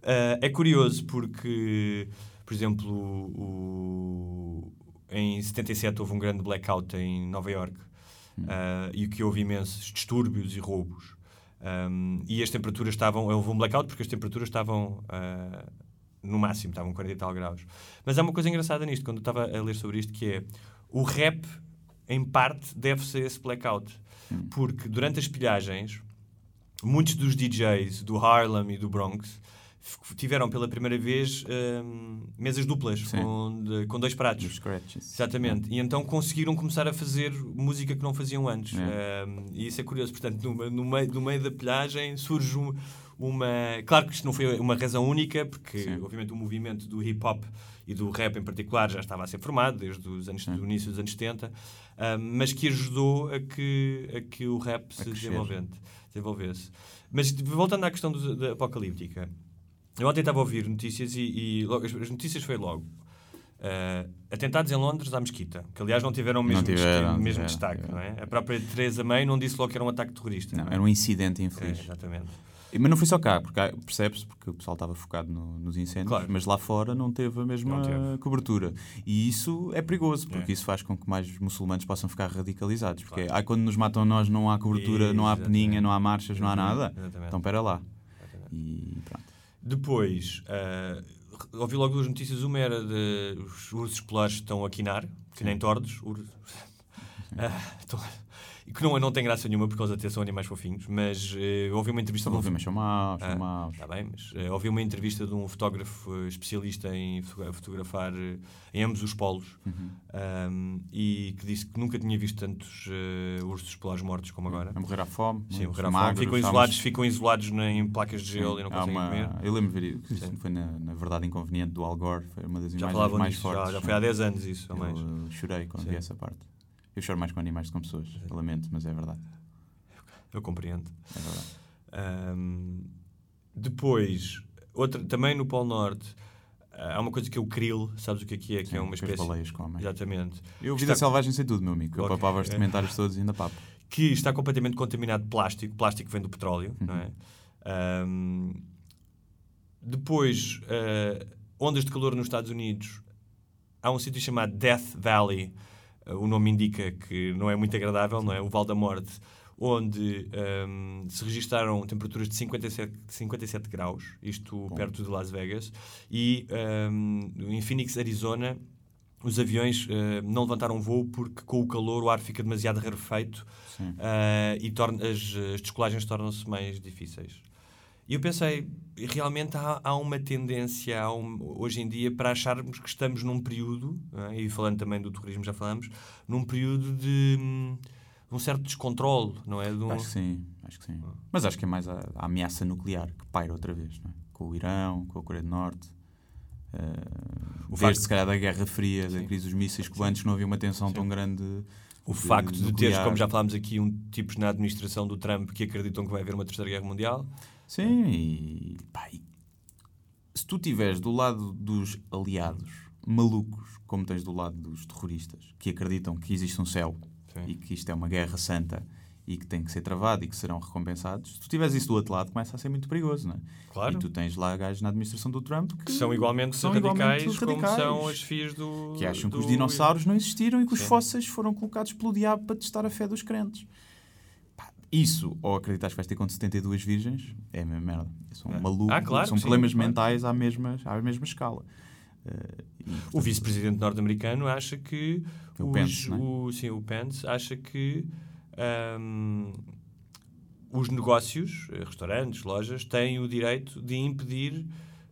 Uh, 0.02 0.40
é 0.42 0.48
curioso 0.50 1.04
porque, 1.06 2.08
por 2.46 2.54
exemplo, 2.54 2.90
o- 2.90 4.72
em 5.12 5.42
77 5.42 6.00
houve 6.02 6.14
um 6.14 6.18
grande 6.20 6.42
blackout 6.42 6.96
em 6.96 7.28
Nova 7.30 7.52
York 7.52 7.74
uh, 8.44 8.92
e 8.94 9.06
o 9.06 9.10
que 9.10 9.24
houve 9.24 9.42
imensos 9.42 9.86
distúrbios 9.86 10.56
e 10.56 10.60
roubos. 10.60 11.16
Um, 11.62 12.24
e 12.28 12.42
as 12.42 12.50
temperaturas 12.50 12.94
estavam. 12.94 13.28
Houve 13.28 13.50
um 13.50 13.58
blackout 13.58 13.88
porque 13.88 14.04
as 14.04 14.08
temperaturas 14.08 14.48
estavam 14.48 15.04
uh, 15.04 15.72
no 16.24 16.40
máximo, 16.40 16.72
estavam 16.72 16.94
40 16.94 17.14
e 17.14 17.18
tal 17.18 17.34
graus. 17.34 17.66
Mas 18.06 18.18
há 18.18 18.22
uma 18.22 18.34
coisa 18.34 18.50
engraçada 18.50 18.86
nisto, 18.86 19.04
quando 19.04 19.18
eu 19.18 19.22
estava 19.22 19.46
a 19.46 19.62
ler 19.62 19.76
sobre 19.76 20.00
isto, 20.00 20.14
que 20.14 20.34
é 20.34 20.44
o 20.90 21.04
rap, 21.04 21.46
em 22.08 22.24
parte, 22.24 22.78
deve-se 22.78 23.18
a 23.18 23.22
esse 23.22 23.40
blackout. 23.40 24.00
Porque 24.52 24.88
durante 24.88 25.20
as 25.20 25.28
pilhagens, 25.28 26.02
muitos 26.84 27.16
dos 27.16 27.36
DJs 27.36 28.04
do 28.04 28.18
Harlem 28.18 28.76
e 28.76 28.78
do 28.78 28.90
Bronx 28.90 29.40
tiveram 30.16 30.50
pela 30.50 30.68
primeira 30.68 30.98
vez 30.98 31.44
hum, 31.84 32.22
mesas 32.38 32.66
duplas 32.66 33.04
com, 33.12 33.64
de- 33.64 33.86
com 33.88 34.00
dois 34.00 34.14
pratos. 34.16 34.46
Os 34.46 34.56
scratches. 34.56 35.14
Exatamente. 35.14 35.70
E 35.70 35.80
então 35.80 36.04
conseguiram 36.04 36.56
começar 36.56 36.88
a 36.88 36.94
fazer 36.94 37.32
música 37.32 37.96
que 37.96 38.04
não 38.04 38.14
faziam 38.14 38.48
antes. 38.48 38.78
É. 38.78 39.26
Um, 39.26 39.46
e 39.54 39.68
isso 39.68 39.80
é 39.82 39.84
curioso. 39.84 40.12
Portanto, 40.12 40.42
no, 40.44 40.70
no 40.70 40.86
meio, 40.86 41.12
no 41.14 41.22
meio 41.22 41.42
da 41.42 41.52
pilhagem 41.52 42.16
surge 42.18 42.58
um- 42.58 42.74
uma. 43.18 43.48
Claro 43.86 44.08
que 44.08 44.14
isto 44.14 44.26
não 44.26 44.32
foi 44.34 44.58
uma 44.60 44.76
razão 44.76 45.08
única, 45.08 45.46
porque 45.46 45.80
Sim. 45.80 46.02
obviamente 46.02 46.32
o 46.32 46.36
movimento 46.36 46.88
do 46.88 47.04
hip 47.04 47.20
hop 47.26 47.44
e 47.88 47.94
do 47.94 48.10
rap 48.12 48.38
em 48.38 48.44
particular 48.44 48.90
já 48.90 49.00
estava 49.00 49.24
a 49.24 49.28
ser 49.28 49.40
formado 49.40 49.78
desde 49.80 50.08
os 50.08 50.30
anos, 50.30 50.46
do 50.46 50.64
início 50.64 50.90
dos 50.90 51.00
anos 51.00 51.12
70, 51.12 51.52
um, 51.98 52.38
mas 52.38 52.54
que 52.54 52.68
ajudou 52.68 53.28
a 53.34 53.40
que, 53.40 54.08
a 54.16 54.22
que 54.22 54.48
o 54.48 54.58
rap 54.60 54.94
se 54.94 55.04
crescer. 55.04 55.22
desenvolvente- 55.28 55.82
desenvolvesse. 56.08 56.70
Mas 57.12 57.32
voltando 57.32 57.84
à 57.86 57.92
questão 57.92 58.12
do- 58.12 58.36
da 58.36 58.52
apocalíptica, 58.54 59.28
eu 60.00 60.08
ontem 60.08 60.22
estava 60.22 60.40
a 60.40 60.42
ouvir 60.42 60.68
notícias 60.68 61.16
e, 61.16 61.22
e 61.22 61.66
logo- 61.66 61.86
as, 61.86 61.94
as 61.94 62.10
notícias 62.10 62.44
foi 62.44 62.58
logo. 62.58 62.86
Uh, 63.60 64.10
atentados 64.32 64.72
em 64.72 64.76
Londres 64.76 65.14
à 65.14 65.20
mesquita, 65.20 65.66
que 65.76 65.82
aliás 65.82 66.02
não 66.02 66.14
tiveram 66.14 66.40
o 66.40 66.44
mesmo, 66.44 66.62
Não 66.62 66.64
tiveram, 66.64 67.10
mesmo 67.18 67.24
tiveram, 67.26 67.46
destaque, 67.46 67.82
tiveram. 67.82 67.96
não 67.98 68.02
é? 68.02 68.24
A 68.24 68.26
própria 68.28 68.58
Teresa 68.58 69.04
May 69.04 69.26
não 69.26 69.38
disse 69.38 69.58
logo 69.60 69.70
que 69.70 69.78
era 69.78 69.84
um 69.84 69.90
ataque 69.90 70.14
terrorista. 70.14 70.56
Não, 70.56 70.64
é? 70.64 70.74
era 70.76 70.82
um 70.82 70.88
incidente 70.88 71.42
É, 71.42 71.46
infeliz. 71.46 71.80
exatamente. 71.80 72.28
E- 72.72 72.80
Mas 72.80 72.90
não 72.90 72.96
foi 72.96 73.06
só 73.06 73.20
cá, 73.20 73.42
porque 73.42 73.60
percebe-se, 73.86 74.26
porque 74.26 74.50
o 74.50 74.54
pessoal 74.54 74.76
estava 74.76 74.96
focado 74.96 75.30
no- 75.30 75.60
nos 75.60 75.76
incêndios, 75.76 76.08
Claro. 76.08 76.28
mas 76.30 76.46
lá 76.46 76.58
fora 76.58 76.96
não 76.96 77.12
teve 77.12 77.38
a 77.42 77.46
mesma 77.46 77.82
teve. 77.82 78.18
cobertura. 78.20 78.74
E 79.06 79.28
isso 79.28 79.72
é 79.74 79.82
perigoso, 79.82 80.30
porque 80.30 80.52
É. 80.52 80.54
isso 80.54 80.64
faz 80.64 80.82
com 80.82 80.96
que 80.96 81.10
mais 81.10 81.38
muçulmanos 81.40 81.84
possam 81.84 82.08
ficar 82.08 82.28
radicalizados. 82.32 83.04
Porque 83.04 83.28
ah, 83.30 83.44
quando 83.44 83.62
nos 83.64 83.76
matam 83.76 84.06
nós 84.06 84.30
não 84.30 84.50
há 84.50 84.58
cobertura, 84.58 85.12
não 85.12 85.28
há 85.28 85.34
Exatamente. 85.34 85.52
peninha, 85.52 85.82
não 85.82 85.92
há 85.92 86.00
marchas, 86.00 86.40
não 86.40 86.48
há 86.48 86.56
nada. 86.56 86.94
Exatamente. 86.96 87.28
Então 87.28 87.40
espera 87.40 87.60
lá. 87.60 87.82
E 88.54 88.98
pronto. 89.04 89.29
Depois, 89.62 90.42
ah, 90.48 91.02
ouvi 91.54 91.76
logo 91.76 91.94
duas 91.96 92.08
notícias. 92.08 92.44
Uma 92.44 92.60
era 92.60 92.84
de 92.84 93.38
os 93.46 93.72
ursos 93.72 94.02
polares 94.02 94.36
estão 94.36 94.64
a 94.66 94.70
quinar, 94.70 95.08
que 95.36 95.44
nem 95.44 95.58
tordos. 95.58 96.00
ur- 96.04 96.26
estão- 97.80 98.00
e 98.00 98.29
que 98.74 98.84
não, 98.84 99.00
não 99.00 99.12
tem 99.12 99.24
graça 99.24 99.48
nenhuma 99.48 99.68
porque 99.68 99.82
eles 99.82 99.92
até 99.92 100.10
são 100.10 100.22
animais 100.24 100.48
fofinhos, 100.48 100.86
mas 100.88 101.36
eh, 101.38 101.70
ouvi 101.74 101.92
uma 101.92 102.02
entrevista 102.02 102.30
ouvi, 102.30 102.50
mas 102.50 102.64
são 102.64 102.72
maus, 102.74 103.20
são 103.20 103.30
Ah, 103.32 103.36
maus. 103.36 103.74
Está 103.74 103.88
bem, 103.88 104.08
mas 104.12 104.32
eh, 104.36 104.52
ouvi 104.52 104.70
uma 104.70 104.82
entrevista 104.82 105.26
de 105.28 105.34
um 105.34 105.48
fotógrafo 105.48 106.14
eh, 106.24 106.28
especialista 106.28 106.96
em 106.96 107.22
fotogra- 107.22 107.54
fotografar 107.54 108.14
eh, 108.16 108.38
em 108.74 108.84
ambos 108.84 109.02
os 109.04 109.14
polos 109.14 109.58
Uhum. 109.66 109.90
ahm, 110.14 110.80
e 110.92 111.36
que 111.40 111.46
disse 111.46 111.66
que 111.66 111.80
nunca 111.80 111.98
tinha 112.00 112.18
visto 112.18 112.38
tantos 112.40 112.88
eh, 112.92 113.44
ursos 113.44 113.76
polares 113.76 114.02
mortos 114.04 114.32
como 114.32 114.48
agora. 114.48 114.72
A 114.76 114.80
morrer 114.80 115.00
à 115.00 115.06
fome. 115.06 115.46
Sim, 115.50 115.68
morrer 115.68 115.82
à 115.82 115.92
fome. 115.92 115.94
magros, 116.04 116.20
Ficam 116.20 116.36
há 116.36 116.40
isolados, 116.40 116.76
uns- 116.76 116.82
ficam 116.82 117.06
isolados 117.06 117.52
na- 117.52 117.72
em 117.72 117.88
placas 117.88 118.22
de 118.22 118.32
gelo 118.34 118.60
e 118.60 118.64
não 118.64 118.70
conseguem 118.70 118.96
uma- 118.98 119.08
comer. 119.10 119.30
Eu 119.44 119.54
lembro 119.54 119.72
de 119.74 119.80
ver 119.80 120.00
isso. 120.10 120.32
Foi 120.38 120.50
na, 120.50 120.68
na 120.80 120.94
verdade 120.94 121.26
inconveniente 121.28 121.72
do 121.74 121.84
Al 121.84 121.96
Gore. 121.96 122.26
Foi 122.30 122.46
uma 122.46 122.60
das 122.62 122.72
Já 122.72 122.78
imagens 122.78 122.94
falavam 122.98 123.20
mais 123.20 123.32
disso, 123.34 123.42
fortes. 123.44 123.66
já, 123.68 123.72
já 123.74 123.82
foi 123.82 123.94
há 123.94 124.00
10 124.00 124.20
anos 124.20 124.46
isso, 124.46 124.68
ou 124.72 124.78
Eu, 124.78 124.84
mais. 124.84 125.00
eh, 125.00 125.32
chorei 125.32 125.66
quando 125.68 125.84
Sim. 125.84 125.90
vi 125.90 125.96
essa 125.96 126.14
parte. 126.16 126.38
Eu 126.96 127.02
choro 127.02 127.18
mais 127.20 127.32
com 127.32 127.40
animais 127.40 127.68
do 127.68 127.72
que 127.72 127.78
com 127.78 127.82
pessoas. 127.82 128.08
Eu 128.30 128.36
lamento, 128.36 128.68
mas 128.72 128.86
é 128.86 128.94
verdade. 128.94 129.20
Eu 130.34 130.42
compreendo. 130.42 130.90
É 131.16 131.20
verdade. 131.20 131.48
Ahm, 131.92 132.84
depois, 133.56 134.42
outra, 134.74 135.04
também 135.04 135.36
no 135.36 135.46
Polo 135.46 135.66
Norte, 135.68 136.16
há 136.72 137.00
uma 137.00 137.12
coisa 137.12 137.30
que 137.30 137.38
é 137.38 137.42
o 137.42 137.48
krill, 137.48 137.92
sabes 137.98 138.22
o 138.24 138.26
que 138.26 138.34
é 138.36 138.38
que 138.38 138.58
é? 138.58 138.60
Que 138.64 138.70
Sim, 138.70 138.78
é 138.78 138.82
uma 138.82 138.90
que 138.90 138.96
as 138.96 139.02
espécie. 139.10 139.28
baleias 139.28 139.52
comem. 139.52 139.80
Exatamente. 139.82 140.42
Eu 140.62 140.76
vida 140.76 140.94
está- 140.94 141.06
selvagem 141.06 141.32
sei 141.32 141.46
tudo, 141.46 141.64
meu 141.64 141.74
amigo. 141.74 141.98
Eu 142.00 142.04
Ok. 142.06 142.18
papava 142.18 142.42
os 142.42 142.48
É. 142.48 142.52
documentários 142.52 142.96
todos 142.96 143.16
e 143.18 143.20
ainda 143.22 143.34
papo. 143.34 143.56
que 143.90 144.04
está 144.12 144.32
completamente 144.32 144.76
contaminado 144.76 145.24
de 145.24 145.30
plástico. 145.32 145.76
Plástico 145.76 146.12
vem 146.12 146.22
do 146.22 146.30
petróleo, 146.30 146.76
não 146.80 146.94
é? 146.96 147.12
Ahm, 147.66 148.54
depois, 149.82 150.60
ah, 150.68 151.26
ondas 151.60 151.84
de 151.86 151.92
calor 151.92 152.16
nos 152.16 152.26
Estados 152.28 152.52
Unidos. 152.52 153.02
Há 153.82 153.92
um 153.92 153.98
sítio 154.00 154.22
chamado 154.22 154.54
Death 154.56 154.96
Valley. 154.96 155.52
O 156.16 156.28
nome 156.28 156.50
indica 156.50 156.92
que 156.92 157.34
não 157.34 157.50
é 157.50 157.56
muito 157.56 157.76
agradável, 157.76 158.22
não 158.22 158.34
é? 158.34 158.42
O 158.42 158.50
Val 158.50 158.66
da 158.66 158.76
Morte. 158.76 159.20
Onde 159.62 160.30
ahm, 160.32 161.06
se 161.10 161.22
registaram 161.26 161.82
temperaturas 161.82 162.30
de 162.30 162.36
57, 162.36 162.94
57 163.10 163.70
graus, 163.70 164.06
isto 164.24 164.70
perto 164.74 165.04
de 165.04 165.10
Las 165.10 165.30
Vegas, 165.30 165.74
e 166.10 166.48
ahm, 166.50 167.30
em 167.38 167.62
Phoenix, 167.62 167.98
Arizona, 167.98 168.58
os 169.24 169.38
aviões 169.38 169.86
eh, 169.90 170.22
não 170.22 170.44
levantaram 170.44 170.80
voo 170.80 171.06
porque 171.06 171.44
com 171.44 171.60
o 171.60 171.68
calor 171.68 172.04
o 172.04 172.10
ar 172.10 172.20
fica 172.20 172.42
demasiado 172.42 172.80
rarefeito 172.80 173.46
eh, 174.00 174.58
e 174.62 174.72
torna, 174.72 175.06
as, 175.06 175.36
as 175.54 175.62
descolagens 175.62 176.06
tornam-se 176.06 176.50
mais 176.50 176.80
difíceis. 176.80 177.42
E 178.10 178.16
eu 178.16 178.20
pensei, 178.20 178.68
realmente 179.14 179.56
há, 179.56 179.80
há 179.84 179.96
uma 179.96 180.20
tendência 180.20 181.00
há 181.00 181.14
um- 181.14 181.38
hoje 181.42 181.80
em 181.80 181.88
dia 181.88 182.10
para 182.12 182.32
acharmos 182.32 182.80
que 182.80 182.90
estamos 182.90 183.22
num 183.24 183.40
período, 183.40 184.00
é? 184.32 184.42
e 184.42 184.50
falando 184.50 184.78
também 184.80 185.00
do 185.00 185.12
turismo 185.12 185.44
já 185.44 185.54
falamos, 185.54 185.90
num 186.28 186.44
período 186.44 186.92
de 186.94 187.38
hum, 187.40 187.78
um 188.32 188.40
certo 188.40 188.64
descontrole, 188.64 189.36
não 189.46 189.62
é? 189.62 189.72
De 189.72 189.84
um- 189.84 189.92
Acho 189.92 190.06
que 190.06 190.12
sim, 190.12 190.44
acho 190.64 190.80
que 190.80 190.86
sim. 190.86 191.00
Mas 191.32 191.46
acho 191.46 191.58
que 191.58 191.66
é 191.66 191.68
mais 191.68 191.88
a, 191.88 192.00
a 192.16 192.26
ameaça 192.26 192.66
nuclear 192.66 193.08
que 193.14 193.26
paira 193.32 193.54
outra 193.54 193.74
vez, 193.74 194.02
é? 194.04 194.10
Com 194.34 194.50
o 194.50 194.56
Irão, 194.56 195.06
com 195.06 195.20
a 195.20 195.24
Coreia 195.24 195.44
do 195.44 195.50
Norte. 195.50 195.88
eh, 196.74 196.80
O 197.68 197.70
desde 197.70 197.78
facto- 197.86 198.00
se 198.02 198.10
calhar 198.10 198.26
da 198.26 198.36
Guerra 198.38 198.66
Fria, 198.66 199.04
da 199.10 199.20
Sim. 199.20 199.26
crise 199.28 199.46
dos 199.46 199.54
mísseis 199.54 199.88
cubanos, 199.88 200.24
não 200.24 200.34
havia 200.34 200.46
uma 200.48 200.58
tensão 200.58 200.92
tão 200.92 201.08
grande. 201.08 201.44
O 202.06 202.14
facto 202.14 202.54
de 202.54 202.60
teres, 202.62 202.72
nuclear. 202.72 203.04
como 203.04 203.16
já 203.18 203.28
falámos 203.28 203.54
aqui, 203.54 203.80
um 203.80 203.92
tipos 204.12 204.36
na 204.36 204.50
administração 204.50 205.08
do 205.08 205.16
Trump 205.18 205.52
que 205.52 205.64
acreditam 205.64 206.04
que 206.06 206.12
vai 206.12 206.22
haver 206.22 206.34
uma 206.34 206.44
terceira 206.46 206.70
guerra 206.70 206.86
mundial. 206.86 207.26
Sim, 207.70 208.08
e, 208.10 208.78
pá, 208.92 209.08
e 209.14 209.22
se 210.34 210.44
tu 210.44 210.56
estiveres 210.56 211.00
do 211.00 211.12
lado 211.12 211.54
dos 211.54 212.00
aliados 212.12 212.68
malucos, 213.06 213.78
como 213.86 214.04
tens 214.04 214.24
do 214.24 214.32
lado 214.32 214.58
dos 214.58 214.88
terroristas, 214.88 215.54
que 215.60 215.70
acreditam 215.70 216.16
que 216.16 216.34
existe 216.34 216.60
um 216.60 216.66
céu 216.66 216.98
Sim. 217.32 217.44
e 217.48 217.56
que 217.56 217.76
isto 217.76 217.88
é 217.90 217.94
uma 217.94 218.08
guerra 218.10 218.38
santa 218.38 218.84
e 219.28 219.38
que 219.38 219.46
tem 219.46 219.64
que 219.64 219.72
ser 219.72 219.82
travado 219.82 220.26
e 220.26 220.28
que 220.28 220.36
serão 220.36 220.58
recompensados, 220.58 221.34
se 221.36 221.40
tu 221.42 221.48
tiveres 221.48 221.76
isso 221.76 221.90
do 221.90 221.94
outro 221.94 222.12
lado, 222.14 222.32
começa 222.32 222.56
a 222.56 222.60
ser 222.60 222.70
muito 222.70 222.90
perigoso, 222.90 223.28
não 223.28 223.36
é? 223.36 223.40
Claro. 223.72 223.96
E 223.96 224.00
tu 224.00 224.10
tens 224.10 224.36
lá 224.36 224.58
gajos 224.58 224.82
na 224.82 224.90
administração 224.90 225.30
do 225.30 225.40
Trump 225.40 225.72
que, 225.74 225.86
Que 225.86 225.92
são 225.92 226.12
igualmente 226.12 226.56
são 226.56 226.72
radicais, 226.72 227.22
igualmente 227.22 227.40
como 227.40 227.52
radicais, 227.62 227.76
são 227.76 228.08
as 228.08 228.20
filhas 228.24 228.56
do. 228.56 228.96
que 228.98 229.06
acham 229.06 229.30
que 229.30 229.36
do- 229.38 229.42
os 229.42 229.46
dinossauros 229.48 230.08
não 230.08 230.16
existiram 230.16 230.60
e 230.64 230.66
que 230.66 230.74
os 230.74 230.82
fósseis 230.82 231.28
foram 231.28 231.54
colocados 231.54 231.94
pelo 231.94 232.12
diabo 232.12 232.46
para 232.46 232.56
testar 232.56 232.84
a 232.88 232.90
fé 232.90 233.08
dos 233.08 233.22
crentes. 233.22 233.68
Isso, 234.92 235.38
ou 235.42 235.56
acreditas 235.56 235.92
que 235.94 235.98
vais 235.98 236.08
ter 236.08 236.16
com 236.16 236.28
72 236.28 236.84
virgens, 236.84 237.36
é 237.54 237.62
a 237.62 237.66
mesma 237.66 237.82
merda. 237.86 238.10
São 238.32 238.52
Ah. 238.52 238.60
malucos, 238.60 238.90
Ah, 238.96 239.02
claro, 239.02 239.28
são 239.28 239.38
sim, 239.38 239.42
problemas 239.42 239.74
claro. 239.74 239.88
mentais 239.88 240.24
à 240.24 240.34
mesma, 240.34 240.78
à 240.84 241.02
mesma 241.02 241.26
escala. 241.26 241.64
Eh, 242.26 242.32
e, 242.80 242.84
O 242.84 242.86
portanto, 242.94 243.22
vice-presidente 243.22 243.80
norte-americano 243.80 244.48
acha 244.48 244.78
que. 244.78 245.24
O 245.60 245.66
os, 245.68 245.72
Pence, 245.74 246.12
é? 246.12 246.16
o, 246.16 246.52
sim, 246.52 246.70
o 246.72 246.82
Pence 246.82 247.28
acha 247.28 247.56
que. 247.56 248.06
ahm, 248.58 249.54
os 250.72 250.90
negócios, 250.90 251.68
eh, 251.72 251.84
restaurantes, 251.84 252.44
lojas, 252.44 252.84
têm 252.84 253.20
o 253.20 253.28
direito 253.28 253.82
de 253.82 253.96
impedir 253.96 254.66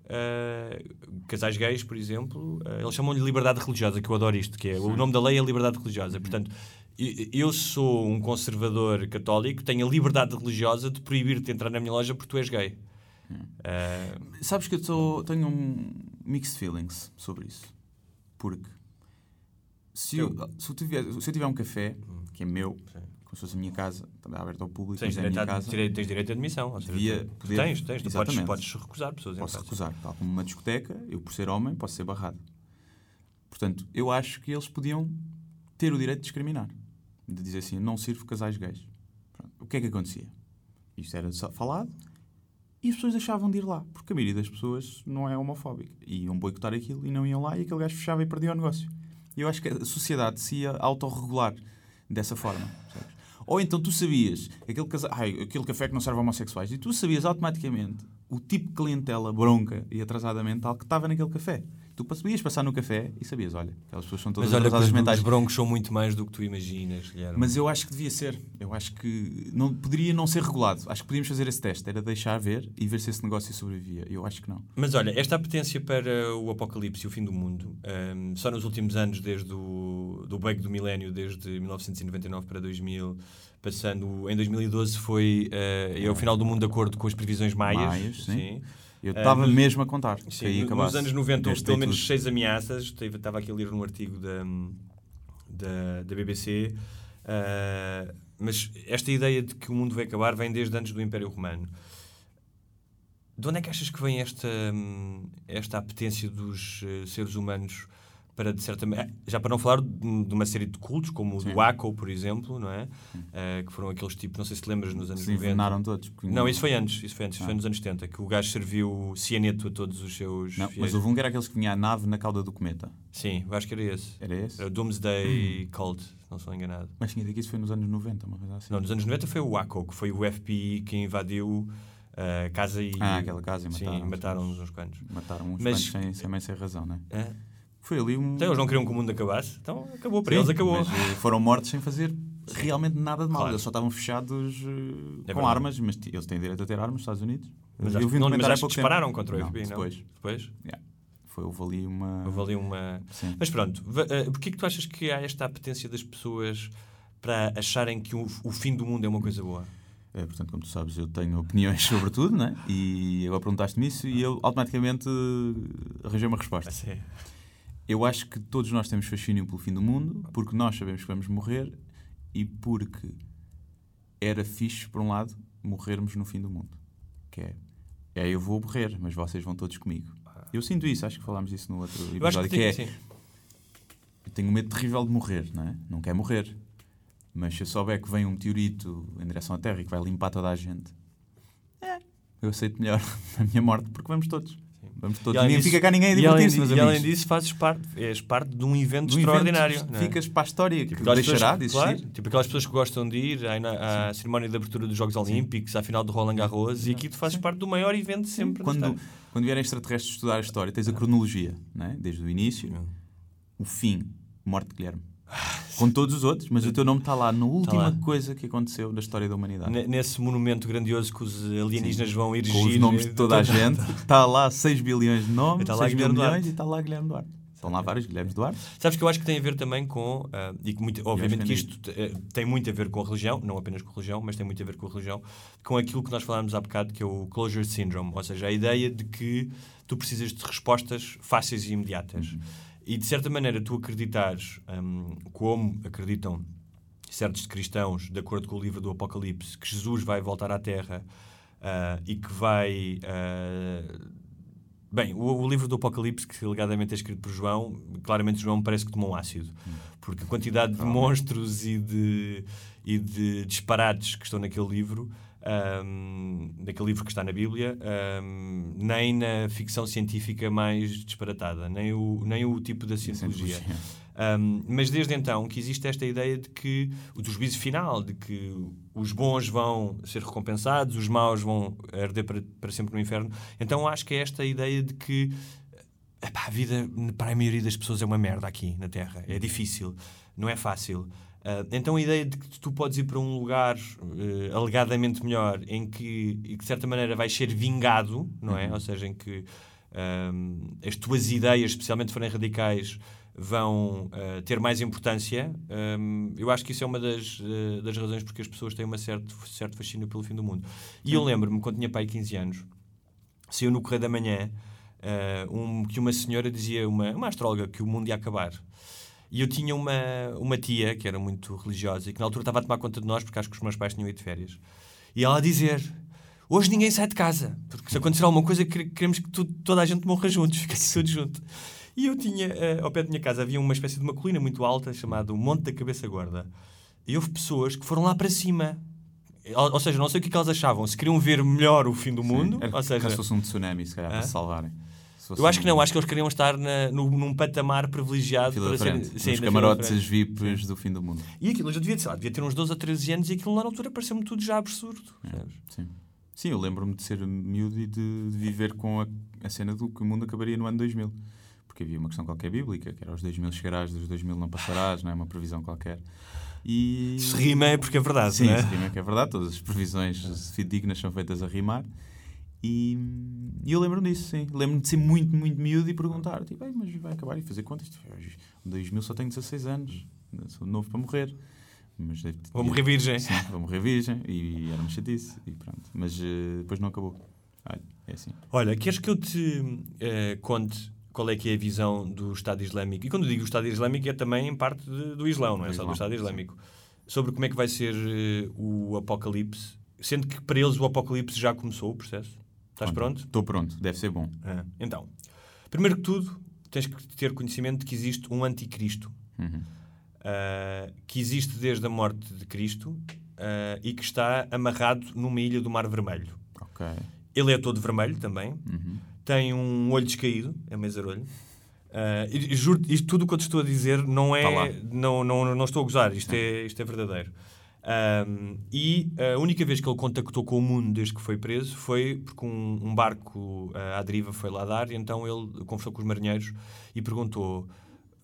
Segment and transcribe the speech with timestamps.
[0.10, 0.80] ah,
[1.28, 2.62] casais gays, por exemplo.
[2.66, 5.38] ah, eles chamam-lhe liberdade religiosa, que eu adoro isto, que é o nome da lei
[5.38, 6.20] é liberdade religiosa.
[6.20, 6.52] Portanto,
[6.98, 12.16] eu sou um conservador católico, tenho a liberdade religiosa de proibir-te entrar na minha loja
[12.16, 12.78] porque tu és gay.
[13.64, 15.94] Ah, Sabes que eu tenho um
[16.26, 17.66] mixed feelings sobre isso.
[18.38, 18.70] Porque
[19.94, 21.96] se eu, se eu, tiver, se eu tiver um café,
[22.34, 23.00] que é meu, Sim.
[23.38, 25.46] Se fosse a minha casa, também aberto ao público, tens, mas é a direito minha
[25.46, 26.72] casa, direito- tens direito de admissão.
[26.74, 28.02] ou Devia tu- poder- tens, tens.
[28.04, 29.38] Tu podes, podes recusar pessoas.
[29.38, 29.94] posso recusar.
[30.02, 32.38] Tal como uma discoteca, eu por ser homem posso ser barrado.
[33.50, 35.10] Portanto, eu acho que eles podiam
[35.78, 36.68] ter o direito de discriminar.
[37.28, 38.88] De dizer assim, não sirvo casais gays.
[39.34, 39.54] Pronto.
[39.60, 40.28] O que é que acontecia?
[40.98, 41.92] Isto era falado
[42.82, 43.86] e as pessoas deixavam de ir lá.
[43.94, 45.94] Porque a maioria das pessoas não é homofóbica.
[46.06, 48.56] E iam boicotar aquilo e não iam lá e aquele gajo fechava e perdia o
[48.56, 48.90] negócio.
[49.36, 51.54] E eu acho que a sociedade se ia autorregular
[52.10, 52.66] dessa forma.
[52.92, 53.17] percebes?
[53.48, 55.08] Ou então tu sabias aquele, casa...
[55.10, 58.74] Ai, aquele café que não serve a homossexuais e tu sabias automaticamente o tipo de
[58.74, 61.64] clientela bronca e atrasada mental que estava naquele café.
[61.98, 64.92] Tu podias passar no café e sabias, olha, aquelas pessoas são todas Mas olha os,
[64.92, 65.18] mentais.
[65.18, 67.40] os broncos são muito mais do que tu imaginas, Guilherme.
[67.40, 68.40] Mas eu acho que devia ser.
[68.60, 70.84] Eu acho que não, poderia não ser regulado.
[70.86, 71.90] Acho que podíamos fazer esse teste.
[71.90, 74.06] Era deixar ver e ver se esse negócio sobrevivia.
[74.12, 74.62] Eu acho que não.
[74.76, 77.76] Mas olha, esta apetência para o apocalipse e o fim do mundo,
[78.16, 83.18] hum, só nos últimos anos, desde o do bug do milénio, desde 1999 para 2000,
[83.60, 87.56] passando em 2012 foi eh, é o final do mundo de acordo com as previsões
[87.56, 87.88] maias.
[87.88, 88.62] Maias, sim.
[89.08, 90.20] Eu Eh, estava nos- mesmo a contar.
[90.30, 92.08] Sim, no- nos anos 90 houve pelo menos tudo.
[92.08, 92.94] seis ameaças.
[93.00, 94.44] Estava aqui a ler num artigo da,
[95.50, 96.74] da, da BBC.
[97.26, 101.28] ah, mas esta ideia de que o mundo vai acabar vem desde antes do Império
[101.28, 101.68] Romano.
[103.38, 107.88] De onde é que achas que vem esta, hum, esta apetência dos eh, seres humanos
[108.38, 111.44] para, de certa maneira, já para não falar de, uma série de cultos, como o
[111.44, 112.88] do Waco, por exemplo, não é?
[113.34, 115.44] Ah, que foram aqueles tipos, não sei se lembras, nos anos Se 90.
[115.44, 116.08] envenenaram todos.
[116.10, 117.48] porque Não, isso foi antes, isso foi antes, isso Ah.
[117.48, 120.80] foi nos anos 70, que o gajo serviu cianeto a todos os seus Não, fiéis.
[120.80, 122.92] mas houve um que era aqueles que vinha a nave na cauda do cometa.
[123.12, 124.12] Sim, eu acho que era esse.
[124.20, 124.60] Era esse?
[124.62, 126.90] Era o Doomsday Cult, se não sou enganado.
[127.00, 128.72] Mas tinha que isso foi nos anos 90, uma coisa assim.
[128.72, 131.68] Não, nos anos 90 foi o Waco, que foi o FBI que invadiu
[132.16, 132.92] eh, a casa e...
[133.00, 134.10] Ah, aquela casa e Sim, mataram.
[134.10, 135.00] mataram uns quantos.
[135.10, 137.00] Mataram uns Mas- quantos sem, sem, sem razão, não é?
[137.20, 137.34] É.
[137.88, 138.36] Foi ali um.
[138.36, 140.74] Então eles não queriam que o mundo acabasse, então acabou para Sim, eles, acabou.
[140.74, 142.14] mas, eh, foram mortos sem fazer
[142.54, 143.44] realmente nada de mal.
[143.44, 143.54] Claro.
[143.54, 145.48] Eles só estavam fechados eh, com verdade.
[145.48, 147.50] armas, mas eles têm direito a ter armas nos Estados Unidos.
[147.80, 148.68] Mas eu vi um há pouco tempo.
[148.68, 149.70] dispararam contra o FBI, não?
[149.70, 150.04] depois.
[150.16, 150.52] Depois?
[150.66, 150.84] Yeah.
[151.28, 152.26] Foi, houve ali uma...
[152.26, 153.02] Houve ali uma...
[153.10, 153.38] Sim.
[153.40, 156.70] Mas pronto, eh, porquê que tu achas que há esta apetência das pessoas
[157.22, 159.64] para acharem que o, o fim do mundo é uma coisa boa?
[160.14, 162.54] É, portanto, como tu sabes, eu tenho opiniões sobre tudo, né?
[162.68, 165.08] E agora perguntaste-me isso e eu automaticamente
[166.04, 166.70] arranjei uma resposta.
[166.70, 166.98] Sim.
[167.88, 171.08] Eu acho que todos nós temos fascínio pelo fim do mundo, porque nós sabemos que
[171.08, 171.72] vamos morrer
[172.34, 173.14] e porque
[174.20, 176.78] era fixe, por um lado, morrermos no fim do mundo.
[177.32, 177.56] Que é,
[178.16, 180.14] é eu vou morrer, mas vocês vão todos comigo.
[180.52, 182.74] Eu sinto isso, acho que falámos disso no outro Eu acho episódio, que, que, é,
[182.74, 182.94] sim.
[184.26, 185.78] eu tenho um medo terrível de morrer, não é?
[185.90, 186.56] Não quero morrer.
[187.34, 190.02] Mas se eu souber que vem um meteorito em direção à Terra e que vai
[190.02, 190.92] limpar toda a gente,
[191.80, 192.00] é,
[192.42, 193.00] eu aceito melhor
[193.40, 194.58] a minha morte, porque vamos todos.
[195.00, 195.36] Vamos todos.
[195.36, 198.20] E além Nem disso- fica cá ninguém a divertir-se, e além disso, fazes parte, és
[198.20, 199.76] parte de um evento um extraordinário.
[199.76, 200.00] evento, é?
[200.00, 202.02] ficas para a história, que aquelas deixará pessoas- de existir.
[202.02, 205.16] claro, tipo aquelas pessoas que gostam de ir à, à cerimónia de abertura dos Jogos
[205.16, 208.64] Olímpicos, à final do Roland Garros, e aqui tu fazes parte do maior evento sempre.
[208.64, 208.96] Quando,
[209.32, 211.96] quando vierem extraterrestres estudar a história, tens a cronologia, não é?
[212.00, 212.74] desde o início,
[213.60, 214.04] o fim,
[214.44, 215.02] morte de Guilherme.
[215.78, 217.92] Com todos os outros, mas o teu nome está lá na última lá.
[218.04, 219.70] coisa que aconteceu na história da humanidade.
[219.72, 222.54] Ne- Nesse monumento grandioso que os alienígenas vão erigir.
[222.62, 223.80] Com os nomes de toda a gente.
[223.92, 226.48] Está lá 6 bilhões de nomes, Está lá 6 mil Guilherme milhões Duarte.
[226.48, 227.30] e está lá Guilherme Duarte.
[227.54, 228.58] Estão lá vários Guilhermes Duarte.
[228.80, 231.44] Sabes que eu acho que tem a ver também com, ah, e que muito- obviamente
[231.44, 234.22] que isto eh, tem muito a ver com a religião, não apenas com a religião,
[234.22, 235.22] mas tem muito a ver com a religião,
[235.64, 238.52] com aquilo que nós falámos há bocado, que é o closure syndrome, ou seja, a
[238.52, 239.50] ideia de que
[239.88, 242.32] tu precisas de respostas fáceis e imediatas.
[242.32, 242.40] Uhum.
[242.90, 246.42] E de certa maneira tu acreditares, hum, como acreditam
[247.10, 251.04] certos cristãos, de acordo com o livro do Apocalipse, que Jesus vai voltar à Terra
[251.62, 252.98] ah, e que vai.
[253.04, 254.18] ah,
[254.90, 258.86] Bem, o, o livro do Apocalipse, que alegadamente é escrito por João, claramente João parece
[258.86, 259.50] que tomou um ácido.
[260.00, 262.46] Porque a quantidade de monstros e de,
[262.86, 265.12] e de disparates que estão naquele livro,
[265.48, 271.94] ahm, naquele livro que está na Bíblia, ahm, nem na ficção científica mais disparatada, nem
[271.94, 273.58] o, nem o tipo da cientologia.
[274.40, 278.16] Um, mas desde então que existe esta ideia de que o do juízo final, de
[278.16, 278.52] que
[278.96, 283.30] os bons vão ser recompensados, os maus vão arder para, para sempre no inferno.
[283.60, 285.32] Então acho que é esta ideia de que
[286.20, 289.24] epá, a vida para a maioria das pessoas é uma merda aqui na Terra.
[289.28, 289.96] É difícil,
[290.36, 291.08] não é fácil.
[291.48, 295.62] Ah, então a ideia de que tu podes ir para um lugar eh, alegadamente melhor
[295.66, 298.70] em que, e que de certa maneira vais ser vingado, não é?
[298.70, 299.46] Ou seja, em que
[299.94, 303.00] ahm, as tuas ideias, especialmente se forem radicais,
[303.34, 305.56] vão ah, ter mais importância.
[305.70, 308.86] Ahm, eu acho que isso é uma das, eh, das razões porque as pessoas têm
[308.86, 310.68] um certo, certo fascínio pelo fim do mundo.
[311.06, 312.66] E eu lembro-me, quando tinha pai 15 anos,
[313.50, 314.52] saiu no Correio da Manhã
[315.02, 318.52] ah, um, que uma senhora dizia, uma, uma astróloga, que o mundo ia acabar.
[319.30, 319.92] E eu tinha uma,
[320.40, 323.08] uma tia que era muito religiosa e que na altura estava a tomar conta de
[323.08, 324.58] nós, porque acho que os meus pais tinham ido de férias.
[325.16, 325.82] E ela a dizer:
[326.50, 329.82] Hoje ninguém sai de casa, porque se acontecer alguma coisa, quere- queremos que tu- toda
[329.82, 331.42] a gente morra juntos, fica tudo junto.
[331.96, 334.40] E eu tinha, eh, ao pé da minha casa, havia uma espécie de uma colina
[334.40, 336.46] muito alta chamada o Monte da Cabeça Gorda.
[337.08, 338.78] E houve pessoas que foram lá para cima.
[339.56, 340.86] Ou, ou seja, não sei o que, é que elas achavam.
[340.86, 343.86] Se queriam ver melhor o fim do mundo, Era ou seja, caso fosse um tsunami,
[343.86, 344.16] se calhar, Hã?
[344.16, 344.72] para se salvarem.
[345.28, 348.54] Fosse eu acho que não, acho que eles queriam estar na, no- num patamar privilegiado
[348.54, 349.04] Fila para serem.
[349.04, 351.22] sim, nos camarotes VIPs do fim do mundo.
[351.42, 353.34] E aquilo eu já devia, sei lá, devia ter uns 12 ou 13 anos e
[353.34, 355.02] aquilo lá na altura pareceu-me tudo já absurdo.
[355.26, 355.88] É, sim.
[356.34, 359.08] Sim, eu lembro-me de ser miúdo e de, de viver com a,
[359.44, 361.12] a cena do que o mundo acabaria no ano 2000.
[361.68, 365.02] Porque havia uma questão qualquer bíblica, que era os 2000 chegarás, dos 2000 não passarás,
[365.04, 365.14] não é?
[365.14, 366.00] Uma previsão qualquer.
[366.64, 367.18] E...
[367.20, 368.62] Se rima é porque é verdade, Sim, não é?
[368.62, 369.32] se rima é que é verdade.
[369.32, 371.84] Todas as previsões fidedignas são feitas a rimar.
[372.64, 372.98] E,
[373.64, 374.48] e eu lembro-me disso, sim.
[374.52, 377.64] Lembro-me de ser muito, muito miúdo e perguntar, tipo, "Ei, mas vai acabar e fazer
[377.64, 377.90] contas.
[378.66, 380.06] Em 2000 só tenho 16 anos,
[380.48, 381.36] sou novo para morrer.
[382.00, 383.18] Mas, deve- Vou morrer virgem.
[383.20, 384.22] Sim, vou morrer virgem.
[384.28, 385.36] E era uma chatice.
[385.48, 385.90] E pronto.
[385.94, 387.16] Mas eh, depois não acabou.
[387.68, 388.32] Olha, é assim.
[388.52, 389.64] Olha, queres que eu te
[390.00, 393.08] eh, conte qual é que é a visão do Estado Islâmico?
[393.08, 395.70] E quando eu digo Estado Islâmico é também em parte de- do Islão, não é
[395.70, 396.14] Do só do Islão, Estado.
[396.16, 396.56] Islâmico.
[397.08, 401.40] Sobre como é que vai ser eh, o Apocalipse, sendo que para eles o Apocalipse
[401.40, 402.38] já começou o processo.
[402.78, 403.22] Estás pronto?
[403.22, 403.76] Estou pronto.
[403.82, 404.30] Deve ser bom.
[404.46, 405.08] Ah, então,
[405.72, 409.12] primeiro que tudo, tens que ter conhecimento de que existe um anticristo.
[409.40, 409.62] Uhum.
[410.24, 412.96] ah, que existe desde a morte de Cristo
[413.38, 416.36] ah, e que está amarrado numa ilha do Mar Vermelho.
[416.62, 416.86] Ok.
[417.36, 418.98] Ele é todo vermelho também, Uhum.
[419.26, 421.24] tem um olho descaído, é meio-olho.
[421.94, 424.82] Ah, e, juro isto tudo o que eu te estou a dizer não Tá é.
[424.92, 427.32] Não, não, não estou a gozar, isto é, isto é verdadeiro.
[427.90, 431.74] Ahm, e a única vez que ele contactou com o mundo desde que foi preso
[431.78, 435.94] foi porque um, um barco ah, à deriva foi lá dar, e então ele conversou
[435.94, 436.54] com os marinheiros
[436.94, 437.66] e perguntou: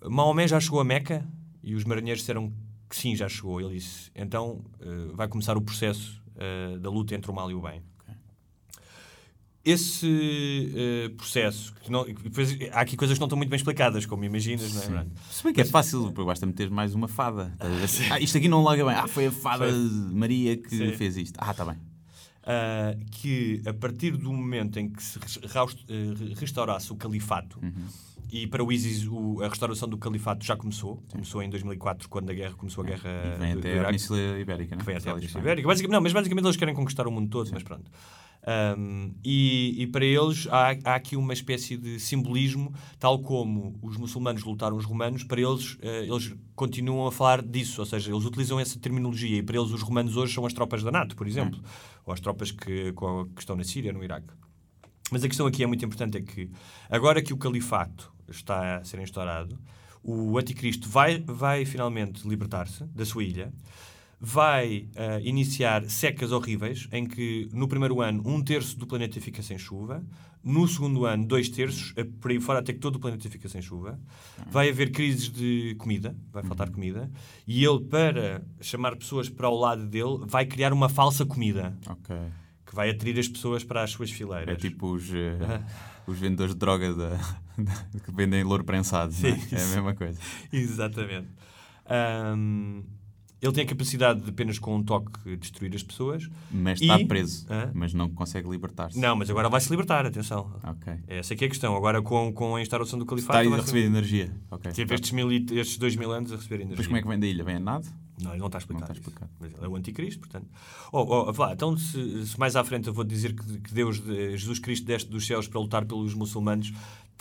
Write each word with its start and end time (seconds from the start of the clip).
Maomé 0.03 0.47
já 0.49 0.59
chegou 0.59 0.82
a 0.82 0.84
Meca? 0.84 1.26
E 1.64 1.76
os 1.76 1.86
marinheiros 1.86 2.20
disseram 2.20 2.51
que 2.89 2.95
sim, 2.97 3.16
já 3.16 3.30
chegou. 3.30 3.61
Ele 3.61 3.76
disse: 3.76 4.11
então 4.14 4.66
eh, 4.82 5.11
vai 5.14 5.30
começar 5.30 5.55
o 5.55 5.61
processo 5.61 6.22
eh, 6.36 6.78
da 6.80 6.89
luta 6.89 7.16
entre 7.16 7.32
o 7.32 7.34
mal 7.34 7.49
e 7.49 7.53
o 7.53 7.61
bem. 7.61 7.82
Esse 9.66 10.74
eh, 10.76 11.09
processo, 11.16 11.74
que 11.82 11.89
não, 11.89 12.03
depois, 12.03 12.57
há 12.74 12.82
aqui 12.82 12.97
coisas 12.97 13.16
que 13.18 13.22
não 13.22 13.28
estão 13.28 13.38
muito 13.38 13.49
bem 13.49 13.55
explicadas, 13.55 14.05
como 14.05 14.26
imaginas, 14.26 14.89
não 14.89 14.99
é? 14.99 15.05
Se 15.32 15.41
bem 15.41 15.53
que 15.53 15.61
é 15.61 15.66
fácil, 15.66 16.11
porque 16.11 16.26
basta 16.26 16.45
meter 16.45 16.70
mais 16.70 16.93
uma 16.93 17.07
fada. 17.07 17.55
Ver? 17.61 17.89
Ah, 18.11 18.20
isto 18.20 18.38
aqui 18.38 18.49
não 18.49 18.61
loga 18.61 18.84
bem. 18.86 18.93
Ah, 18.93 19.07
foi 19.07 19.28
a 19.28 19.32
fada 19.32 19.70
Foi. 19.70 19.74
Maria 20.11 20.57
que 20.57 20.70
Sim. 20.76 20.91
fez 20.91 21.16
isto. 21.16 21.38
Ah, 21.38 21.51
está 21.51 21.64
bem. 21.64 21.78
Ah, 22.45 22.93
que 23.11 23.61
a 23.66 23.74
partir 23.74 24.18
do 24.18 24.34
momento 24.34 24.78
em 24.80 24.89
que 24.89 25.01
se 25.01 25.18
eh, 25.18 26.34
restaurasse 26.36 26.91
o 26.91 26.95
califato, 26.97 27.57
Uhum. 27.64 27.86
e 28.34 28.45
para 28.47 28.61
o 28.61 28.70
ISIS 28.70 29.07
o- 29.07 29.41
a 29.41 29.47
restauração 29.47 29.88
do 29.88 29.97
califato 29.97 30.45
já 30.45 30.57
começou, 30.57 31.01
começou 31.09 31.41
em 31.41 31.49
2004, 31.49 32.09
quando 32.09 32.30
a 32.30 32.34
guerra 32.34 32.53
começou 32.55 32.84
a 32.84 32.88
guerra 32.88 33.09
E 33.36 33.39
vem 33.39 33.53
do- 33.53 33.59
até 33.59 33.76
do 33.76 33.80
a. 33.82 33.86
Península 33.86 34.20
Ibérica, 34.39 34.76
né? 34.76 34.84
vem 34.86 34.97
até 34.97 35.09
a 35.09 35.14
Península. 35.16 35.41
Ibérica. 35.41 35.68
Basicamente, 35.70 35.93
não, 35.95 36.01
mas 36.01 36.11
basicamente 36.11 36.45
eles 36.45 36.57
querem 36.57 36.76
conquistar 36.76 37.07
o 37.07 37.11
mundo 37.11 37.30
todo, 37.30 37.49
mas 37.53 37.64
pronto. 37.64 37.89
Um, 38.46 39.14
e, 39.24 39.84
e 39.84 39.88
para 39.88 40.04
eles 40.04 40.48
há, 40.50 40.76
há 40.84 40.96
aqui 40.96 41.16
uma 41.16 41.32
espécie 41.32 41.78
de 41.78 41.98
simbolismo, 41.98 42.74
tal 43.00 43.20
como 43.20 43.80
os 43.82 43.96
muçulmanos 43.96 44.44
lutaram 44.44 44.76
os 44.76 44.84
romanos, 44.84 45.24
para 45.24 45.39
eles, 45.39 45.78
eh, 45.82 46.04
eles 46.04 46.36
continuam 46.54 47.08
a 47.08 47.12
falar 47.12 47.41
disso, 47.41 47.80
ou 47.80 47.86
seja, 47.86 48.12
eles 48.12 48.26
utilizam 48.26 48.60
essa 48.60 48.78
terminologia, 48.78 49.38
e 49.38 49.44
para 49.44 49.58
eles 49.58 49.72
os 49.72 49.82
romanos 49.82 50.18
hoje 50.18 50.34
são 50.34 50.46
as 50.46 50.52
tropas 50.52 50.84
da 50.84 50.91
NATO, 50.91 51.16
por 51.16 51.26
exemplo, 51.26 51.58
ou 52.06 52.14
as 52.14 52.20
tropas 52.20 52.52
que, 52.52 52.94
que 53.36 53.39
estão 53.39 53.56
na 53.56 53.64
Síria, 53.64 53.94
no 53.94 54.04
Iraque. 54.04 54.34
Mas 55.10 55.24
a 55.24 55.28
questão 55.28 55.48
aqui 55.48 55.64
é 55.64 55.68
muito 55.68 55.86
importante, 55.86 56.18
é 56.18 56.22
que 56.22 56.50
agora 56.89 57.22
que 57.22 57.34
o 57.34 57.38
califato 57.38 58.12
está 58.28 58.78
a 58.78 58.84
ser 58.84 59.00
instaurado, 59.00 59.58
o 60.04 60.38
anticristo 60.38 60.89
vai, 60.89 61.24
vai 61.26 61.64
finalmente 61.64 62.28
libertar-se 62.28 62.84
da 62.86 63.06
sua 63.06 63.24
ilha, 63.24 63.54
vai 64.26 64.88
ah, 64.95 65.19
iniciar 65.21 65.84
secas 65.89 66.32
horríveis, 66.32 66.88
em 66.93 67.05
que 67.05 67.49
no 67.51 67.67
primeiro 67.67 67.99
ano 68.01 68.24
um 68.26 68.41
terço 68.41 68.78
do 68.80 68.88
planeta 68.88 69.19
fica 69.19 69.41
sem 69.43 69.57
chuva, 69.57 70.01
no 70.41 70.65
segundo 70.65 71.05
ano 71.05 71.26
dois 71.28 71.49
terços, 71.49 71.91
eh, 71.97 72.05
por 72.21 72.32
aí 72.32 72.39
fora 72.39 72.59
até 72.59 72.71
que 72.71 72.80
todo 72.80 72.95
o 72.95 72.99
planeta 73.01 73.30
fica 73.30 73.49
sem 73.49 73.61
chuva, 73.61 73.99
vai 74.49 74.69
haver 74.69 74.91
crises 74.91 75.30
de 75.30 75.76
comida, 75.78 76.15
vai 76.32 76.41
faltar 76.41 76.69
comida, 76.69 77.11
e 77.45 77.65
ele, 77.65 77.82
para 77.82 78.41
chamar 78.61 78.95
pessoas 78.95 79.28
para 79.28 79.49
o 79.49 79.59
lado 79.59 79.86
dele, 79.88 80.19
vai 80.26 80.45
criar 80.45 80.71
uma 80.71 80.88
falsa 80.88 81.26
comida, 81.26 81.78
Ok. 81.86 82.15
que 82.65 82.74
vai 82.74 82.91
atrair 82.91 83.19
as 83.19 83.28
pessoas 83.28 83.61
para 83.65 83.84
as 83.84 83.91
suas 83.91 84.09
fileiras. 84.09 84.55
É 84.55 84.55
tipo 84.57 84.88
os, 84.93 85.13
eh, 85.13 85.61
os 86.07 86.17
vendedores 86.17 86.53
de 86.53 86.59
droga 86.59 86.93
da- 86.93 87.17
da- 87.57 87.99
que 87.99 88.11
vendem 88.13 88.41
louro 88.43 88.63
prensado. 88.63 89.13
não 89.21 89.30
é? 89.30 89.36
Sim, 89.38 89.55
É 89.55 89.61
a 89.63 89.67
mesma 89.67 89.93
coisa. 89.93 90.17
Exatamente. 90.51 91.28
Ahm, 91.86 92.84
ele 93.44 93.52
tem 93.54 93.64
a 93.64 93.68
capacidade 93.68 94.22
de 94.22 94.30
apenas 94.30 94.58
com 94.58 94.76
um 94.76 94.84
toque 94.84 95.36
destruir 95.38 95.76
as 95.76 95.84
pessoas. 95.84 96.30
Mas 96.52 96.80
E- 96.80 96.84
está 96.86 96.98
preso. 97.06 97.46
Hã? 97.50 97.72
Mas 97.74 97.94
não 97.94 98.10
consegue 98.10 98.50
libertar-se. 98.50 98.98
Não, 99.00 99.16
mas 99.16 99.30
agora 99.30 99.50
vai 99.50 99.60
se 99.62 99.70
libertar, 99.70 100.06
atenção. 100.06 100.52
Ok. 100.64 100.94
Essa 101.08 101.34
é 101.34 101.38
que 101.38 101.44
é 101.44 101.48
a 101.48 101.50
questão. 101.50 101.76
Agora 101.76 102.02
com, 102.02 102.32
com 102.34 102.56
a 102.56 102.62
instauração 102.62 102.98
do 102.98 103.04
Está 103.04 103.34
califato. 103.34 103.39
aí 103.39 103.48
a 103.54 103.58
receber 103.62 103.86
energia. 103.86 104.36
Ok. 104.50 104.72
Teve 104.72 104.96
estes, 104.96 105.12
mil 105.12 105.32
e, 105.32 105.46
estes 105.52 105.78
dois 105.78 105.96
mil 105.96 106.12
anos 106.12 106.32
a 106.32 106.36
receber 106.36 106.56
energia. 106.56 106.72
Depois 106.76 106.88
como 106.88 106.98
é 106.98 107.02
que 107.02 107.08
vem 107.08 107.20
da 107.20 107.28
ilha? 107.28 107.44
Vem 107.44 107.56
a 107.56 107.60
nado? 107.60 107.88
Não, 108.22 108.30
ele 108.32 108.39
não 108.39 108.46
está 108.46 108.60
explicado. 108.60 108.88
Não 108.88 108.94
está 108.96 109.02
explicado. 109.10 109.32
Mas 109.39 109.52
ele 109.54 109.66
é 109.66 109.68
o 109.68 109.76
anticristo, 109.76 110.20
portanto. 110.20 110.48
Oh, 110.91 111.00
oh, 111.28 111.34
vá, 111.34 111.52
então, 111.54 111.76
se, 111.76 112.28
se 112.28 112.39
mais 112.39 112.56
à 112.56 112.64
frente 112.64 112.88
eu 112.88 112.94
vou 112.94 113.04
dizer 113.04 113.34
que, 113.36 113.60
que 113.60 113.74
Deus, 113.74 114.00
de- 114.00 114.38
Jesus 114.38 114.60
Cristo 114.60 114.86
desce 114.86 115.08
dos 115.08 115.26
céus 115.26 115.48
para 115.48 115.60
lutar 115.60 115.84
pelos 115.84 116.14
muçulmanos, 116.14 116.72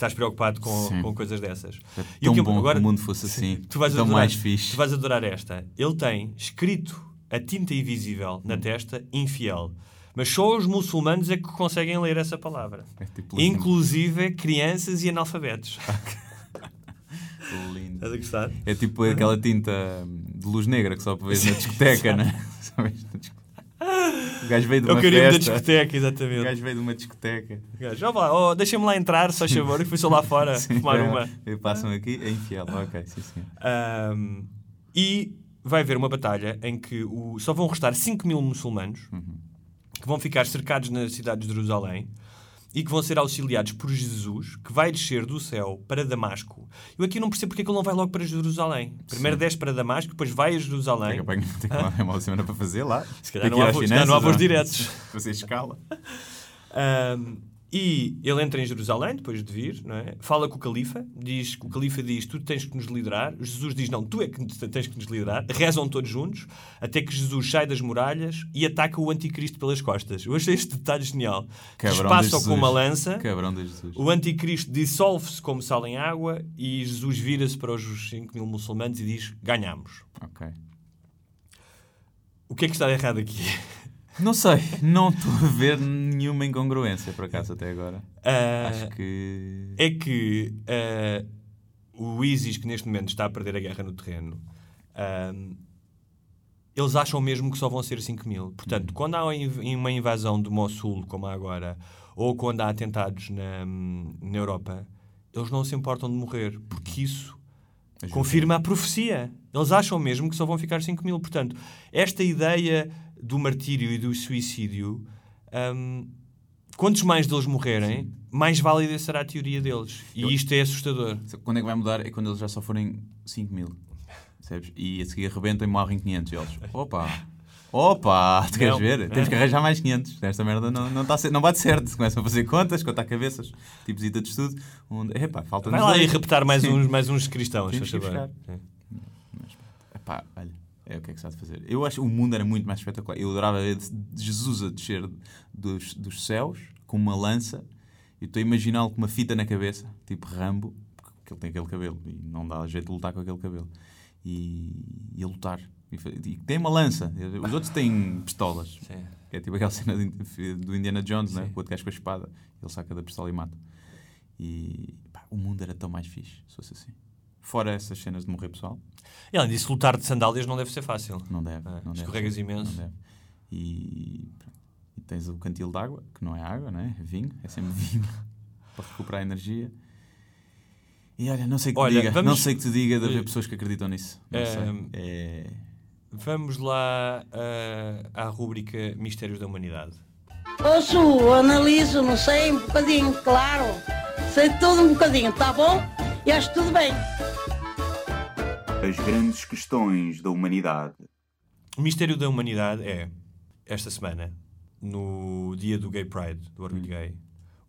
estás 0.03 0.13
preocupado 0.13 0.59
com, 0.59 0.87
Sim. 0.89 1.01
com 1.01 1.13
coisas 1.13 1.39
dessas. 1.39 1.79
É 1.97 2.01
E 2.01 2.03
o 2.03 2.25
tão 2.25 2.33
que 2.33 2.39
eu- 2.39 2.43
bom 2.43 2.57
agora- 2.59 2.79
que 2.79 2.85
o 2.85 2.87
mundo 2.87 2.99
fosse 3.01 3.25
assim. 3.25 3.61
Tu 3.69 3.79
vais 3.79 3.93
tão 3.93 4.03
adorar, 4.03 4.19
mais 4.21 4.33
fixe. 4.33 4.71
Tu 4.71 4.77
vais 4.77 4.91
adorar 4.93 5.23
esta. 5.23 5.65
Ele 5.77 5.95
tem 5.95 6.33
escrito 6.37 7.01
a 7.29 7.39
tinta 7.39 7.73
invisível 7.73 8.41
na 8.43 8.57
testa 8.57 9.03
infiel. 9.11 9.73
Mas 10.15 10.29
só 10.29 10.55
os 10.57 10.67
muçulmanos 10.67 11.29
é 11.31 11.37
que 11.37 11.43
conseguem 11.43 11.97
ler 11.99 12.17
essa 12.17 12.37
palavra. 12.37 12.85
É 12.99 13.05
tipo 13.05 13.39
Inclusive 13.41 14.31
crianças 14.35 15.03
e 15.03 15.09
analfabetos. 15.09 15.79
lindo. 17.73 17.95
Estás 17.95 18.13
a 18.13 18.17
gostar? 18.17 18.51
É 18.65 18.75
tipo 18.75 19.03
aquela 19.03 19.39
tinta 19.39 19.71
de 20.35 20.45
luz 20.47 20.67
negra 20.67 20.95
que 20.95 21.01
só 21.03 21.15
vês 21.15 21.43
na 21.45 21.51
discoteca, 21.51 22.15
né? 22.15 22.39
Só 22.61 22.81
vês 22.83 23.03
na 23.05 23.09
discoteca. 23.19 23.32
O 24.45 24.47
gajo 24.49 24.67
veio 24.67 24.81
de 24.81 24.87
É 24.89 24.91
o 24.91 24.95
uma 24.95 25.01
carimbo 25.01 25.21
da 25.23 25.31
festa. 25.33 25.39
discoteca, 25.51 25.93
O 25.93 25.97
exatamente. 25.97 26.43
gajo 26.43 26.61
veio 26.63 26.75
de 26.75 26.81
uma 26.81 26.95
discoteca. 26.95 27.61
O 27.73 27.77
gajo, 27.77 28.05
ó 28.05 28.11
lá, 28.11 28.33
oh, 28.51 28.55
deixa-me 28.55 28.85
lá 28.85 28.97
entrar, 28.97 29.31
só 29.31 29.47
favor, 29.47 29.79
que 29.79 29.85
fui 29.85 29.97
só 29.97 30.09
lá 30.09 30.21
fora 30.23 30.55
Sim, 30.59 30.75
fumar 30.79 30.99
é. 30.99 31.03
uma. 31.03 31.29
E 31.45 31.55
Passam 31.57 31.89
aqui, 31.91 32.19
é 32.23 32.29
infiel. 32.29 32.65
Ok, 32.69 33.03
sim, 33.05 33.21
sim. 33.21 33.41
Ahm, 33.61 34.43
e 34.95 35.35
vai 35.63 35.81
haver 35.81 35.95
uma 35.97 36.09
batalha 36.09 36.59
em 36.61 36.77
que 36.77 37.03
o- 37.03 37.37
só 37.39 37.53
vão 37.53 37.67
restar 37.67 37.93
5 37.95 38.27
mil 38.27 38.41
muçulmanos 38.41 38.99
que 40.01 40.07
vão 40.07 40.19
ficar 40.19 40.45
cercados 40.45 40.89
na 40.89 41.07
cidade 41.09 41.41
de 41.47 41.53
Jerusalém 41.53 42.09
e 42.73 42.83
que 42.83 42.89
vão 42.89 43.03
ser 43.03 43.17
auxiliados 43.19 43.71
por 43.71 43.89
Jesus, 43.89 44.55
que 44.57 44.73
vai 44.73 44.91
descer 44.91 45.25
do 45.25 45.39
céu 45.39 45.83
para 45.87 46.03
Damasco. 46.03 46.67
Eu 46.97 47.05
aqui 47.05 47.19
não 47.19 47.29
percebo 47.29 47.49
porque 47.51 47.61
é 47.61 47.65
que 47.65 47.69
ele 47.71 47.75
não 47.77 47.83
vai 47.83 47.93
logo 47.93 48.11
para 48.11 48.25
Jerusalém. 48.25 48.97
Primeiro 49.07 49.37
desce 49.37 49.57
para 49.57 49.71
Damasco, 49.71 50.11
depois 50.11 50.29
vai 50.31 50.55
a 50.55 50.59
Jerusalém. 50.59 51.23
Tem 51.23 51.39
que 51.41 51.59
tem 51.59 51.69
que 51.69 51.75
lá 51.75 51.93
uma 51.99 52.19
semana 52.21 52.43
para 52.43 52.55
fazer 52.55 52.83
lá. 52.83 53.05
Se 53.21 53.31
calhar 53.31 53.49
não 53.51 53.61
há 53.61 53.67
às 53.67 53.73
voos- 53.73 53.83
se 53.85 53.89
calhar 53.89 54.07
não 54.07 54.15
há 54.15 54.19
voos 54.19 54.35
finanças, 54.37 54.75
diretos. 54.77 54.93
Fazer 55.13 55.31
escala. 55.31 55.77
Ahm, 56.71 57.37
e 57.75 58.19
ele 58.23 58.43
entra 58.43 58.61
em 58.61 58.65
Jerusalém, 58.67 59.15
depois 59.15 59.43
de 59.43 59.51
vir, 59.51 59.81
não 59.83 59.95
é? 59.95 60.13
fala 60.19 60.47
com 60.47 60.57
o 60.57 60.59
califa, 60.59 61.03
diz 61.15 61.55
que 61.55 61.65
o 61.65 61.69
califa 61.69 62.03
diz, 62.03 62.27
tu 62.27 62.39
tens 62.39 62.65
que 62.65 62.75
nos 62.77 62.85
liderar. 62.85 63.33
Jesus 63.39 63.73
diz, 63.73 63.89
não, 63.89 64.03
tu 64.03 64.21
é 64.21 64.27
que 64.27 64.45
tens 64.67 64.85
que 64.85 64.95
nos 64.95 65.05
liderar. 65.05 65.43
Rezam 65.49 65.89
todos 65.89 66.07
juntos, 66.07 66.45
até 66.79 67.01
que 67.01 67.11
Jesus 67.11 67.49
sai 67.49 67.65
das 67.65 67.81
muralhas 67.81 68.45
e 68.53 68.63
ataca 68.63 69.01
o 69.01 69.09
anticristo 69.09 69.57
pelas 69.57 69.81
costas. 69.81 70.23
Eu 70.23 70.35
achei 70.35 70.53
este 70.53 70.77
detalhe 70.77 71.03
genial. 71.03 71.47
Cabrão 71.75 72.21
de 72.21 72.29
com 72.43 72.53
uma 72.53 72.69
lança, 72.69 73.17
o 73.95 74.07
anticristo 74.07 74.71
dissolve-se 74.71 75.41
como 75.41 75.59
sal 75.59 75.87
em 75.87 75.97
água 75.97 76.45
e 76.55 76.85
Jesus 76.85 77.17
vira-se 77.17 77.57
para 77.57 77.71
os 77.71 78.09
5 78.11 78.35
mil 78.35 78.45
muçulmanos 78.45 78.99
e 78.99 79.03
diz, 79.03 79.33
ganhamos. 79.41 80.03
Ok. 80.21 80.45
O 82.47 82.53
que 82.53 82.65
é 82.65 82.67
que 82.67 82.75
está 82.75 82.91
errado 82.91 83.17
aqui? 83.17 83.41
Não 84.19 84.33
sei, 84.33 84.59
não 84.81 85.09
estou 85.09 85.31
a 85.31 85.47
ver 85.47 85.79
nenhuma 85.79 86.45
incongruência 86.45 87.11
por 87.13 87.25
acaso 87.25 87.53
até 87.53 87.71
agora. 87.71 88.03
Ah, 88.23 88.67
Acho 88.69 88.89
que. 88.89 89.73
é 89.77 89.89
que 89.89 90.53
ah, 90.67 91.25
o 91.93 92.23
ISIS, 92.23 92.57
que 92.57 92.67
neste 92.67 92.87
momento 92.87 93.09
está 93.09 93.25
a 93.25 93.29
perder 93.29 93.55
a 93.55 93.59
guerra 93.59 93.83
no 93.83 93.93
terreno, 93.93 94.39
ah, 94.93 95.33
eles 96.75 96.95
acham 96.95 97.21
mesmo 97.21 97.51
que 97.51 97.57
só 97.57 97.69
vão 97.69 97.81
ser 97.83 98.01
5 98.01 98.27
mil. 98.27 98.51
Portanto, 98.51 98.93
quando 98.93 99.15
há 99.15 99.25
uma 99.25 99.91
invasão 99.91 100.41
de 100.41 100.49
Mossul, 100.49 101.05
como 101.07 101.25
há 101.25 101.33
agora, 101.33 101.77
ou 102.15 102.35
quando 102.35 102.61
há 102.61 102.69
atentados 102.69 103.29
na, 103.29 103.65
na 103.65 104.37
Europa, 104.37 104.87
eles 105.33 105.49
não 105.49 105.63
se 105.63 105.75
importam 105.75 106.09
de 106.09 106.15
morrer, 106.15 106.59
porque 106.69 107.01
isso 107.01 107.37
confirma 108.11 108.55
a 108.55 108.59
profecia. 108.59 109.31
Eles 109.53 109.71
acham 109.71 109.99
mesmo 109.99 110.29
que 110.29 110.35
só 110.35 110.45
vão 110.45 110.57
ficar 110.57 110.81
5 110.81 111.03
mil. 111.03 111.19
Portanto, 111.19 111.55
esta 111.91 112.23
ideia 112.23 112.89
do 113.23 113.39
martírio 113.39 113.91
e 113.91 113.97
do 113.97 114.13
suicídio, 114.13 115.05
hum, 115.75 116.07
quantos 116.75 117.01
mais 117.03 117.25
deles 117.25 117.45
morrerem, 117.45 118.11
mais 118.29 118.59
válida 118.59 118.97
será 118.99 119.21
a 119.21 119.25
teoria 119.25 119.61
deles. 119.61 120.03
E 120.13 120.21
Eu- 120.23 120.29
isto 120.31 120.51
é 120.53 120.61
assustador. 120.61 121.17
Quando 121.43 121.57
é 121.57 121.61
que 121.61 121.65
vai 121.65 121.75
mudar? 121.75 122.05
É 122.05 122.09
quando 122.09 122.29
eles 122.29 122.39
já 122.39 122.47
só 122.47 122.61
forem 122.61 123.01
5 123.25 123.53
mil. 123.53 123.75
Percebes? 124.39 124.73
E 124.75 125.01
a 125.01 125.05
seguir 125.05 125.27
arrebentam 125.31 125.65
e 125.67 125.71
morrem 125.71 125.97
500. 125.99 126.31
E 126.33 126.35
eles, 126.35 126.49
opa! 126.73 127.09
Opa! 127.71 128.45
Tu 128.51 128.59
queres 128.59 128.73
Não. 128.73 128.79
ver? 128.79 129.09
Temos 129.09 129.29
que 129.29 129.35
arranjar 129.35 129.61
mais 129.61 129.79
500. 129.79 130.21
Esta 130.21 130.43
merda 130.43 130.69
não, 130.69 130.89
não, 130.89 131.05
tá, 131.05 131.15
não 131.31 131.39
bate 131.41 131.59
certo. 131.59 131.95
Começam 131.95 132.21
a 132.21 132.23
fazer 132.23 132.43
contas, 132.43 132.83
contar 132.83 133.05
cabeças, 133.05 133.51
tipos 133.85 134.03
de 134.03 134.19
estudo. 134.19 134.61
Onde, 134.89 135.17
epá, 135.17 135.41
falta 135.43 135.69
Vai 135.71 135.79
lá 135.81 135.97
e 135.97 136.05
repetar 136.05 136.45
mais 136.45 136.63
uns, 136.63 136.87
mais 136.87 137.09
uns 137.09 137.25
cristãos. 137.27 137.71
Temos 137.71 137.89
que 137.89 137.95
ir 137.97 138.01
favor. 138.01 138.27
buscar. 138.27 138.59
Epá, 139.95 140.23
olha, 140.35 140.51
é 140.93 140.97
o 140.97 141.01
que 141.01 141.11
é 141.11 141.13
que 141.13 141.19
se 141.19 141.25
há 141.25 141.29
de 141.29 141.37
fazer. 141.37 141.63
Eu 141.67 141.85
acho 141.85 141.95
que 141.95 142.01
o 142.01 142.09
mundo 142.09 142.35
era 142.35 142.45
muito 142.45 142.65
mais 142.65 142.79
espetacular. 142.79 143.17
Eu 143.17 143.31
adorava 143.31 143.59
ver 143.59 143.77
Jesus 144.15 144.61
a 144.61 144.69
descer 144.69 145.09
dos, 145.53 145.93
dos 145.95 146.25
céus 146.25 146.59
com 146.85 146.97
uma 146.97 147.15
lança 147.15 147.65
e 148.21 148.25
estou 148.25 148.39
a 148.39 148.43
imaginá-lo 148.43 148.89
com 148.91 148.97
uma 148.97 149.07
fita 149.07 149.35
na 149.35 149.45
cabeça, 149.45 149.89
tipo 150.05 150.27
Rambo, 150.27 150.73
porque 150.95 151.33
ele 151.33 151.39
tem 151.39 151.49
aquele 151.49 151.65
cabelo 151.65 152.01
e 152.05 152.13
não 152.13 152.47
dá 152.47 152.65
jeito 152.67 152.85
de 152.85 152.91
lutar 152.91 153.11
com 153.11 153.19
aquele 153.19 153.37
cabelo. 153.37 153.69
E, 154.23 155.11
e 155.15 155.23
a 155.23 155.27
lutar. 155.27 155.59
E, 155.91 155.95
e 156.29 156.37
tem 156.37 156.57
uma 156.57 156.69
lança. 156.69 157.13
Os 157.43 157.53
outros 157.53 157.71
têm 157.71 158.21
pistolas. 158.21 158.79
Sim. 158.87 159.03
Que 159.29 159.37
é 159.37 159.39
tipo 159.41 159.55
aquela 159.55 159.71
cena 159.71 159.95
do 159.95 160.75
Indiana 160.75 161.01
Jones, 161.01 161.33
né? 161.33 161.51
O 161.53 161.57
outro 161.57 161.71
gajo 161.71 161.83
com 161.83 161.89
a 161.89 161.93
espada. 161.93 162.29
Ele 162.61 162.71
saca 162.71 162.95
da 162.95 163.03
pistola 163.03 163.29
e 163.29 163.33
mata. 163.33 163.57
E 164.39 164.95
pá, 165.11 165.25
o 165.29 165.35
mundo 165.35 165.61
era 165.61 165.73
tão 165.73 165.89
mais 165.89 166.07
fixe, 166.07 166.43
se 166.47 166.55
fosse 166.55 166.73
assim. 166.73 166.91
Fora 167.43 167.71
essas 167.71 167.99
cenas 167.99 168.25
de 168.25 168.31
morrer 168.31 168.49
pessoal, 168.49 168.79
E 169.31 169.37
além 169.37 169.49
disso, 169.51 169.71
lutar 169.71 169.95
de 169.97 170.05
sandálias 170.05 170.45
não 170.47 170.57
deve 170.57 170.71
ser 170.71 170.81
fácil. 170.81 171.21
não 171.29 171.43
deve. 171.43 171.67
É, 171.67 171.71
não 171.83 171.91
deve 171.91 171.99
escorregas 171.99 172.33
ser. 172.33 172.39
imenso. 172.41 172.71
Não 172.71 172.77
deve. 172.83 172.93
E. 173.51 174.31
E 174.97 175.01
tens 175.05 175.27
o 175.27 175.35
cantil 175.37 175.69
de 175.69 175.77
água, 175.77 176.01
que 176.15 176.23
não 176.23 176.35
é 176.35 176.41
água, 176.41 176.71
né? 176.71 176.95
é 176.99 177.03
vinho, 177.03 177.29
é 177.43 177.47
sempre 177.47 177.71
vinho 177.73 178.03
para 178.75 178.85
recuperar 178.87 179.19
a 179.19 179.23
energia. 179.23 179.71
E 181.19 181.29
olha, 181.29 181.45
não 181.45 181.57
sei 181.59 181.71
o 181.73 181.75
que 181.75 181.81
te 181.81 181.83
Olha, 181.83 181.99
diga, 182.01 182.11
vamos- 182.11 182.29
não 182.31 182.35
sei 182.37 182.53
o 182.53 182.57
que 182.57 182.63
te 182.63 182.71
diga 182.71 182.99
de 182.99 183.05
haver 183.05 183.19
Eh, 183.19 183.23
pessoas 183.23 183.45
que 183.45 183.53
acreditam 183.55 183.87
nisso. 183.87 184.19
Não 184.31 184.39
eh, 184.39 184.45
sei. 184.45 184.89
É, 184.93 185.47
Vamos 186.11 186.57
lá 186.57 187.23
ah, 187.31 188.09
à 188.13 188.25
rúbrica 188.29 188.77
Mistérios 188.97 189.39
da 189.39 189.45
Humanidade. 189.47 189.95
Ouço, 190.63 191.33
analiso, 191.33 192.01
não 192.03 192.15
sei, 192.15 192.51
um 192.51 192.59
bocadinho, 192.59 193.13
claro. 193.23 193.65
Sei 194.31 194.49
tudo 194.59 194.81
um 194.83 194.93
bocadinho, 194.93 195.33
tá 195.33 195.51
bom? 195.53 195.81
E 196.25 196.31
acho 196.31 196.53
tudo 196.53 196.71
bem. 196.71 196.91
As 198.83 198.97
grandes 198.97 199.45
questões 199.45 200.21
da 200.21 200.29
humanidade. 200.29 200.95
O 201.77 201.81
mistério 201.81 202.17
da 202.17 202.27
humanidade 202.27 202.83
é, 202.83 203.09
esta 203.65 203.89
semana, 203.89 204.33
no 204.81 205.55
dia 205.55 205.79
do 205.79 205.89
Gay 205.89 206.03
Pride, 206.03 206.49
do 206.49 206.63
Orgulho 206.63 206.85
Gay, 206.85 207.15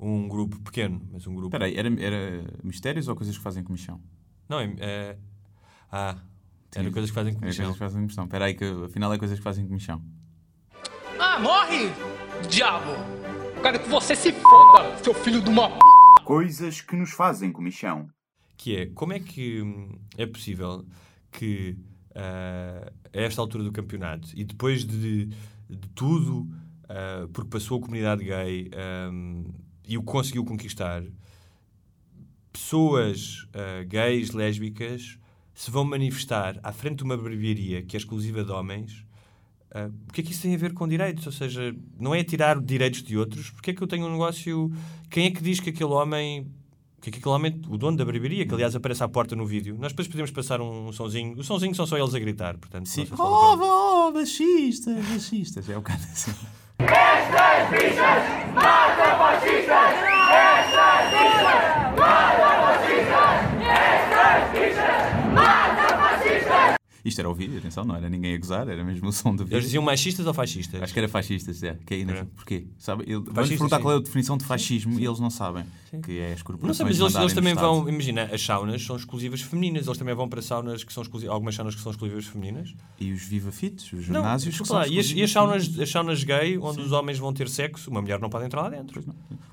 um 0.01 0.27
grupo 0.27 0.59
pequeno, 0.59 1.01
mas 1.13 1.25
um 1.29 1.35
grupo... 1.37 1.55
Espera 1.55 1.67
aí, 1.67 1.77
era, 1.77 1.89
era 2.03 2.45
mistérios 2.65 3.07
ou 3.07 3.15
coisas 3.15 3.37
que 3.37 3.43
fazem 3.45 3.63
comissão? 3.63 4.03
Não, 4.49 4.59
é... 4.59 4.75
é- 4.81 5.19
ah, 5.93 6.17
era 6.75 6.91
coisas 6.91 7.13
que 7.13 7.15
fazem 7.15 7.35
comissão. 7.35 7.65
coisas 7.65 7.75
que 7.75 7.79
fazem 7.79 8.01
comissão. 8.01 8.25
Espera 8.25 8.45
aí, 8.47 8.55
que 8.55 8.65
afinal 8.85 9.13
é 9.13 9.17
coisas 9.17 9.39
que 9.39 9.45
fazem 9.45 9.69
comissão. 9.69 10.03
Ah, 11.17 11.39
morre, 11.39 11.93
diabo! 12.51 12.91
Quero 13.63 13.81
que 13.81 13.89
você 13.89 14.17
se 14.17 14.33
foda, 14.33 14.99
seu 14.99 15.15
filho 15.15 15.41
de 15.41 15.49
uma 15.49 15.71
p. 15.71 15.79
Coisas 16.25 16.81
que 16.81 16.97
nos 16.97 17.13
fazem 17.13 17.53
comissão. 17.53 18.11
Que 18.57 18.77
é, 18.77 18.87
como 18.87 19.13
é 19.13 19.21
que 19.21 19.63
hum, 19.63 19.99
é 20.17 20.27
possível 20.27 20.85
que 21.31 21.77
ah, 22.15 22.93
a 23.13 23.21
esta 23.21 23.41
altura 23.41 23.65
do 23.65 23.73
campeonato 23.73 24.29
e 24.35 24.45
depois 24.45 24.85
de, 24.85 25.27
de 25.27 25.89
tudo, 25.95 26.49
ah, 26.89 27.29
porque 27.33 27.51
passou 27.51 27.79
a 27.79 27.81
comunidade 27.81 28.25
gay 28.25 28.71
hum, 29.11 29.45
e 29.87 29.99
o 29.99 30.03
conseguiu 30.03 30.45
conquistar, 30.45 31.03
pessoas 32.53 33.47
ah, 33.53 33.85
gays, 33.85 34.31
lésbicas, 34.31 35.19
se 35.55 35.71
vão 35.71 35.85
manifestar 35.85 36.59
à 36.63 36.73
frente 36.73 36.99
de 36.99 37.05
uma 37.05 37.17
barbearia 37.17 37.83
que 37.83 37.97
é 37.97 37.99
exclusiva 37.99 38.45
de 38.45 38.51
homens, 38.51 39.05
ah, 39.75 39.91
o 40.09 40.13
que 40.13 40.21
é 40.21 40.25
que 40.25 40.31
isso 40.31 40.43
tem 40.43 40.55
a 40.55 40.59
ver 40.59 40.73
com 40.73 40.87
direitos? 40.87 41.27
Ou 41.27 41.33
seja, 41.33 41.75
não 41.99 42.15
é 42.15 42.23
tirar 42.23 42.61
direitos 42.61 43.03
de 43.03 43.19
outros. 43.19 43.51
Porque 43.51 43.73
é 43.73 43.75
que 43.75 43.83
eu 43.83 43.89
tenho 43.89 44.07
um 44.07 44.13
negócio... 44.13 44.71
Quem 45.11 45.27
é 45.27 45.31
que 45.33 45.43
diz 45.43 45.59
que 45.59 45.71
aquele 45.71 45.91
homem... 45.91 46.47
Que 47.05 47.11
aquele 47.11 47.29
homem, 47.29 47.61
o 47.69 47.77
dono 47.77 47.99
da 47.99 48.05
barbearia, 48.05 48.47
que 48.47 48.55
aliás 48.55 48.75
aparece 48.75 49.05
à 49.05 49.09
porta 49.09 49.37
no 49.37 49.45
vídeo, 49.45 49.77
nós 49.79 49.93
depois 49.93 50.09
podemos 50.09 50.31
passar 50.31 50.59
um 50.63 50.91
sonzinho. 50.91 51.39
O 51.39 51.45
sonzinho 51.45 51.75
são 51.75 51.87
só 51.87 51.99
eles 51.99 52.15
a 52.15 52.19
gritar, 52.19 52.57
portanto. 52.57 52.89
Sim. 52.89 53.05
pena. 53.05 53.23
Oh, 53.23 54.09
oh, 54.09 54.11
machistas, 54.11 54.97
machistas. 55.11 55.69
É 55.69 55.77
o 55.77 55.83
cara 55.83 56.01
assim. 56.01 56.33
Estas 56.79 57.69
bichas 57.69 58.23
matam 58.55 59.19
fascistas! 59.19 59.93
Estas 60.33 61.11
bichas 61.11 61.99
matam 61.99 62.55
fascistas! 62.65 63.37
Estas 63.61 64.51
bichas 64.53 65.33
matam 65.35 65.99
fascistas! 65.99 66.75
Isto 67.05 67.19
era 67.21 67.29
o 67.29 67.35
vídeo, 67.35 67.59
atenção, 67.59 67.85
não 67.85 67.95
era 67.95 68.09
ninguém 68.09 68.35
a 68.35 68.39
gozar, 68.39 68.67
era 68.67 68.83
mesmo 68.83 69.09
o 69.09 69.13
som 69.13 69.37
do 69.37 69.45
vídeo. 69.45 69.57
Eles 69.57 69.67
diziam 69.67 69.83
machistas 69.83 70.27
ou 70.27 70.33
fascistas? 70.33 70.83
Acho 70.83 70.93
que 70.93 70.99
era 70.99 71.09
fascistas, 71.09 71.63
é. 71.63 71.79
Que 71.85 71.95
ainda, 71.95 72.13
É. 72.15 72.25
Porquê? 72.25 72.65
Sabe, 72.79 73.05
ele, 73.07 73.23
vamos 73.27 73.51
perguntar 73.51 73.77
sim. 73.77 73.83
qual 73.83 73.95
é 73.95 73.97
a 73.99 74.01
definição 74.01 74.39
de 74.39 74.45
fascismo 74.45 74.99
e 74.99 75.05
eles 75.05 75.21
não 75.21 75.29
sabem. 75.29 75.65
Que 76.03 76.19
é 76.19 76.33
as 76.33 76.39
Não 76.39 76.45
corporações 76.47 76.77
sei, 76.77 76.87
mas 76.87 77.01
eles, 77.01 77.15
eles 77.15 77.33
também 77.35 77.55
vão. 77.55 77.89
Imagina, 77.89 78.25
as 78.33 78.43
saunas 78.43 78.83
são 78.83 78.97
exclusivas 78.97 79.43
femininas. 79.43 79.87
Eles 79.87 79.99
também 79.99 80.15
vão 80.15 80.29
para 80.29 80.41
saunas 80.43 80.83
que 80.83 80.93
são. 80.93 81.05
Algumas 81.29 81.55
saunas 81.55 81.75
que 81.75 81.83
são 81.83 81.93
exclusivas 81.93 82.25
femininas. 82.27 82.75
E 82.99 83.13
os 83.13 83.23
Viva 83.23 83.53
Fits, 83.53 83.85
os 83.93 84.09
Não, 84.09 84.23
ginásios. 84.23 84.57
são 84.57 84.77
lá, 84.77 84.89
e 84.89 84.99
as, 84.99 85.11
e 85.11 85.23
as 85.23 85.31
saunas, 85.31 85.79
as 85.79 85.91
saunas 85.91 86.25
gay, 86.25 86.59
onde 86.59 86.81
os 86.81 86.91
homens 86.91 87.19
vão 87.19 87.33
ter 87.33 87.49
sexo, 87.49 87.91
uma 87.91 88.01
mulher 88.01 88.19
não 88.19 88.31
pode 88.31 88.47
entrar 88.47 88.63
lá 88.63 88.71
dentro. 88.71 89.05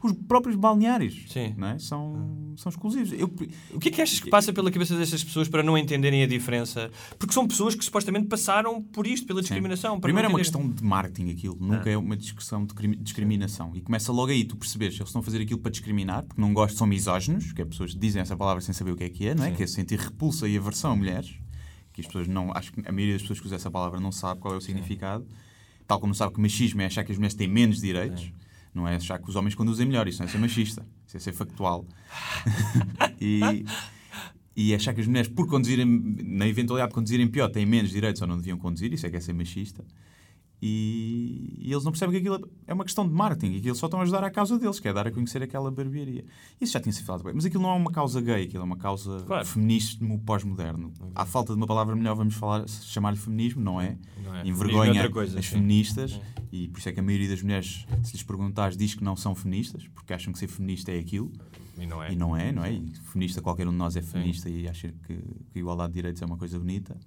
Os 0.04 0.14
próprios 0.28 0.56
balneários 0.56 1.26
Sim. 1.30 1.54
não 1.58 1.68
é? 1.68 1.80
são, 1.80 2.54
são 2.58 2.70
exclusivos. 2.70 3.12
Eu, 3.14 3.32
O 3.74 3.80
que 3.80 3.90
é 3.90 3.92
que 3.92 4.02
achas 4.02 4.20
que 4.20 4.30
passa 4.30 4.52
pela 4.52 4.72
cabeça 4.72 4.98
dessas 4.98 5.24
pessoas 5.24 5.48
para 5.48 5.62
não 5.62 5.78
entenderem 5.78 6.24
a 6.24 6.28
diferença? 6.28 6.90
Porque 7.20 7.34
são 7.34 7.48
pessoas 7.48 7.76
que 7.76 7.86
supostamente 7.86 8.28
passaram 8.28 8.82
por 8.82 9.06
isto, 9.06 9.28
pela 9.28 9.42
discriminação. 9.42 10.00
Primeiro 10.00 10.26
é 10.28 10.30
uma 10.30 10.40
questão 10.40 10.68
de 10.68 10.84
marketing 10.84 11.32
aquilo, 11.32 11.58
nunca 11.60 11.90
é 11.90 11.98
uma 11.98 12.18
discussão 12.18 12.66
de 12.66 12.74
crimi- 12.74 12.96
discriminação. 12.96 13.76
E 13.76 13.82
começa 13.82 14.12
logo 14.12 14.32
aí, 14.32 14.44
tu 14.44 14.56
percebes, 14.58 14.96
eles 14.96 15.08
estão 15.08 15.22
a 15.22 15.24
fazer 15.24 15.42
aquilo 15.42 15.60
para 15.60 15.72
discriminar, 15.72 16.24
porque 16.24 16.42
não 16.42 16.54
gostam, 16.54 16.80
são 16.80 16.88
misóginos, 16.88 17.52
que 17.54 17.62
é 17.62 17.66
pessoas 17.66 17.94
que 17.94 18.00
dizem 18.00 18.22
essa 18.22 18.36
palavra 18.36 18.62
sem 18.62 18.74
saber 18.74 18.92
o 18.92 18.96
que 18.96 19.04
é 19.04 19.10
que 19.10 19.28
é, 19.28 19.36
não 19.36 19.44
é? 19.44 19.50
Sim. 19.50 19.56
Que 19.56 19.64
é 19.64 19.68
sentir 19.68 20.00
repulsa 20.00 20.48
e 20.48 20.58
aversão 20.58 20.92
a 20.94 20.96
mulheres, 20.96 21.36
que 21.94 22.02
as 22.02 22.08
pessoas 22.08 22.28
não, 22.28 22.52
acho 22.56 22.72
que 22.74 22.80
a 22.88 22.92
maioria 22.92 23.14
das 23.14 23.22
pessoas 23.22 23.40
que 23.40 23.46
usam 23.46 23.56
essa 23.58 23.70
palavra 23.70 24.00
não 24.00 24.12
sabe 24.12 24.40
qual 24.40 24.54
é 24.54 24.58
o 24.58 24.62
significado, 24.62 25.28
tal 25.88 26.00
como 26.00 26.10
não 26.12 26.16
sabe 26.16 26.34
que 26.34 26.42
machismo 26.42 26.82
é 26.82 26.86
achar 26.86 27.04
que 27.04 27.12
as 27.12 27.18
mulheres 27.18 27.36
têm 27.36 27.48
menos 27.48 27.80
direitos, 27.82 28.32
não 28.74 28.88
é 28.88 28.96
achar 28.96 29.20
que 29.20 29.30
os 29.30 29.36
homens 29.36 29.56
conduzem 29.56 29.86
melhor, 29.86 30.08
isso 30.08 30.20
não 30.20 30.28
é 30.28 30.32
ser 30.32 30.38
machista, 30.38 30.86
isso 31.06 31.18
é 31.18 31.20
ser 31.20 31.34
factual. 31.34 31.86
e, 33.20 33.66
e 34.56 34.74
achar 34.74 34.94
que 34.94 35.02
as 35.02 35.08
mulheres, 35.08 35.30
por 35.30 35.48
conduzirem, 35.48 35.86
na 35.86 36.48
eventualidade 36.48 36.90
de 36.90 36.96
conduzirem 36.96 37.28
pior, 37.28 37.50
têm 37.50 37.66
menos 37.66 37.92
direitos 37.92 38.22
ou 38.22 38.28
não 38.28 38.38
deviam 38.38 38.58
conduzir, 38.58 38.94
isso 38.94 39.06
é 39.06 39.10
que 39.10 39.18
é 39.18 39.20
ser 39.20 39.34
machista. 39.34 39.84
E, 40.62 41.58
e 41.60 41.72
eles 41.72 41.84
não 41.84 41.92
percebem 41.92 42.14
que 42.14 42.28
aquilo 42.30 42.48
é 42.68 42.74
uma 42.74 42.84
questão 42.84 43.08
de 43.08 43.14
marketing 43.14 43.54
e 43.56 43.62
que 43.62 43.68
eles 43.68 43.80
só 43.80 43.88
estão 43.88 44.00
a 44.00 44.04
ajudar 44.04 44.24
à 44.24 44.30
causa 44.30 44.60
deles, 44.60 44.80
que 44.80 44.88
é 44.88 44.94
dar 44.94 45.08
a 45.08 45.12
conhecer 45.12 45.42
aquela 45.42 45.72
barbearia. 45.72 46.24
Isso 46.60 46.74
já 46.74 46.80
tinha 46.80 46.94
sido 46.94 47.06
falado 47.06 47.24
bem. 47.24 47.34
Mas 47.34 47.46
aquilo 47.46 47.64
não 47.64 47.72
é 47.72 47.76
uma 47.76 47.92
causa 47.92 48.22
gay, 48.22 48.44
aquilo 48.44 48.62
é 48.62 48.66
uma 48.66 48.78
causa 48.78 49.24
Claro. 49.26 49.46
feminismo 49.46 50.20
pós-moderno. 50.20 50.94
À 51.16 51.26
falta 51.26 51.54
de 51.54 51.58
uma 51.58 51.66
palavra 51.66 51.96
melhor, 51.96 52.16
vamos 52.16 52.36
falar, 52.36 52.68
chamar-lhe 52.68 53.18
feminismo, 53.18 53.62
não 53.62 53.82
é? 53.82 53.98
Não 54.24 54.36
é. 54.36 54.48
Envergonha 54.48 55.02
é 55.02 55.10
coisa, 55.10 55.40
as 55.40 55.46
sim. 55.46 55.56
feministas 55.56 56.20
e 56.52 56.68
por 56.68 56.80
isso 56.80 56.90
é 56.90 56.92
que 56.92 57.00
a 57.00 57.04
maioria 57.04 57.30
das 57.30 57.42
mulheres, 57.42 57.86
se 58.04 58.14
lhes 58.14 58.24
perguntares, 58.24 58.76
diz 58.76 58.94
que 58.94 59.04
não 59.04 59.16
são 59.16 59.34
feministas, 59.34 59.88
porque 59.88 60.14
acham 60.14 60.34
que 60.34 60.38
ser 60.38 60.48
feminista 60.48 60.92
é 60.92 61.00
aquilo. 61.00 61.32
E 61.78 61.88
não 61.88 62.04
é. 62.04 62.12
E 62.12 62.16
não 62.16 62.38
é, 62.38 62.52
não 62.52 62.64
é? 62.64 62.74
E 62.74 62.94
feminista, 63.12 63.42
qualquer 63.42 63.68
um 63.68 63.72
de 63.72 63.78
nós 63.78 63.96
é 63.96 64.02
feminista 64.02 64.50
e 64.50 64.68
acha 64.68 64.94
que, 65.08 65.16
que 65.16 65.24
a 65.56 65.60
igualdade 65.60 65.94
de 65.94 65.96
direitos 65.96 66.22
é 66.22 66.26
uma 66.26 66.38
coisa 66.38 66.60
bonita. 66.60 67.00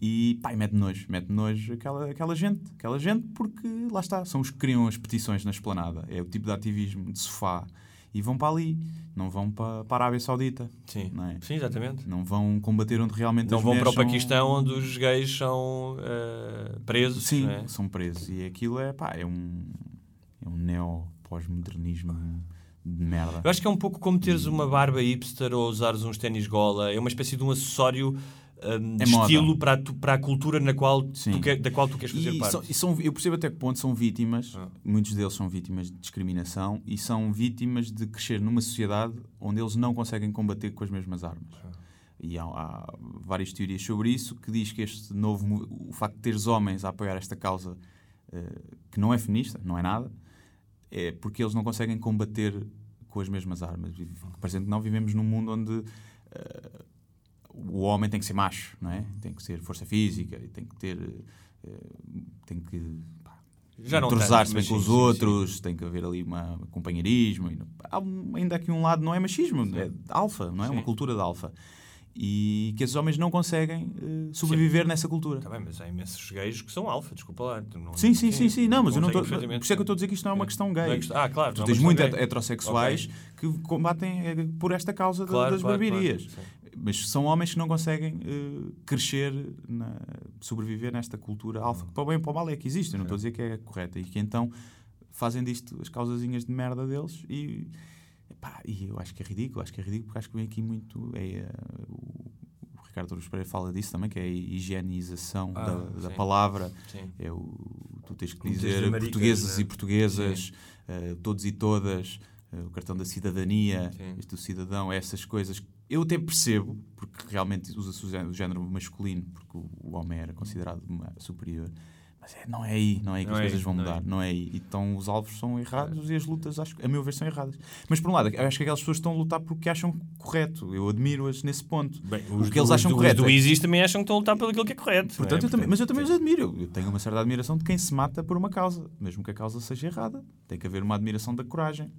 E 0.00 0.38
pá, 0.42 0.52
e 0.52 0.56
mete 0.56 0.74
nojo, 0.74 1.06
mete 1.08 1.30
nojo 1.32 1.72
aquela, 1.72 2.10
aquela 2.10 2.34
gente, 2.34 2.60
aquela 2.78 2.98
gente, 2.98 3.26
porque 3.28 3.66
lá 3.90 4.00
está, 4.00 4.24
são 4.26 4.40
os 4.42 4.50
que 4.50 4.58
criam 4.58 4.86
as 4.86 4.96
petições 4.96 5.44
na 5.44 5.50
esplanada. 5.50 6.04
É 6.08 6.20
o 6.20 6.24
tipo 6.26 6.44
de 6.46 6.52
ativismo 6.52 7.10
de 7.12 7.18
sofá. 7.18 7.66
E 8.12 8.22
vão 8.22 8.36
para 8.38 8.48
ali, 8.48 8.78
não 9.14 9.28
vão 9.28 9.50
para, 9.50 9.84
para 9.84 10.04
a 10.04 10.06
Arábia 10.06 10.20
Saudita. 10.20 10.70
Sim. 10.86 11.10
É? 11.34 11.38
Sim, 11.44 11.54
exatamente. 11.54 12.08
não 12.08 12.24
vão 12.24 12.58
combater 12.60 12.98
onde 13.00 13.12
realmente 13.14 13.50
Não 13.50 13.58
vão 13.60 13.78
para 13.78 13.90
o 13.90 13.92
são- 13.92 14.04
Paquistão 14.04 14.48
onde 14.48 14.70
os 14.72 14.96
gays 14.96 15.36
são 15.36 15.96
eh, 16.00 16.78
presos. 16.86 17.24
Sim, 17.24 17.46
é? 17.46 17.64
são 17.66 17.86
presos. 17.88 18.28
E 18.30 18.44
aquilo 18.46 18.78
é, 18.78 18.92
pá, 18.92 19.12
é 19.14 19.24
um, 19.24 19.64
é 20.44 20.48
um 20.48 20.56
neo-pós-modernismo 20.56 22.14
de 22.84 23.04
merda. 23.04 23.40
Eu 23.44 23.50
acho 23.50 23.60
que 23.60 23.66
é 23.66 23.70
um 23.70 23.76
pouco 23.76 23.98
como 23.98 24.18
teres 24.18 24.46
uma 24.46 24.66
barba 24.66 25.02
hipster 25.02 25.52
ou 25.52 25.68
usares 25.68 26.02
uns 26.04 26.16
ténis 26.16 26.46
gola. 26.46 26.92
É 26.92 26.98
uma 26.98 27.08
espécie 27.08 27.36
de 27.36 27.42
um 27.42 27.50
acessório 27.50 28.16
de 28.60 29.02
É 29.02 29.06
moda. 29.06 29.22
estilo 29.24 29.58
para 29.58 29.72
a, 29.74 29.76
tu- 29.76 29.94
para 29.94 30.14
a 30.14 30.18
cultura 30.18 30.58
na 30.58 30.72
qual 30.72 31.02
tu 31.02 31.18
Sim. 31.18 31.40
que- 31.40 31.56
da 31.56 31.70
qual 31.70 31.86
tu 31.88 31.98
queres 31.98 32.14
fazer 32.14 32.32
E 32.32 32.38
parte. 32.38 32.52
são- 32.52 32.62
e 32.68 32.74
são- 32.74 33.00
eu 33.00 33.12
percebo 33.12 33.36
até 33.36 33.50
que 33.50 33.56
ponto 33.56 33.78
são 33.78 33.94
vítimas, 33.94 34.54
Ah. 34.56 34.68
muitos 34.84 35.12
deles 35.14 35.34
são 35.34 35.48
vítimas 35.48 35.90
de 35.90 35.98
discriminação 35.98 36.82
e 36.86 36.96
são 36.96 37.32
vítimas 37.32 37.92
de 37.92 38.06
crescer 38.06 38.40
numa 38.40 38.60
sociedade 38.60 39.14
onde 39.38 39.60
eles 39.60 39.76
não 39.76 39.92
conseguem 39.94 40.32
combater 40.32 40.70
com 40.70 40.82
as 40.84 40.90
mesmas 40.90 41.22
armas. 41.22 41.52
Ah. 41.64 41.70
E 42.18 42.38
há, 42.38 42.44
há 42.44 42.94
várias 43.20 43.52
teorias 43.52 43.82
sobre 43.82 44.08
isso 44.10 44.34
que 44.36 44.50
diz 44.50 44.72
que 44.72 44.80
este 44.80 45.12
novo 45.12 45.66
o 45.88 45.92
facto 45.92 46.14
de 46.14 46.20
teres 46.22 46.46
homens 46.46 46.82
a 46.84 46.88
apoiar 46.88 47.14
esta 47.16 47.36
causa 47.36 47.76
eh, 48.32 48.58
que 48.90 48.98
não 48.98 49.12
é 49.12 49.18
feminista, 49.18 49.60
não 49.62 49.78
é 49.78 49.82
nada, 49.82 50.10
é 50.90 51.12
porque 51.12 51.42
eles 51.42 51.52
não 51.54 51.62
conseguem 51.62 51.98
combater 51.98 52.66
com 53.08 53.20
as 53.20 53.28
mesmas 53.28 53.62
armas. 53.62 53.94
E, 53.98 54.08
Parecendo 54.40 54.64
que 54.64 54.70
não 54.70 54.80
vivemos 54.80 55.12
num 55.14 55.22
mundo 55.22 55.52
onde 55.52 55.84
eh, 56.32 56.70
o 57.56 57.80
homem 57.80 58.08
tem 58.10 58.20
que 58.20 58.26
ser 58.26 58.34
macho, 58.34 58.76
não 58.80 58.90
é? 58.90 59.04
Tem 59.20 59.32
que 59.32 59.42
ser 59.42 59.60
força 59.60 59.84
física 59.86 60.36
e 60.36 60.48
tem 60.48 60.64
que 60.64 60.76
ter. 60.76 60.98
eh, 61.64 61.70
tem 62.46 62.60
que. 62.60 62.78
pá, 63.24 63.38
Já 63.78 64.00
não 64.00 64.08
tanto, 64.08 64.20
bem 64.52 64.62
com 64.62 64.68
sim, 64.68 64.76
os 64.76 64.84
sim, 64.84 64.90
outros, 64.90 65.60
tem 65.60 65.76
que 65.76 65.84
haver 65.84 66.04
ali 66.04 66.22
uma 66.22 66.54
um 66.54 66.66
companheirismo. 66.70 67.50
há 67.84 68.00
ainda 68.34 68.56
aqui 68.56 68.70
um 68.70 68.82
lado 68.82 69.02
não 69.02 69.14
é 69.14 69.18
machismo, 69.18 69.62
é 69.76 69.88
de 69.88 69.94
alfa, 70.08 70.50
não 70.50 70.64
é? 70.64 70.68
Uma 70.70 70.78
Sim. 70.80 70.84
cultura 70.84 71.14
de 71.14 71.20
alfa. 71.20 71.52
E 72.18 72.72
que 72.78 72.82
esses 72.84 72.96
homens 72.96 73.18
não 73.18 73.30
conseguem 73.30 73.92
eh, 74.00 74.30
sobreviver 74.32 74.86
nessa 74.86 75.06
cultura. 75.06 75.38
Tá 75.38 75.50
bem, 75.50 75.60
mas 75.62 75.78
há 75.82 75.86
imensos 75.86 76.30
gays 76.30 76.62
que 76.62 76.72
são 76.72 76.88
alfa, 76.88 77.14
desculpa 77.14 77.44
lá. 77.44 77.64
Não- 77.74 77.92
Sim, 77.92 78.14
sim, 78.14 78.32
sim, 78.32 78.48
sim. 78.48 78.66
Não, 78.68 78.82
mas 78.82 78.94
eu 78.94 79.02
não 79.02 79.08
estou. 79.10 79.22
Por 79.22 79.34
isso 79.62 79.72
é 79.72 79.76
que 79.76 79.80
eu 79.80 79.82
estou 79.82 79.92
a 79.92 79.96
dizer 79.96 80.08
que 80.08 80.14
isto 80.14 80.24
não 80.24 80.30
é 80.30 80.34
uma 80.34 80.46
questão 80.46 80.70
é 80.70 80.72
gay. 80.72 80.96
questão- 80.96 81.14
Ah, 81.18 81.28
claro, 81.28 81.52
Tu 81.52 81.58
é 81.60 81.64
uma 81.64 81.66
tens 81.66 81.78
muito 81.78 81.98
gay. 82.02 82.22
heterossexuais 82.22 83.10
que 83.36 83.46
combatem 83.58 84.26
eh, 84.28 84.48
por 84.58 84.72
esta 84.72 84.94
causa 84.94 85.26
Claro, 85.26 85.52
das 85.52 85.60
claro, 85.60 85.78
barbearias. 85.78 86.24
claro, 86.24 86.48
Mas 86.78 87.08
são 87.08 87.24
homens 87.24 87.52
que 87.52 87.58
não 87.58 87.66
conseguem 87.66 88.20
eh, 88.24 88.72
crescer, 88.84 89.32
na- 89.68 89.98
sobreviver 90.40 90.92
nesta 90.92 91.16
cultura 91.16 91.60
alfa. 91.60 91.84
Hum. 91.84 91.88
Que 91.88 91.94
para 91.94 92.02
o 92.02 92.06
bem 92.06 92.16
e 92.18 92.20
para 92.20 92.30
o 92.30 92.34
mal 92.34 92.48
é 92.50 92.56
que 92.56 92.68
existe. 92.68 92.92
Eu 92.94 92.98
não 92.98 93.04
estou 93.04 93.14
a 93.14 93.18
dizer 93.18 93.32
que 93.32 93.40
é 93.42 93.56
correta. 93.58 93.98
E 93.98 94.04
que 94.04 94.18
então 94.18 94.50
fazem 95.10 95.42
disto 95.42 95.80
as 95.80 95.88
causazinhas 95.88 96.44
de 96.44 96.52
merda 96.52 96.86
deles 96.86 97.24
e. 97.28 97.66
epá, 98.30 98.60
e 98.66 98.84
eu 98.86 98.98
acho 99.00 99.14
que 99.14 99.22
é 99.22 99.26
ridículo, 99.26 99.62
acho 99.62 99.72
que 99.72 99.80
é 99.80 99.84
ridículo 99.84 100.06
porque 100.08 100.18
acho 100.18 100.28
que 100.28 100.36
vem 100.36 100.44
aqui 100.44 100.60
muito. 100.62 101.10
É, 101.14 101.26
eh, 101.38 101.52
o, 101.88 102.30
o 102.78 102.82
Ricardo 102.86 103.08
Torres 103.08 103.26
Pereira 103.28 103.48
fala 103.48 103.72
disso 103.72 103.92
também, 103.92 104.10
que 104.10 104.18
é 104.18 104.22
a 104.22 104.26
higienização 104.26 105.52
Ah, 105.54 105.64
da, 105.64 106.08
da 106.08 106.10
palavra. 106.10 106.70
Sim. 106.88 107.10
É 107.18 107.32
o, 107.32 107.58
tu 108.06 108.14
tens 108.14 108.34
que 108.34 108.40
tens 108.40 108.60
dizer 108.60 108.82
maricas, 108.90 109.00
portugueses 109.00 109.56
né? 109.56 109.62
e 109.62 109.64
portuguesas, 109.64 110.52
eh, 110.88 111.16
todos 111.22 111.44
e 111.46 111.52
todas, 111.52 112.20
eh, 112.52 112.60
o 112.60 112.70
cartão 112.70 112.94
da 112.96 113.04
cidadania, 113.04 113.90
Sim. 113.96 114.14
este 114.18 114.28
do 114.30 114.36
cidadão, 114.36 114.92
essas 114.92 115.24
coisas 115.24 115.62
eu 115.88 116.02
até 116.02 116.18
percebo, 116.18 116.76
porque 116.96 117.24
realmente 117.30 117.70
usa-se 117.78 118.04
o 118.04 118.08
gé- 118.10 118.24
o 118.24 118.32
género 118.32 118.60
masculino, 118.62 119.22
porque 119.32 119.56
o, 119.56 119.96
homem 119.96 120.18
era 120.18 120.32
considerado 120.32 120.82
superior. 121.18 121.70
Mas 122.20 122.34
é- 122.34 122.44
não 122.48 122.64
é 122.64 122.72
aí, 122.72 123.00
não 123.04 123.14
é 123.14 123.18
aí 123.20 123.24
que 123.24 123.30
Não 123.30 123.34
as 123.36 123.38
é 123.38 123.42
coisas 123.44 123.58
aí, 123.60 123.64
vão 123.64 123.74
não 123.74 123.82
é 123.82 123.84
mudar, 123.86 123.98
aí. 124.00 124.06
não 124.08 124.22
é 124.22 124.26
aí. 124.30 124.50
Então 124.52 124.96
os 124.96 125.08
alvos 125.08 125.38
são 125.38 125.60
errados 125.60 126.10
e 126.10 126.14
as 126.16 126.26
lutas, 126.26 126.58
acho, 126.58 126.74
a 126.84 126.88
meu 126.88 127.00
ver, 127.00 127.14
são 127.14 127.24
erradas. 127.24 127.56
Mas 127.88 128.00
por 128.00 128.10
um 128.10 128.14
lado, 128.14 128.30
eu 128.30 128.46
acho 128.48 128.56
que 128.56 128.64
aquelas 128.64 128.80
pessoas 128.80 128.96
estão 128.96 129.12
a 129.12 129.14
lutar 129.14 129.38
porque 129.38 129.68
acham 129.68 129.96
correto. 130.18 130.74
Eu 130.74 130.88
admiro-as 130.88 131.44
nesse 131.44 131.62
ponto. 131.62 132.02
Os 132.32 132.48
o 132.48 132.50
que 132.50 132.58
eles 132.58 132.68
do- 132.68 132.74
acham 132.74 132.90
os 132.90 132.96
correto. 132.96 133.22
do 133.22 133.28
é- 133.28 133.32
ISIS 133.32 133.60
também 133.60 133.80
acham 133.80 134.00
que 134.00 134.04
estão 134.06 134.16
a 134.16 134.18
lutar 134.18 134.36
pelo 134.36 134.52
que 134.64 134.72
é 134.72 134.74
correto. 134.74 135.14
é? 135.14 135.16
Portanto, 135.18 135.44
eu 135.44 135.50
também, 135.50 135.68
mas 135.68 135.78
eu 135.78 135.86
também 135.86 136.02
os 136.02 136.10
admiro. 136.10 136.52
Eu 136.58 136.66
tenho 136.66 136.88
uma 136.88 136.98
certa 136.98 137.20
admiração 137.20 137.56
de 137.56 137.62
quem 137.62 137.78
se 137.78 137.94
mata 137.94 138.24
por 138.24 138.36
uma 138.36 138.50
causa, 138.50 138.90
mesmo 139.00 139.22
que 139.22 139.30
a 139.30 139.34
causa 139.34 139.60
seja 139.60 139.86
errada. 139.86 140.24
Tem 140.48 140.58
que 140.58 140.66
haver 140.66 140.82
uma 140.82 140.96
admiração 140.96 141.32
da 141.32 141.44
coragem. 141.44 141.92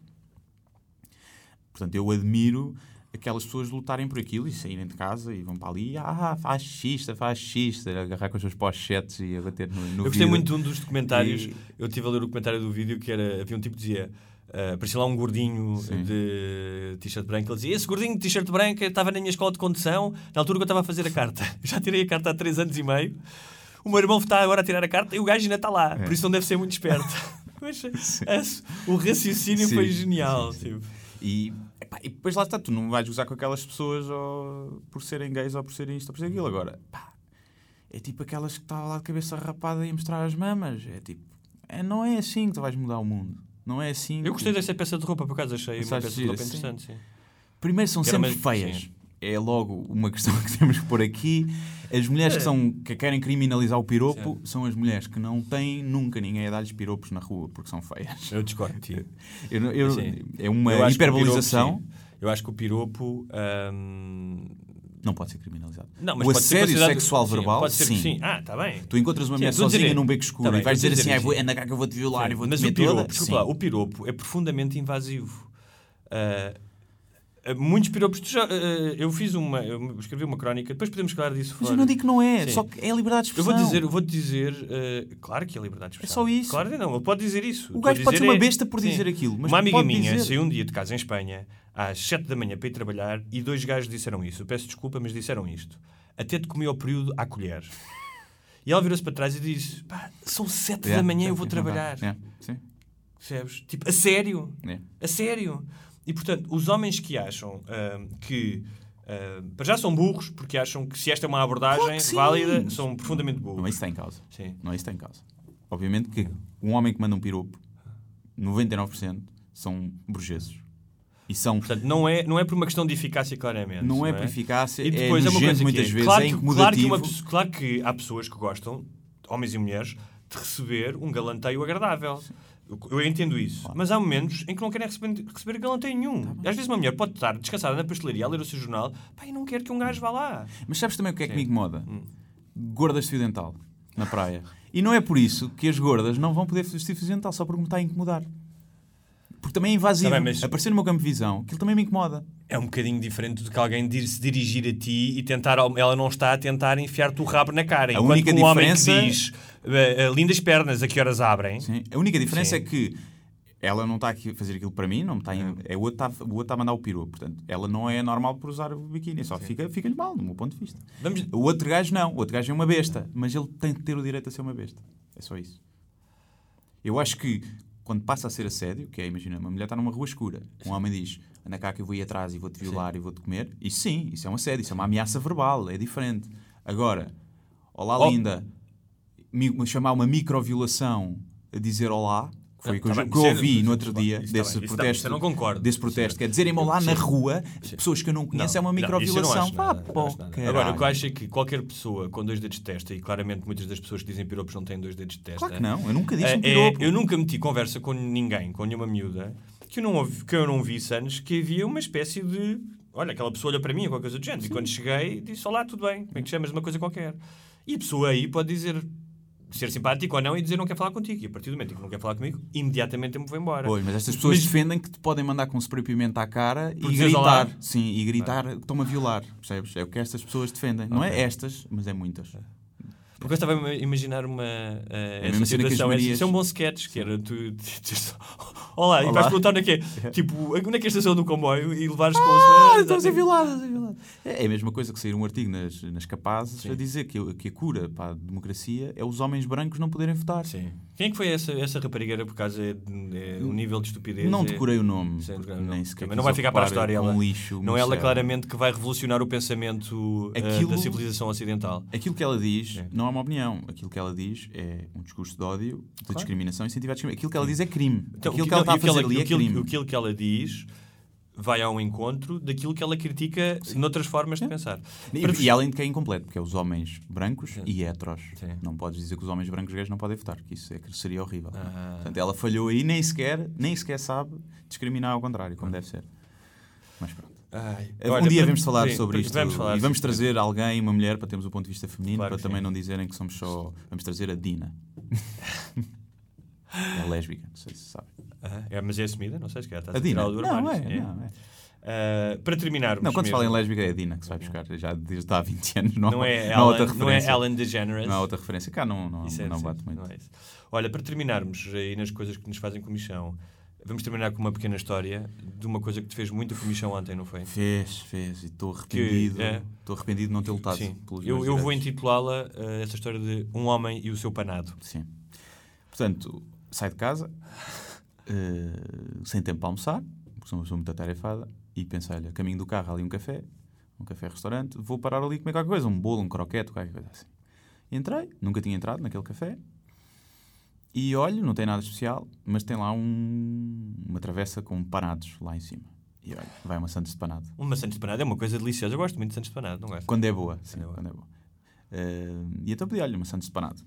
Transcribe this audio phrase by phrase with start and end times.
[1.71, 2.75] Portanto, eu admiro
[3.18, 7.15] aquelas pessoas lutarem por aquilo e saírem de casa e vão para ali, ah, fascista,
[7.15, 10.30] fascista, agarrar com os seus pochetes e a bater no, no Eu gostei vidro.
[10.30, 11.43] muito de um dos documentários.
[11.43, 13.41] E- Eu estive a ler o documentário do vídeo que era.
[13.41, 14.09] Havia um tipo que dizia.
[14.47, 16.03] Uh, aparecia lá um gordinho Sim.
[16.03, 17.49] de t-shirt branco.
[17.49, 20.57] Ele dizia: Esse gordinho de t-shirt branco estava na minha escola de condução na altura
[20.57, 21.43] que eu estava a fazer a carta.
[21.61, 23.13] Já tirei a carta há 3 anos e meio.
[23.84, 25.93] O meu irmão está agora a tirar a carta e o gajo ainda está lá.
[25.99, 26.03] É.
[26.03, 27.05] Por isso não deve ser muito esperto.
[27.61, 30.53] Mas o raciocínio Sim, foi genial.
[30.53, 30.59] sim.
[30.59, 30.82] tipo.
[31.22, 31.51] E,
[31.88, 35.31] epá, e depois lá está, tu não vais gozar com aquelas pessoas ou por serem
[35.31, 36.47] gays ou por serem isto ou por serem aquilo.
[36.47, 37.13] Agora, pá,
[37.89, 40.85] é tipo aquelas que estavam lá de cabeça rapada e a mostrar as mamas.
[40.85, 41.23] É tipo,
[41.67, 43.41] é, não é assim que tu vais mudar o mundo.
[43.65, 44.21] Não é assim.
[44.23, 44.59] Eu gostei que...
[44.59, 46.43] dessa peça de roupa, por acaso achei uma peça de roupa gira, sim.
[46.43, 46.83] interessante.
[46.83, 46.97] Sim.
[47.59, 48.77] Primeiro são sempre feias.
[48.77, 48.91] sim.
[49.19, 51.47] É logo uma questão que temos que pôr aqui.
[51.93, 52.38] As mulheres É.
[52.38, 56.47] que, são, que querem criminalizar o piropo são as mulheres que não têm nunca ninguém
[56.47, 58.31] a dar-lhes piropos na rua porque são feias.
[58.31, 58.75] Eu discordo.
[59.49, 60.15] Eu, eu- Sim.
[60.38, 61.77] é uma Eu hiperbolização.
[61.77, 62.17] piropo, sim.
[62.21, 63.27] eu acho que o piropo.
[63.73, 64.45] hum,
[65.03, 65.88] Não pode ser criminalizado.
[66.01, 67.95] Não, mas o assédio sexual sim, verbal, pode ser- sim.
[67.97, 68.19] sim.
[68.21, 68.81] Ah, tá bem.
[68.89, 71.13] Tu encontras uma Sim, mulher dizer- sozinha num beco escuro Tá e vais dizer assim,
[71.15, 71.39] isso.
[71.39, 73.07] anda cá que eu vou-te violar Sim, e vou-te o piropo, toda.
[73.07, 73.51] desculpa Sim.
[73.51, 75.49] o piropo é profundamente invasivo.
[76.11, 76.53] Ah,
[77.53, 78.19] muitos piropos.
[78.19, 79.59] tu já- ah, eu fiz uma.
[79.63, 81.73] Eu escrevi uma crónica, depois podemos falar disso Mas fora.
[81.73, 82.53] eu não digo que não é, Sim.
[82.53, 83.71] só que é a liberdade de Eu vou expressão.
[83.71, 84.53] dizer, eu vou dizer,
[85.11, 86.23] ah, claro que é liberdade de expressão.
[86.23, 86.49] só isso.
[86.51, 87.71] Claro que não, ele pode dizer isso.
[87.77, 88.89] O gajo pode dizer ser uma é- besta por Sim.
[88.89, 90.25] dizer aquilo, mas uma amiga minha dizer.
[90.25, 93.41] saiu um dia de casa em Espanha às 7 da manhã para ir trabalhar e
[93.41, 94.41] dois gajos disseram isso.
[94.41, 95.79] Eu peço desculpa, mas disseram isto.
[96.17, 97.63] Até te comi ao período à colher.
[98.65, 101.37] E ela virou-se para trás e disse: Pá, são 7 É, da manhã, eu é,
[101.37, 101.97] vou é trabalhar.
[102.03, 102.57] É, sim.
[103.17, 103.63] Percebes?
[103.67, 104.53] Tipo, a sério.
[104.65, 104.79] É.
[105.01, 105.65] A sério.
[106.08, 108.64] E portanto, os homens que acham ahm, que.
[109.05, 112.16] ahm, para já são burros, porque acham que se esta é uma abordagem Claro sim.
[112.16, 113.58] válida, são profundamente burros.
[113.58, 114.22] Não é isso que está em causa.
[114.30, 114.55] Sim.
[114.64, 115.22] Não é isso que está em causa.
[115.70, 116.28] Obviamente que
[116.62, 117.60] um homem que manda um piropo,
[118.39, 119.22] 99%
[119.53, 120.55] são burgueses.
[121.30, 121.60] E são.
[121.60, 123.84] Portanto, não é, não é por uma questão de eficácia, claramente.
[123.84, 126.05] Não é por eficácia, E é depois é uma nojento coisa que muitas é, vezes,
[126.05, 126.88] claro é que, incomodativo.
[126.88, 128.86] Claro que, uma claro que há pessoas que gostam,
[129.28, 129.95] homens e mulheres,
[130.30, 132.22] de receber um galanteio agradável.
[132.70, 133.70] Eu, eu entendo isso.
[133.76, 136.36] Mas há momentos em que não querem receber, receber galanteio nenhum.
[136.36, 138.91] Tá às vezes uma mulher pode estar descansada na pastelaria a ler o seu jornal
[139.26, 140.45] e não quer que um gajo vá lá.
[140.68, 141.38] Mas sabes também o que é que Sim.
[141.38, 141.84] me incomoda?
[141.88, 142.03] Hum.
[142.55, 143.55] Gordas de fio dental
[143.95, 144.43] na praia.
[144.74, 147.45] E não é por isso que as gordas não vão poder vestir fio dental, só
[147.45, 148.24] porque me está a incomodar.
[149.41, 150.09] Porque também é invasivo.
[150.09, 152.25] Tá bem, mas- Aparecer no meu campo de visão, aquilo também me incomoda.
[152.49, 155.57] É um bocadinho diferente do que alguém dir- se dirigir a ti e tentar.
[155.57, 157.91] Ela não está a tentar enfiar-te o rabo na cara.
[157.91, 159.31] A Enquanto única um homem que diferença- diz
[159.63, 161.59] "Eh, eh, lindas pernas, a que horas abrem?
[161.59, 161.83] Sim.
[161.93, 162.61] A única diferença Sim.
[162.63, 162.97] é que
[163.61, 166.05] ela não está aqui a fazer aquilo para mim, não está em- é o outro
[166.05, 167.05] está, o outro está a mandar o peru.
[167.07, 170.35] Portanto, ela não é normal por usar o biquíni, só fica- fica-lhe mal, do meu
[170.35, 170.79] ponto de vista.
[171.01, 173.81] Vamos- O outro gajo não, o outro gajo é uma besta, mas ele tem de
[173.81, 174.81] ter o direito a ser uma besta.
[175.15, 175.59] É só isso.
[176.83, 177.41] Eu acho que
[177.88, 180.71] quando passa a ser assédio, que é, imagina, uma mulher está numa rua escura, um
[180.71, 183.55] homem diz, anda cá que eu vou ir atrás e vou-te violar e vou-te comer,
[183.61, 186.29] isso sim, isso é um assédio, isso é uma ameaça verbal, é diferente.
[186.65, 187.09] Agora,
[187.73, 188.09] olá Oh.
[188.09, 188.45] linda,
[189.31, 191.17] mi- chamar uma microviolação
[191.51, 192.29] a dizer olá,
[192.60, 194.18] foi Não, o que eu, tá bem, que eu é- ouvi no outro tá dia,
[194.24, 195.08] isso tá desse isso tá protesto.
[195.08, 195.60] eu não concordo.
[195.62, 197.01] Desse protesto, quer dizerem-me olá na Sim.
[197.01, 197.43] rua,
[197.76, 199.51] pessoas que eu não conheço, é uma Não, eu não microviolação.
[199.51, 200.08] Pá, pô.
[200.47, 202.99] Agora, o que eu acho é que qualquer pessoa com dois dedos de testa, e
[202.99, 205.39] claramente muitas das pessoas que dizem piropos não têm dois dedos de testa.
[205.39, 206.84] Claro que não, eu nunca disse é- um piropo.
[206.84, 209.36] é- eu nunca meti conversa com ninguém, com nenhuma miúda,
[209.70, 212.59] que eu não, ouvi, que eu não vi anos que havia uma espécie de.
[212.93, 214.46] Olha, aquela pessoa olha para mim ou qualquer coisa do género.
[214.46, 216.50] E quando cheguei, disse: Olá, tudo bem, como é que chamas?
[216.51, 217.13] Uma coisa qualquer.
[217.67, 218.84] E a pessoa aí pode dizer.
[219.49, 221.24] Ser simpático ou não e dizer não quer falar contigo.
[221.24, 223.37] E a partir do momento em que não quer falar comigo, imediatamente eu me vou
[223.37, 223.65] embora.
[223.65, 226.75] Pois, mas estas pessoas Mas- defendem que te podem mandar com spray pimenta à cara
[226.79, 227.49] Por e gritar.
[227.59, 229.24] Sim, e gritar que estão-me a violar.
[229.37, 229.75] Percebes?
[229.75, 230.87] É o que estas pessoas defendem.
[230.87, 232.36] Não é estas, mas é muitas.
[233.19, 234.43] Porque eu estava a imaginar uma.
[234.43, 235.87] Uh, a essa situação.
[235.87, 236.15] Marias.
[236.15, 237.33] Isso é um bom sketch, que era tu.
[238.78, 239.13] Olá, e Olá.
[239.13, 239.78] vais perguntar onde é que é.
[240.12, 242.99] Tipo, onde é que é a estação do comboio e levares com Ah, estão a
[243.01, 243.97] ser violadas, a ser violadas.
[244.24, 246.70] É a mesma coisa que sair um artigo nas, nas capazes Sim.
[246.71, 249.89] a dizer que, a- que a cura para a democracia é os homens brancos não
[249.89, 250.45] poderem votar.
[250.45, 250.70] Sim.
[250.95, 252.24] Quem é que foi essa, essa rapariga?
[252.25, 252.75] Por causa é,
[253.13, 254.29] é, o nível de estupidez.
[254.29, 255.62] Não é- decorei o nome, Sim, não.
[255.62, 256.99] nem sequer não vai ficar para a história.
[256.99, 260.78] com Ela, lixo, não é ela claramente que vai revolucionar o pensamento uh, Aquilo- da
[260.78, 261.83] civilização ocidental.
[261.91, 262.87] Aquilo que ela diz É.
[262.91, 263.62] não é uma opinião.
[263.67, 266.16] Aquilo que ela diz é um discurso de ódio, de Claro.
[266.17, 267.17] discriminação e incentivar a discriminação.
[267.17, 268.05] Aquilo que ela diz é crime.
[268.16, 269.59] Então, aquilo o que ela está a fazer ali é aquilo- crime.
[269.61, 270.65] Aquilo que ela diz,
[271.35, 274.79] vai ao encontro daquilo que ela critica noutras formas de pensar.
[275.13, 278.21] E, Para e além de que é incompleto, porque é os homens brancos e heteros.
[278.61, 280.95] Não podes dizer que os homens brancos gays não podem votar, que isso é que
[280.97, 281.51] seria horrível.
[281.53, 281.91] Ah.
[281.97, 284.35] Portanto, ela falhou aí, nem sequer, nem sequer sabe
[284.67, 286.03] discriminar ao contrário, como deve ser.
[286.99, 287.37] Mas pronto.
[287.49, 290.37] Ai, um olha, dia para- vamos falar sim, sobre isto vamos falar e vamos trazer
[290.37, 292.63] alguém, uma mulher, para termos o ponto de vista feminino, Claro para também sim.
[292.63, 293.71] não dizerem que somos só.
[293.89, 294.75] Vamos trazer a Dina.
[296.73, 298.07] é lésbica, não sei se sabe.
[298.43, 299.39] Ah, é, mas é assumida?
[299.39, 300.23] Não sei se calhar estás A a Dina?
[300.23, 300.83] do Não, armário.
[300.83, 301.29] é, sim, não, é.
[301.89, 304.29] Ah, para terminarmos Não, quando se fala em mesmo- lésbica é a Dina que se
[304.29, 305.95] vai buscar, já desde há 20 anos.
[305.95, 307.25] Não, Não é não Ellen- não é.
[307.25, 308.07] Ellen DeGeneres?
[308.07, 308.71] Não há outra referência.
[308.71, 309.99] Cá não, não, Isso é- não sim, bate muito.
[310.01, 310.17] não é.
[310.71, 313.37] Olha, para terminarmos aí nas coisas que nos fazem comissão,
[313.85, 317.15] vamos terminar com uma pequena história de uma coisa que te fez muita comissão ontem,
[317.15, 317.45] não foi?
[317.45, 319.41] Fez, fez, e estou arrependido.
[319.41, 319.61] é.
[319.79, 320.97] Estou arrependido de não ter lutado Sim.
[321.23, 324.73] Eu, eu vou intitulá-la eh, essa história de Um Homem e o Seu Panado.
[324.81, 325.05] Sim.
[325.89, 327.31] Portanto, sai de casa,
[328.27, 330.03] eh, sem tempo para almoçar,
[330.35, 333.43] porque sou uma pessoa muito atarefada, e pensei, olha, caminho do carro, ali um café,
[333.99, 337.09] um café-restaurante, vou parar ali e comer qualquer coisa, um bolo, um croquete, qualquer coisa
[337.11, 337.25] assim.
[337.91, 339.57] Entrei, nunca tinha entrado naquele café,
[340.93, 345.55] e olho, não tem nada especial, mas tem lá um- uma travessa com panados lá
[345.55, 345.83] em cima.
[346.23, 347.45] E olha, vai uma Santos de panado.
[347.57, 348.93] Uma Santos de Panado é uma coisa deliciosa.
[348.93, 350.05] Eu gosto muito de Santos de Panado, não gosto?
[350.05, 351.27] Quando é boa, sim, quando é boa.
[351.91, 353.81] Eh, e então pedi, olha, uma Santos de panado.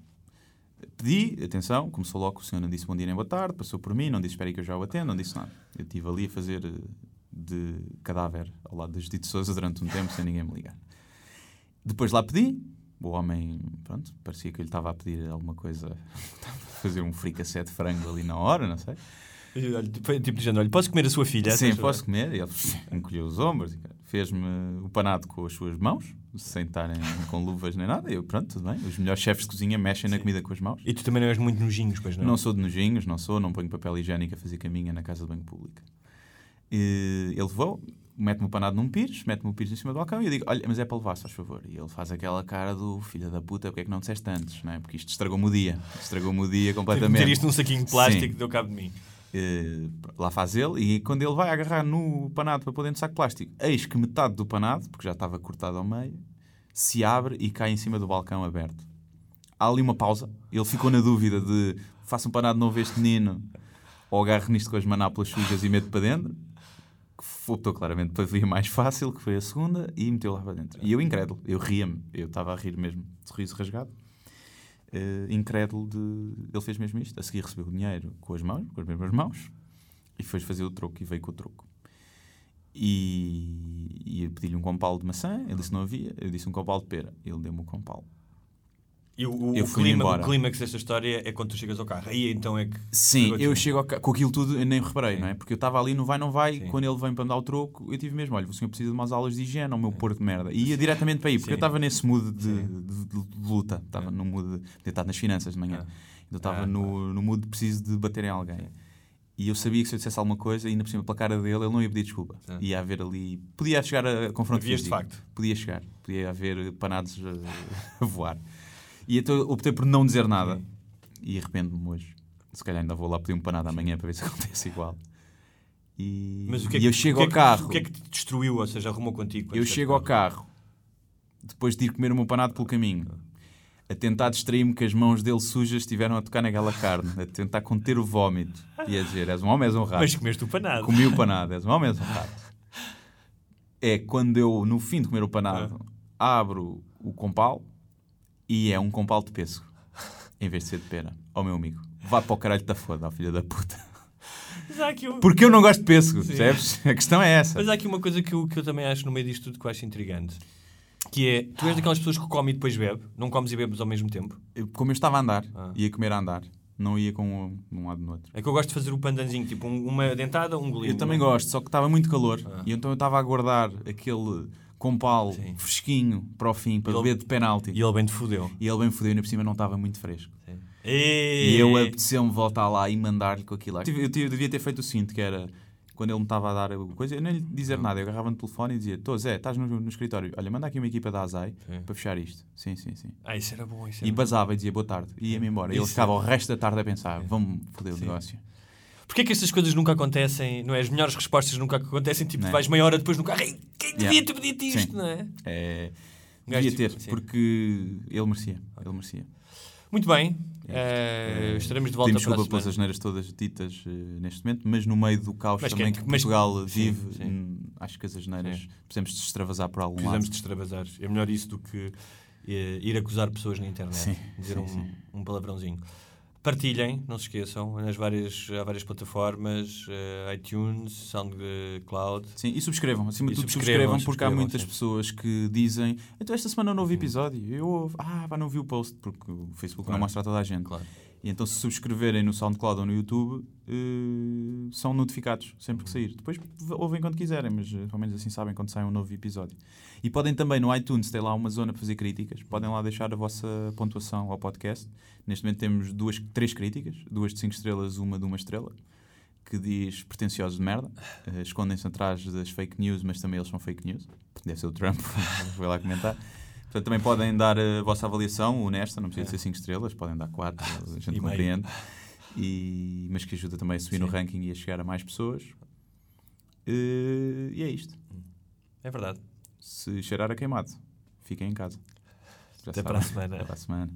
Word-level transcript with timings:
Pedi, 0.97 1.43
atenção, 1.43 1.91
começou 1.91 2.21
logo, 2.21 2.41
o 2.41 2.45
senhor 2.45 2.61
não 2.61 2.69
disse 2.69 2.87
bom 2.87 2.97
dia 2.97 3.07
nem 3.07 3.15
boa 3.15 3.25
tarde, 3.25 3.55
passou 3.55 3.79
por 3.79 3.95
mim, 3.95 4.11
não 4.11 4.21
disse 4.21 4.35
espera 4.35 4.49
aí 4.49 4.55
que 4.55 4.61
eu 4.61 4.65
já 4.65 4.77
o 4.77 4.83
atendo, 4.83 5.07
não 5.07 5.17
disse 5.17 5.35
nada. 5.35 5.51
Eu 5.77 5.83
estive 5.83 6.09
ali 6.09 6.27
a 6.27 6.31
fazer 6.31 6.65
eh, 6.65 6.73
de 7.33 7.75
cadáver 8.03 8.53
ao 8.65 8.77
lado 8.77 8.93
da 8.93 9.01
Judite 9.01 9.27
Souza 9.27 9.55
durante 9.55 9.83
um 9.83 9.89
tempo 9.89 10.13
sem 10.13 10.25
ninguém 10.25 10.45
me 10.45 10.53
ligar. 10.53 10.77
Depois 11.85 12.13
lá 12.13 12.23
pedi, 12.23 12.61
o 13.01 13.09
homem, 13.09 13.61
pronto, 13.85 14.13
parecia 14.23 14.53
que 14.53 14.61
ele 14.61 14.69
estava 14.69 14.91
a 14.91 14.95
pedir 14.95 15.29
alguma 15.29 15.55
coisa, 15.55 15.87
estava 16.35 16.57
a 16.57 16.81
fazer 16.83 17.01
um 17.01 17.13
fricassé 17.13 17.65
de 17.65 17.71
frango 17.71 18.11
ali 18.11 18.23
na 18.23 18.37
hora, 18.37 18.67
não 18.67 18.77
sei. 18.77 18.95
Foi 20.05 20.21
tipo 20.21 20.39
dizendo, 20.39 20.61
olha, 20.61 20.71
posso 20.71 20.91
comer 20.91 21.07
a 21.07 21.11
sua 21.11 21.25
filha? 21.25 21.51
Sim, 21.57 21.75
posso 21.75 22.05
comer. 22.05 22.33
E 22.33 22.41
ele 22.41 22.51
encolheu 22.93 23.27
os 23.27 23.39
ombros, 23.39 23.77
fez-me 24.05 24.47
o 24.83 24.89
panado 24.89 25.27
com 25.27 25.45
as 25.45 25.53
suas 25.53 25.77
mãos, 25.79 26.15
sem 26.37 26.65
estarem 26.65 26.97
com 27.29 27.45
luvas 27.45 27.75
nem 27.77 27.87
nada. 27.87 28.11
E 28.11 28.15
eu, 28.15 28.23
pronto, 28.23 28.55
tudo 28.55 28.69
bem. 28.71 28.79
Os 28.87 28.99
melhores 28.99 29.21
chefes 29.23 29.45
de 29.45 29.51
cozinha 29.51 29.79
mexem 29.79 30.09
na 30.09 30.19
comida 30.19 30.41
com 30.43 30.53
as 30.53 30.61
mãos. 30.61 30.81
E 30.85 30.95
tu 30.95 31.03
também 31.03 31.21
não 31.23 31.29
és 31.29 31.39
muito 31.39 31.61
nojinhos, 31.61 31.99
pois 32.01 32.17
não? 32.17 32.25
Não 32.25 32.37
sou 32.37 32.53
de 32.53 32.61
nojinhos, 32.61 33.07
não 33.07 33.19
sou, 33.19 33.41
não 33.41 33.53
ponho 33.53 33.69
papel 33.69 33.99
higiênico 33.99 34.35
a 34.35 34.39
fazer 34.39 34.59
caminha 34.59 34.93
na 34.93 35.03
casa 35.03 35.23
de 35.23 35.29
banho 35.29 35.43
pública. 35.43 35.83
E 36.71 37.33
ele 37.33 37.43
levou, 37.43 37.83
mete-me 38.17 38.47
o 38.47 38.49
panado 38.49 38.77
num 38.77 38.89
pires, 38.89 39.25
mete-me 39.25 39.51
o 39.51 39.55
pires 39.55 39.73
em 39.73 39.77
cima 39.77 39.93
do 39.93 39.97
balcão 39.97 40.23
e 40.23 40.27
eu 40.27 40.31
digo: 40.31 40.45
Olha, 40.47 40.63
mas 40.69 40.79
é 40.79 40.85
para 40.85 40.97
levar, 40.97 41.17
se 41.17 41.23
faz 41.23 41.35
favor. 41.35 41.63
E 41.69 41.77
ele 41.77 41.89
faz 41.89 42.13
aquela 42.13 42.45
cara 42.45 42.75
do 42.75 43.01
filho 43.01 43.31
da 43.31 43.41
puta, 43.41 43.69
porque 43.69 43.81
é 43.81 43.85
que 43.85 43.91
não 43.91 43.99
disseste 43.99 44.29
antes? 44.31 44.63
Não 44.63 44.73
é? 44.73 44.79
Porque 44.79 44.97
isto 44.97 45.09
estragou-me 45.09 45.47
o 45.47 45.51
dia, 45.51 45.79
estragou-me 46.01 46.41
o 46.41 46.49
dia 46.49 46.75
completamente. 46.75 47.19
meter 47.19 47.33
isto 47.33 47.47
num 47.47 47.53
saquinho 47.53 47.85
de 47.85 47.91
plástico 47.91 48.33
Sim. 48.33 48.39
deu 48.39 48.49
cabo 48.49 48.69
de 48.69 48.75
mim. 48.75 48.93
Eh, 49.33 49.89
lá 50.19 50.31
faz 50.31 50.57
ele, 50.57 50.81
e 50.81 51.01
quando 51.01 51.23
ele 51.23 51.35
vai 51.35 51.51
agarrar 51.51 51.85
no 51.85 52.31
panado 52.31 52.65
para 52.65 52.73
pôr 52.73 52.83
dentro 52.83 52.97
do 52.97 53.01
saco 53.01 53.15
plástico, 53.15 53.53
eis 53.61 53.87
que 53.87 53.97
metade 53.97 54.35
do 54.35 54.45
panado, 54.45 54.89
porque 54.89 55.07
já 55.07 55.13
estava 55.13 55.39
cortado 55.39 55.79
ao 55.79 55.85
meio, 55.85 56.19
se 56.75 57.05
abre 57.05 57.37
e 57.39 57.51
cai 57.51 57.71
em 57.71 57.77
cima 57.77 57.99
do 57.99 58.09
balcão 58.09 58.43
aberto. 58.43 58.85
Há 59.59 59.69
ali 59.69 59.83
uma 59.83 59.95
pausa. 59.95 60.29
Ele 60.51 60.65
ficou 60.65 60.91
na 60.91 61.01
dúvida 61.01 61.41
de 61.41 61.77
faça 62.05 62.29
um 62.29 62.33
panado 62.33 62.59
novo 62.59 62.81
este 62.81 62.99
menino 62.99 63.43
ou 64.11 64.23
agarro 64.23 64.51
nisto 64.51 64.71
com 64.71 64.77
as 64.77 64.85
manápolas 64.85 65.29
sujas 65.29 65.63
e 65.63 65.69
meto 65.69 65.91
para 65.91 66.01
dentro. 66.01 66.35
Que 67.17 67.53
optou 67.53 67.75
claramente 67.75 68.13
para 68.13 68.25
via 68.25 68.47
mais 68.47 68.67
fácil, 68.67 69.13
que 69.13 69.21
foi 69.21 69.37
a 69.37 69.41
segunda, 69.41 69.93
e 69.95 70.11
meteu 70.11 70.33
lá 70.33 70.41
para 70.41 70.55
dentro. 70.55 70.81
E 70.83 70.91
eu 70.91 71.01
incrédulo, 71.01 71.41
eu 71.45 71.59
ria-me, 71.59 72.03
eu 72.15 72.27
estava 72.27 72.53
a 72.53 72.57
rir 72.57 72.77
mesmo, 72.77 73.05
sorriso 73.25 73.55
rasgado. 73.55 73.91
Eh, 74.93 75.27
incrédulo 75.31 75.87
de. 75.87 75.99
Ele 76.53 76.61
fez 76.61 76.77
mesmo 76.77 76.99
isto. 76.99 77.19
A 77.19 77.23
seguir 77.23 77.43
recebeu 77.43 77.67
o 77.67 77.71
dinheiro 77.71 78.13
com 78.21 78.35
as 78.35 78.43
mãos, 78.43 78.67
com 78.73 78.81
as 78.81 78.87
mesmas 78.87 79.11
mãos, 79.13 79.51
e 80.19 80.23
foi 80.23 80.41
fazer 80.41 80.65
o 80.65 80.71
troco 80.71 81.01
e 81.01 81.05
veio 81.05 81.23
com 81.23 81.31
o 81.31 81.35
troco. 81.35 81.67
E, 82.75 84.03
e 84.05 84.25
eu 84.25 84.31
pedi-lhe 84.31 84.57
um 84.57 84.63
compal 84.63 84.99
de 84.99 85.05
maçã, 85.05 85.43
ele 85.47 85.57
disse 85.57 85.69
que 85.71 85.75
não 85.75 85.83
havia, 85.83 86.15
eu 86.17 86.31
disse 86.31 86.49
um 86.49 86.53
compal 86.53 86.81
de 86.81 86.87
pera, 86.87 87.13
ele 87.25 87.39
deu-me 87.39 87.61
o 87.61 87.65
compal. 87.65 88.05
E 89.21 89.27
o, 89.27 89.35
o, 89.51 89.55
Eu 89.55 89.67
o 89.67 89.69
clima, 89.75 89.91
embora. 90.03 90.23
o 90.23 90.25
clímax 90.25 90.59
desta 90.59 90.79
história 90.79 91.21
é 91.29 91.31
quando 91.31 91.51
tu 91.51 91.57
chegas 91.59 91.79
ao 91.79 91.85
carro. 91.85 92.09
Aí 92.09 92.31
então 92.33 92.57
é 92.57 92.65
que. 92.65 92.77
Sim, 92.91 93.35
eu 93.39 93.55
chego 93.55 93.77
ao 93.77 93.85
ca- 93.85 94.01
com 94.01 94.13
aquilo 94.13 94.33
tudo, 94.33 94.59
eu 94.59 94.65
nem 94.65 94.81
reparei, 94.81 95.19
não 95.19 95.29
é? 95.29 95.35
Porque 95.35 95.53
eu 95.53 95.57
estava 95.57 95.79
ali 95.79 95.93
no 95.93 96.07
vai, 96.07 96.17
não 96.17 96.31
vai, 96.33 96.61
quando 96.71 96.85
ele 96.85 96.97
vem 96.97 97.15
para 97.15 97.25
me 97.25 97.29
dar 97.29 97.37
o 97.37 97.43
troco, 97.43 97.87
eu 97.93 97.99
tive 97.99 98.15
mesmo, 98.15 98.35
olha, 98.37 98.47
o 98.47 98.53
senhor 98.55 98.71
precisa 98.71 98.89
de 98.89 98.95
umas 98.95 99.13
aulas 99.13 99.35
de 99.37 99.43
higiene, 99.43 99.71
ao 99.73 99.79
meu 99.79 99.93
porto 99.93 100.17
de 100.19 100.25
merda. 100.25 100.51
E 100.53 100.69
ia 100.71 100.77
diretamente 100.77 101.21
para 101.21 101.29
aí, 101.29 101.37
porque 101.39 101.51
Sim. 101.51 101.53
eu 101.53 101.57
estava 101.57 101.79
nesse 101.79 102.07
mood 102.07 102.31
de, 102.33 102.63
de- 102.63 103.05
de- 103.05 103.27
luta, 103.47 103.83
estava 103.85 104.11
no 104.11 104.25
mood 104.25 104.59
de 104.59 104.89
estado 104.89 105.07
nas 105.09 105.17
finanças 105.19 105.53
de 105.53 105.59
manhã. 105.61 105.87
Eu 106.33 106.39
estava 106.39 106.63
Ah, 106.63 106.67
no, 106.67 107.13
no 107.13 107.21
mood 107.21 107.43
de 107.43 107.49
preciso 107.49 107.83
de 107.83 107.97
bater 107.99 108.25
em 108.25 108.29
alguém. 108.31 108.71
E 109.37 109.49
eu 109.49 109.55
sabia 109.55 109.83
que 109.83 109.89
se 109.89 109.95
eu 109.95 109.99
dissesse 109.99 110.19
alguma 110.19 110.37
coisa, 110.37 110.69
ainda 110.69 110.85
por 110.85 110.91
cima 110.91 111.03
pela 111.03 111.17
cara 111.17 111.37
dele, 111.41 111.57
ele 111.65 111.73
não 111.73 111.83
ia 111.83 111.89
pedir 111.89 112.05
desculpa. 112.05 112.37
Ia 112.61 112.79
haver 112.81 113.01
ali. 113.03 113.39
Podia 113.57 113.83
chegar 113.83 114.07
a 114.07 114.33
confronto 114.33 114.63
Havias 114.63 114.83
de 114.83 114.89
facto. 114.89 115.23
Podia 115.35 115.55
chegar. 115.55 115.83
Podia 116.03 116.29
haver 116.31 116.73
panados 116.73 117.19
a 118.01 118.05
voar. 118.05 118.39
E 119.11 119.19
então 119.19 119.41
optei 119.51 119.73
por 119.73 119.85
não 119.85 120.07
dizer 120.07 120.29
nada. 120.29 120.63
E 121.21 121.37
arrependo-me 121.37 121.89
hoje. 121.89 122.15
Se 122.53 122.63
calhar 122.63 122.81
ainda 122.81 122.95
vou 122.95 123.09
lá 123.09 123.19
pedir 123.19 123.33
um 123.33 123.41
panado 123.41 123.69
amanhã 123.69 123.99
para 123.99 124.07
ver 124.07 124.15
se 124.15 124.23
acontece 124.25 124.69
igual. 124.69 124.97
E, 125.99 126.47
Mas 126.49 126.65
o 126.65 126.69
que 126.69 126.77
é 126.77 126.79
e 126.79 126.83
que, 126.83 126.87
eu 126.87 126.93
chego 126.93 127.17
que 127.17 127.23
é 127.23 127.25
ao 127.25 127.29
que- 127.29 127.35
carro. 127.35 127.67
O 127.67 127.69
que 127.71 127.79
é 127.79 127.81
que 127.83 127.91
te 127.91 128.09
destruiu, 128.09 128.59
ou 128.59 128.67
seja, 128.69 128.89
arrumou 128.89 129.13
contigo? 129.13 129.57
Eu 129.57 129.65
chego 129.67 129.93
ao 129.95 130.01
carro, 130.01 130.47
depois 131.43 131.75
de 131.77 131.87
ir 131.87 131.89
comer 131.93 132.13
o 132.13 132.15
meu 132.15 132.25
panado 132.25 132.55
pelo 132.55 132.65
caminho, 132.67 133.07
a 133.89 133.95
tentar 133.97 134.31
distrair-me 134.31 134.73
que 134.75 134.85
as 134.85 134.95
mãos 134.95 135.25
dele 135.25 135.41
sujas 135.41 135.83
estiveram 135.83 136.15
a 136.17 136.23
tocar 136.23 136.41
naquela 136.41 136.73
carne, 136.73 137.11
a 137.21 137.27
tentar 137.27 137.63
conter 137.63 137.99
o 137.99 138.05
vómito 138.05 138.63
e 138.87 138.97
a 138.97 139.03
dizer: 139.03 139.29
és 139.29 139.43
um 139.43 139.49
homem, 139.49 139.67
és 139.67 139.75
um 139.75 139.83
rato. 139.83 139.99
Mas 140.03 140.15
comeste 140.15 140.45
o 140.45 140.47
panado. 140.47 140.87
Comi 140.87 141.05
o 141.05 141.17
panado, 141.17 141.53
és 141.53 141.67
um 141.67 141.71
homem, 141.71 141.91
és 141.91 141.99
um 141.99 142.05
rato. 142.05 142.53
É 143.81 143.99
quando 143.99 144.37
eu, 144.37 144.65
no 144.65 144.79
fim 144.79 145.03
de 145.03 145.09
comer 145.09 145.25
o 145.25 145.29
panado, 145.29 145.85
abro 146.17 146.85
o 147.01 147.13
compal 147.13 147.65
e 148.53 148.73
é 148.73 148.81
um 148.81 148.91
compal 148.91 149.23
de 149.23 149.31
pêssego, 149.31 149.65
em 150.41 150.49
vez 150.49 150.65
de 150.65 150.71
ser 150.71 150.79
de 150.79 150.85
pera. 150.89 151.15
Ó 151.33 151.43
meu 151.45 151.55
amigo, 151.55 151.81
vá 152.03 152.21
para 152.21 152.35
o 152.35 152.37
caralho 152.37 152.65
da 152.65 152.75
foda, 152.75 153.07
ó 153.07 153.11
filha 153.13 153.31
da 153.31 153.43
puta. 153.45 153.79
Porque 155.21 155.45
eu 155.45 155.51
não 155.51 155.61
gosto 155.63 155.81
de 155.81 155.87
pêssego, 155.87 156.25
percebes? 156.25 156.85
A 156.87 156.95
questão 156.95 157.23
é 157.23 157.31
essa. 157.31 157.59
Mas 157.59 157.69
há 157.69 157.73
aqui 157.75 157.87
uma 157.87 158.01
coisa 158.01 158.23
que 158.23 158.33
eu, 158.33 158.47
que 158.49 158.59
eu 158.59 158.63
também 158.63 158.85
acho 158.87 159.05
no 159.07 159.13
meio 159.13 159.27
disto 159.27 159.45
tudo 159.45 159.59
que 159.59 159.67
eu 159.67 159.71
acho 159.71 159.85
intrigante. 159.85 160.37
Que 161.11 161.29
é, 161.29 161.43
tu 161.57 161.67
és 161.67 161.77
daquelas 161.77 161.99
pessoas 161.99 162.19
que 162.19 162.27
come 162.29 162.51
e 162.51 162.55
depois 162.55 162.77
bebe, 162.77 163.03
não 163.17 163.31
comes 163.31 163.53
e 163.53 163.57
bebes 163.57 163.81
ao 163.81 163.87
mesmo 163.87 164.09
tempo. 164.11 164.37
Eu- 164.55 164.69
Como 164.69 164.91
eu 164.91 164.93
estava 164.93 165.17
a 165.17 165.21
andar, 165.21 165.45
Ah. 165.55 165.73
ia 165.75 165.91
comer 165.91 166.13
a 166.13 166.19
andar, 166.19 166.43
não 166.79 166.99
ia 166.99 167.13
com 167.13 167.25
um, 167.47 167.59
um 167.73 167.89
lado 167.89 168.01
no 168.03 168.13
outro. 168.13 168.31
É 168.35 168.43
que 168.43 168.49
eu 168.49 168.53
gosto 168.53 168.69
de 168.69 168.75
fazer 168.75 168.91
o 168.93 168.99
pandanzinho, 168.99 169.47
tipo 169.47 169.67
um- 169.67 169.87
uma 169.87 170.15
dentada, 170.15 170.59
um 170.59 170.71
golinho. 170.71 170.93
Eu 170.93 170.99
também 170.99 171.19
gosto, 171.19 171.49
só 171.51 171.61
que 171.61 171.67
estava 171.69 171.89
muito 171.89 172.09
calor 172.11 172.41
Ah. 172.45 172.63
e 172.67 172.73
então 172.73 172.91
eu 172.91 172.95
estava 172.95 173.19
a 173.19 173.23
guardar 173.23 173.71
aquele 173.89 174.47
compal 174.81 175.33
fresquinho 175.57 176.27
para 176.37 176.51
o 176.51 176.55
fim, 176.55 176.81
para 176.81 176.93
E 176.93 176.97
ele- 176.97 177.03
beber 177.05 177.19
de 177.21 177.27
penalti. 177.27 177.71
E 177.71 177.81
ele 177.81 177.93
bem 177.93 178.05
te 178.05 178.13
fodeu. 178.13 178.51
E 178.59 178.67
ele 178.67 178.79
bem 178.79 178.91
fodeu, 178.91 179.11
ainda 179.11 179.23
por 179.23 179.29
cima 179.29 179.45
não 179.45 179.53
estava 179.53 179.77
muito 179.77 180.01
fresco. 180.01 180.33
E, 180.85 181.53
E 181.53 181.57
eu 181.61 181.77
apeteceu-me 181.77 182.31
voltar 182.33 182.69
lá 182.69 182.89
e 182.89 182.97
mandar-lhe 182.97 183.45
com 183.45 183.55
aquilo. 183.55 183.77
lá. 183.77 183.85
Eu, 183.87 183.95
eu 184.01 184.09
devia 184.09 184.49
ter 184.49 184.59
feito 184.59 184.79
o 184.79 184.83
seguinte, 184.83 185.13
que 185.15 185.21
era 185.21 185.47
quando 185.95 186.09
ele 186.11 186.19
me 186.19 186.25
estava 186.25 186.51
a 186.51 186.55
dar 186.55 186.73
a 186.73 186.79
coisa, 186.97 187.15
eu 187.15 187.21
nem 187.21 187.35
lhe 187.35 187.41
dizer 187.43 187.77
nada, 187.79 188.01
eu 188.01 188.05
agarrava 188.05 188.31
no 188.31 188.37
telefone 188.37 188.75
e 188.75 188.79
dizia: 188.79 188.97
Tô 188.97 189.17
Zé, 189.19 189.37
estás 189.37 189.59
no, 189.59 189.67
no 189.67 189.89
escritório, 189.91 190.33
olha, 190.39 190.51
manda 190.51 190.67
aqui 190.67 190.79
uma 190.79 190.87
equipa 190.87 191.11
da 191.11 191.21
Azai 191.21 191.53
para 191.85 191.95
fechar 191.95 192.17
isto. 192.17 192.43
Sim, 192.57 192.75
sim, 192.77 192.95
sim. 192.95 193.09
Ah, 193.23 193.37
isso 193.37 193.53
era 193.53 193.67
bom. 193.67 193.87
Isso 193.87 194.03
E 194.03 194.07
era 194.07 194.13
bom. 194.13 194.17
basava 194.17 194.55
e 194.55 194.57
dizia 194.57 194.73
boa 194.73 194.85
tarde, 194.85 195.13
e 195.21 195.33
ia-me 195.33 195.47
embora. 195.47 195.75
E 195.75 195.77
ele 195.77 195.87
ficava 195.87 196.13
é- 196.13 196.15
o 196.15 196.19
resto 196.19 196.49
da 196.49 196.57
tarde 196.57 196.81
a 196.81 196.85
pensar: 196.85 197.21
vamos 197.25 197.61
foder 197.73 197.93
o 197.93 197.97
Sim. 197.99 198.07
negócio. 198.07 198.39
Porquê 199.11 199.23
é 199.23 199.25
que 199.25 199.33
estas 199.33 199.51
coisas 199.51 199.75
nunca 199.75 199.91
acontecem? 199.91 200.63
Não 200.63 200.73
é? 200.73 200.79
As 200.81 200.89
melhores 200.89 201.17
respostas 201.17 201.59
nunca 201.59 201.79
acontecem. 201.79 202.25
Tipo, 202.29 202.43
Não 202.45 202.49
é? 202.51 202.53
vais 202.53 202.69
meia 202.69 202.85
hora 202.85 202.97
depois 202.97 203.19
no 203.19 203.25
carro. 203.25 203.41
Ei, 203.43 203.59
quem 203.77 203.97
devia 203.97 204.25
ter 204.25 204.33
pedido 204.35 204.63
isto, 204.65 204.93
Sim. 204.93 204.97
não 204.97 205.05
é? 205.05 205.27
É, 205.45 205.91
Um 206.47 206.51
devia 206.53 206.71
tipo- 206.71 206.77
ter, 206.95 207.01
sim. 207.01 207.11
porque 207.11 207.97
ele 208.09 208.25
merecia. 208.27 208.63
Ele 208.81 208.93
merecia. 208.93 209.27
Muito 209.91 210.07
bem. 210.07 210.37
É 210.69 211.55
eh, 211.55 211.57
estaremos 211.57 211.91
de 211.91 211.97
volta 211.97 212.13
a 212.13 212.15
desculpa 212.15 212.47
pelas 212.47 212.65
asneiras 212.69 213.01
todas 213.01 213.33
ditas 213.33 213.83
eh, 213.85 213.91
neste 214.21 214.45
momento, 214.45 214.63
mas 214.69 214.87
no 214.87 214.95
meio 214.97 215.21
do 215.21 215.35
caos 215.35 215.61
Mas 215.61 215.73
que- 215.73 215.79
também 215.79 215.93
que, 215.93 215.99
mas- 216.07 216.23
Portugal 216.23 216.69
sim, 216.69 216.93
vive, 216.93 217.15
sim. 217.17 217.25
hum, 217.25 217.59
acho 217.81 217.99
que 217.99 218.07
as 218.07 218.17
asneiras 218.17 218.61
Sim. 218.61 218.69
precisamos 218.87 219.11
de 219.13 219.17
extravasar 219.19 219.69
por 219.69 219.83
algum 219.83 219.97
Precisamos 219.97 220.27
lado. 220.27 220.31
de 220.31 220.37
extravasar. 220.37 220.87
É 221.01 221.09
melhor 221.09 221.29
isso 221.29 221.49
do 221.49 221.59
que 221.59 221.91
eh, 222.47 222.79
ir 222.81 222.97
acusar 222.97 223.29
pessoas 223.33 223.59
na 223.59 223.67
internet. 223.67 223.97
Sim, 223.97 224.17
dizer 224.39 224.55
sim, 224.55 224.61
um, 224.61 224.69
sim. 224.69 224.91
um 225.13 225.25
palavrãozinho. 225.25 225.81
Partilhem, 226.43 227.03
não 227.07 227.19
se 227.19 227.25
esqueçam, 227.25 227.75
nas 227.77 227.97
várias, 227.97 228.49
há 228.59 228.65
várias 228.65 228.83
plataformas, 228.83 229.85
eh, 229.91 230.35
iTunes, 230.35 230.93
SoundCloud. 230.93 232.29
Sim, 232.35 232.53
e 232.55 232.61
subscrevam, 232.63 233.09
acima 233.09 233.31
E 233.31 233.35
de 233.35 233.41
tudo 233.43 233.51
subscrevam, 233.51 233.99
subscrevam, 233.99 234.05
porque 234.05 234.25
há 234.25 234.29
subscrevam, 234.29 234.37
muitas 234.37 234.63
sim. 234.63 234.67
pessoas 234.69 235.11
que 235.11 235.49
dizem 235.53 235.99
então 236.19 236.35
esta 236.35 236.49
semana 236.49 236.73
não 236.73 236.83
houve 236.83 236.95
episódio, 236.95 237.45
eu 237.55 237.67
ouvo, 237.69 237.95
ah, 237.99 238.27
pá, 238.29 238.39
não 238.39 238.49
vi 238.49 238.59
o 238.59 238.65
post, 238.65 238.97
porque 239.03 239.31
o 239.31 239.49
Facebook 239.55 239.85
Claro. 239.87 239.99
não 239.99 240.05
mostra 240.05 240.21
a 240.21 240.25
toda 240.25 240.39
a 240.39 240.43
gente. 240.43 240.65
Claro. 240.65 240.85
E 241.23 241.29
então 241.29 241.45
se 241.45 241.57
subscreverem 241.57 242.23
no 242.23 242.33
SoundCloud 242.33 242.81
ou 242.81 242.87
no 242.87 242.95
YouTube, 242.95 243.45
eh, 243.69 244.71
são 244.73 244.95
notificados 244.95 245.55
sempre 245.59 245.83
Uhum. 245.83 245.85
que 245.85 245.91
sair. 245.91 246.15
Depois 246.17 246.39
ouvem 246.71 246.99
quando 247.03 247.15
quiserem, 247.15 247.51
mas 247.51 247.71
eh, 247.71 247.87
pelo 247.87 247.99
menos 247.99 248.15
assim 248.15 248.31
sabem 248.31 248.55
quando 248.55 248.71
sai 248.71 248.85
um 248.85 248.91
novo 248.91 249.13
episódio. 249.13 249.59
E 250.03 250.09
podem 250.09 250.33
também 250.35 250.59
no 250.59 250.75
iTunes, 250.75 251.11
tem 251.11 251.21
lá 251.21 251.35
uma 251.35 251.51
zona 251.51 251.75
para 251.75 251.81
fazer 251.81 251.95
críticas, 251.95 252.43
podem 252.43 252.71
lá 252.71 252.81
deixar 252.81 253.13
a 253.13 253.17
vossa 253.17 253.47
pontuação 253.77 254.33
ao 254.33 254.39
podcast. 254.39 254.89
Neste 255.31 255.45
momento 255.45 255.59
temos 255.61 255.93
duas, 255.93 256.19
três 256.35 256.53
críticas, 256.53 256.97
duas 257.09 257.33
de 257.33 257.39
5 257.39 257.55
estrelas, 257.55 257.99
uma 257.99 258.19
de 258.19 258.25
uma 258.25 258.35
estrela, 258.35 258.73
que 259.45 259.61
diz 259.61 260.03
pretenciosos 260.03 260.59
de 260.59 260.65
merda, 260.65 260.91
eh, 261.25 261.43
escondem-se 261.43 261.87
atrás 261.87 262.25
das 262.25 262.51
fake 262.51 262.81
news, 262.81 263.05
mas 263.05 263.21
também 263.21 263.39
eles 263.39 263.49
são 263.49 263.57
fake 263.61 263.87
news. 263.87 264.09
Deve 264.45 264.59
ser 264.59 264.67
o 264.67 264.73
Trump, 264.73 264.99
foi 265.55 265.69
lá 265.69 265.79
comentar. 265.79 266.17
Portanto, 266.65 266.85
também 266.85 266.99
podem 266.99 267.37
dar 267.37 267.57
a 267.61 267.81
vossa 267.85 268.07
avaliação 268.07 268.61
honesta, 268.65 269.01
não 269.01 269.09
precisa 269.09 269.25
de 269.27 269.31
ser 269.31 269.39
5 269.39 269.57
estrelas, 269.57 269.95
podem 269.95 270.17
dar 270.17 270.27
4, 270.31 270.67
a 270.97 270.99
gente 270.99 271.17
E 271.19 271.21
compreende. 271.21 271.69
E, 272.37 273.07
mas 273.09 273.25
que 273.25 273.37
ajuda 273.37 273.57
também 273.57 273.77
a 273.77 273.81
subir 273.81 274.01
no 274.01 274.07
Sim. 274.07 274.13
ranking 274.13 274.43
e 274.43 274.51
a 274.51 274.55
chegar 274.57 274.81
a 274.81 274.85
mais 274.85 275.05
pessoas. 275.05 275.45
Eh, 276.67 277.51
e 277.53 277.63
é 277.63 277.71
isto. 277.71 277.97
É 278.83 278.91
verdade. 278.91 279.21
Se 279.61 280.03
cheirar 280.03 280.29
a 280.29 280.35
queimado, 280.35 280.73
fiquem 281.23 281.49
em 281.49 281.55
casa. 281.55 281.79
Já 282.65 282.73
Até 282.73 282.83
sabem. 282.83 282.85
para 282.85 282.99
a 282.99 283.03
semana. 283.03 283.37
Até 283.37 283.45
para 283.45 283.55
a 283.55 283.59
semana. 283.59 283.93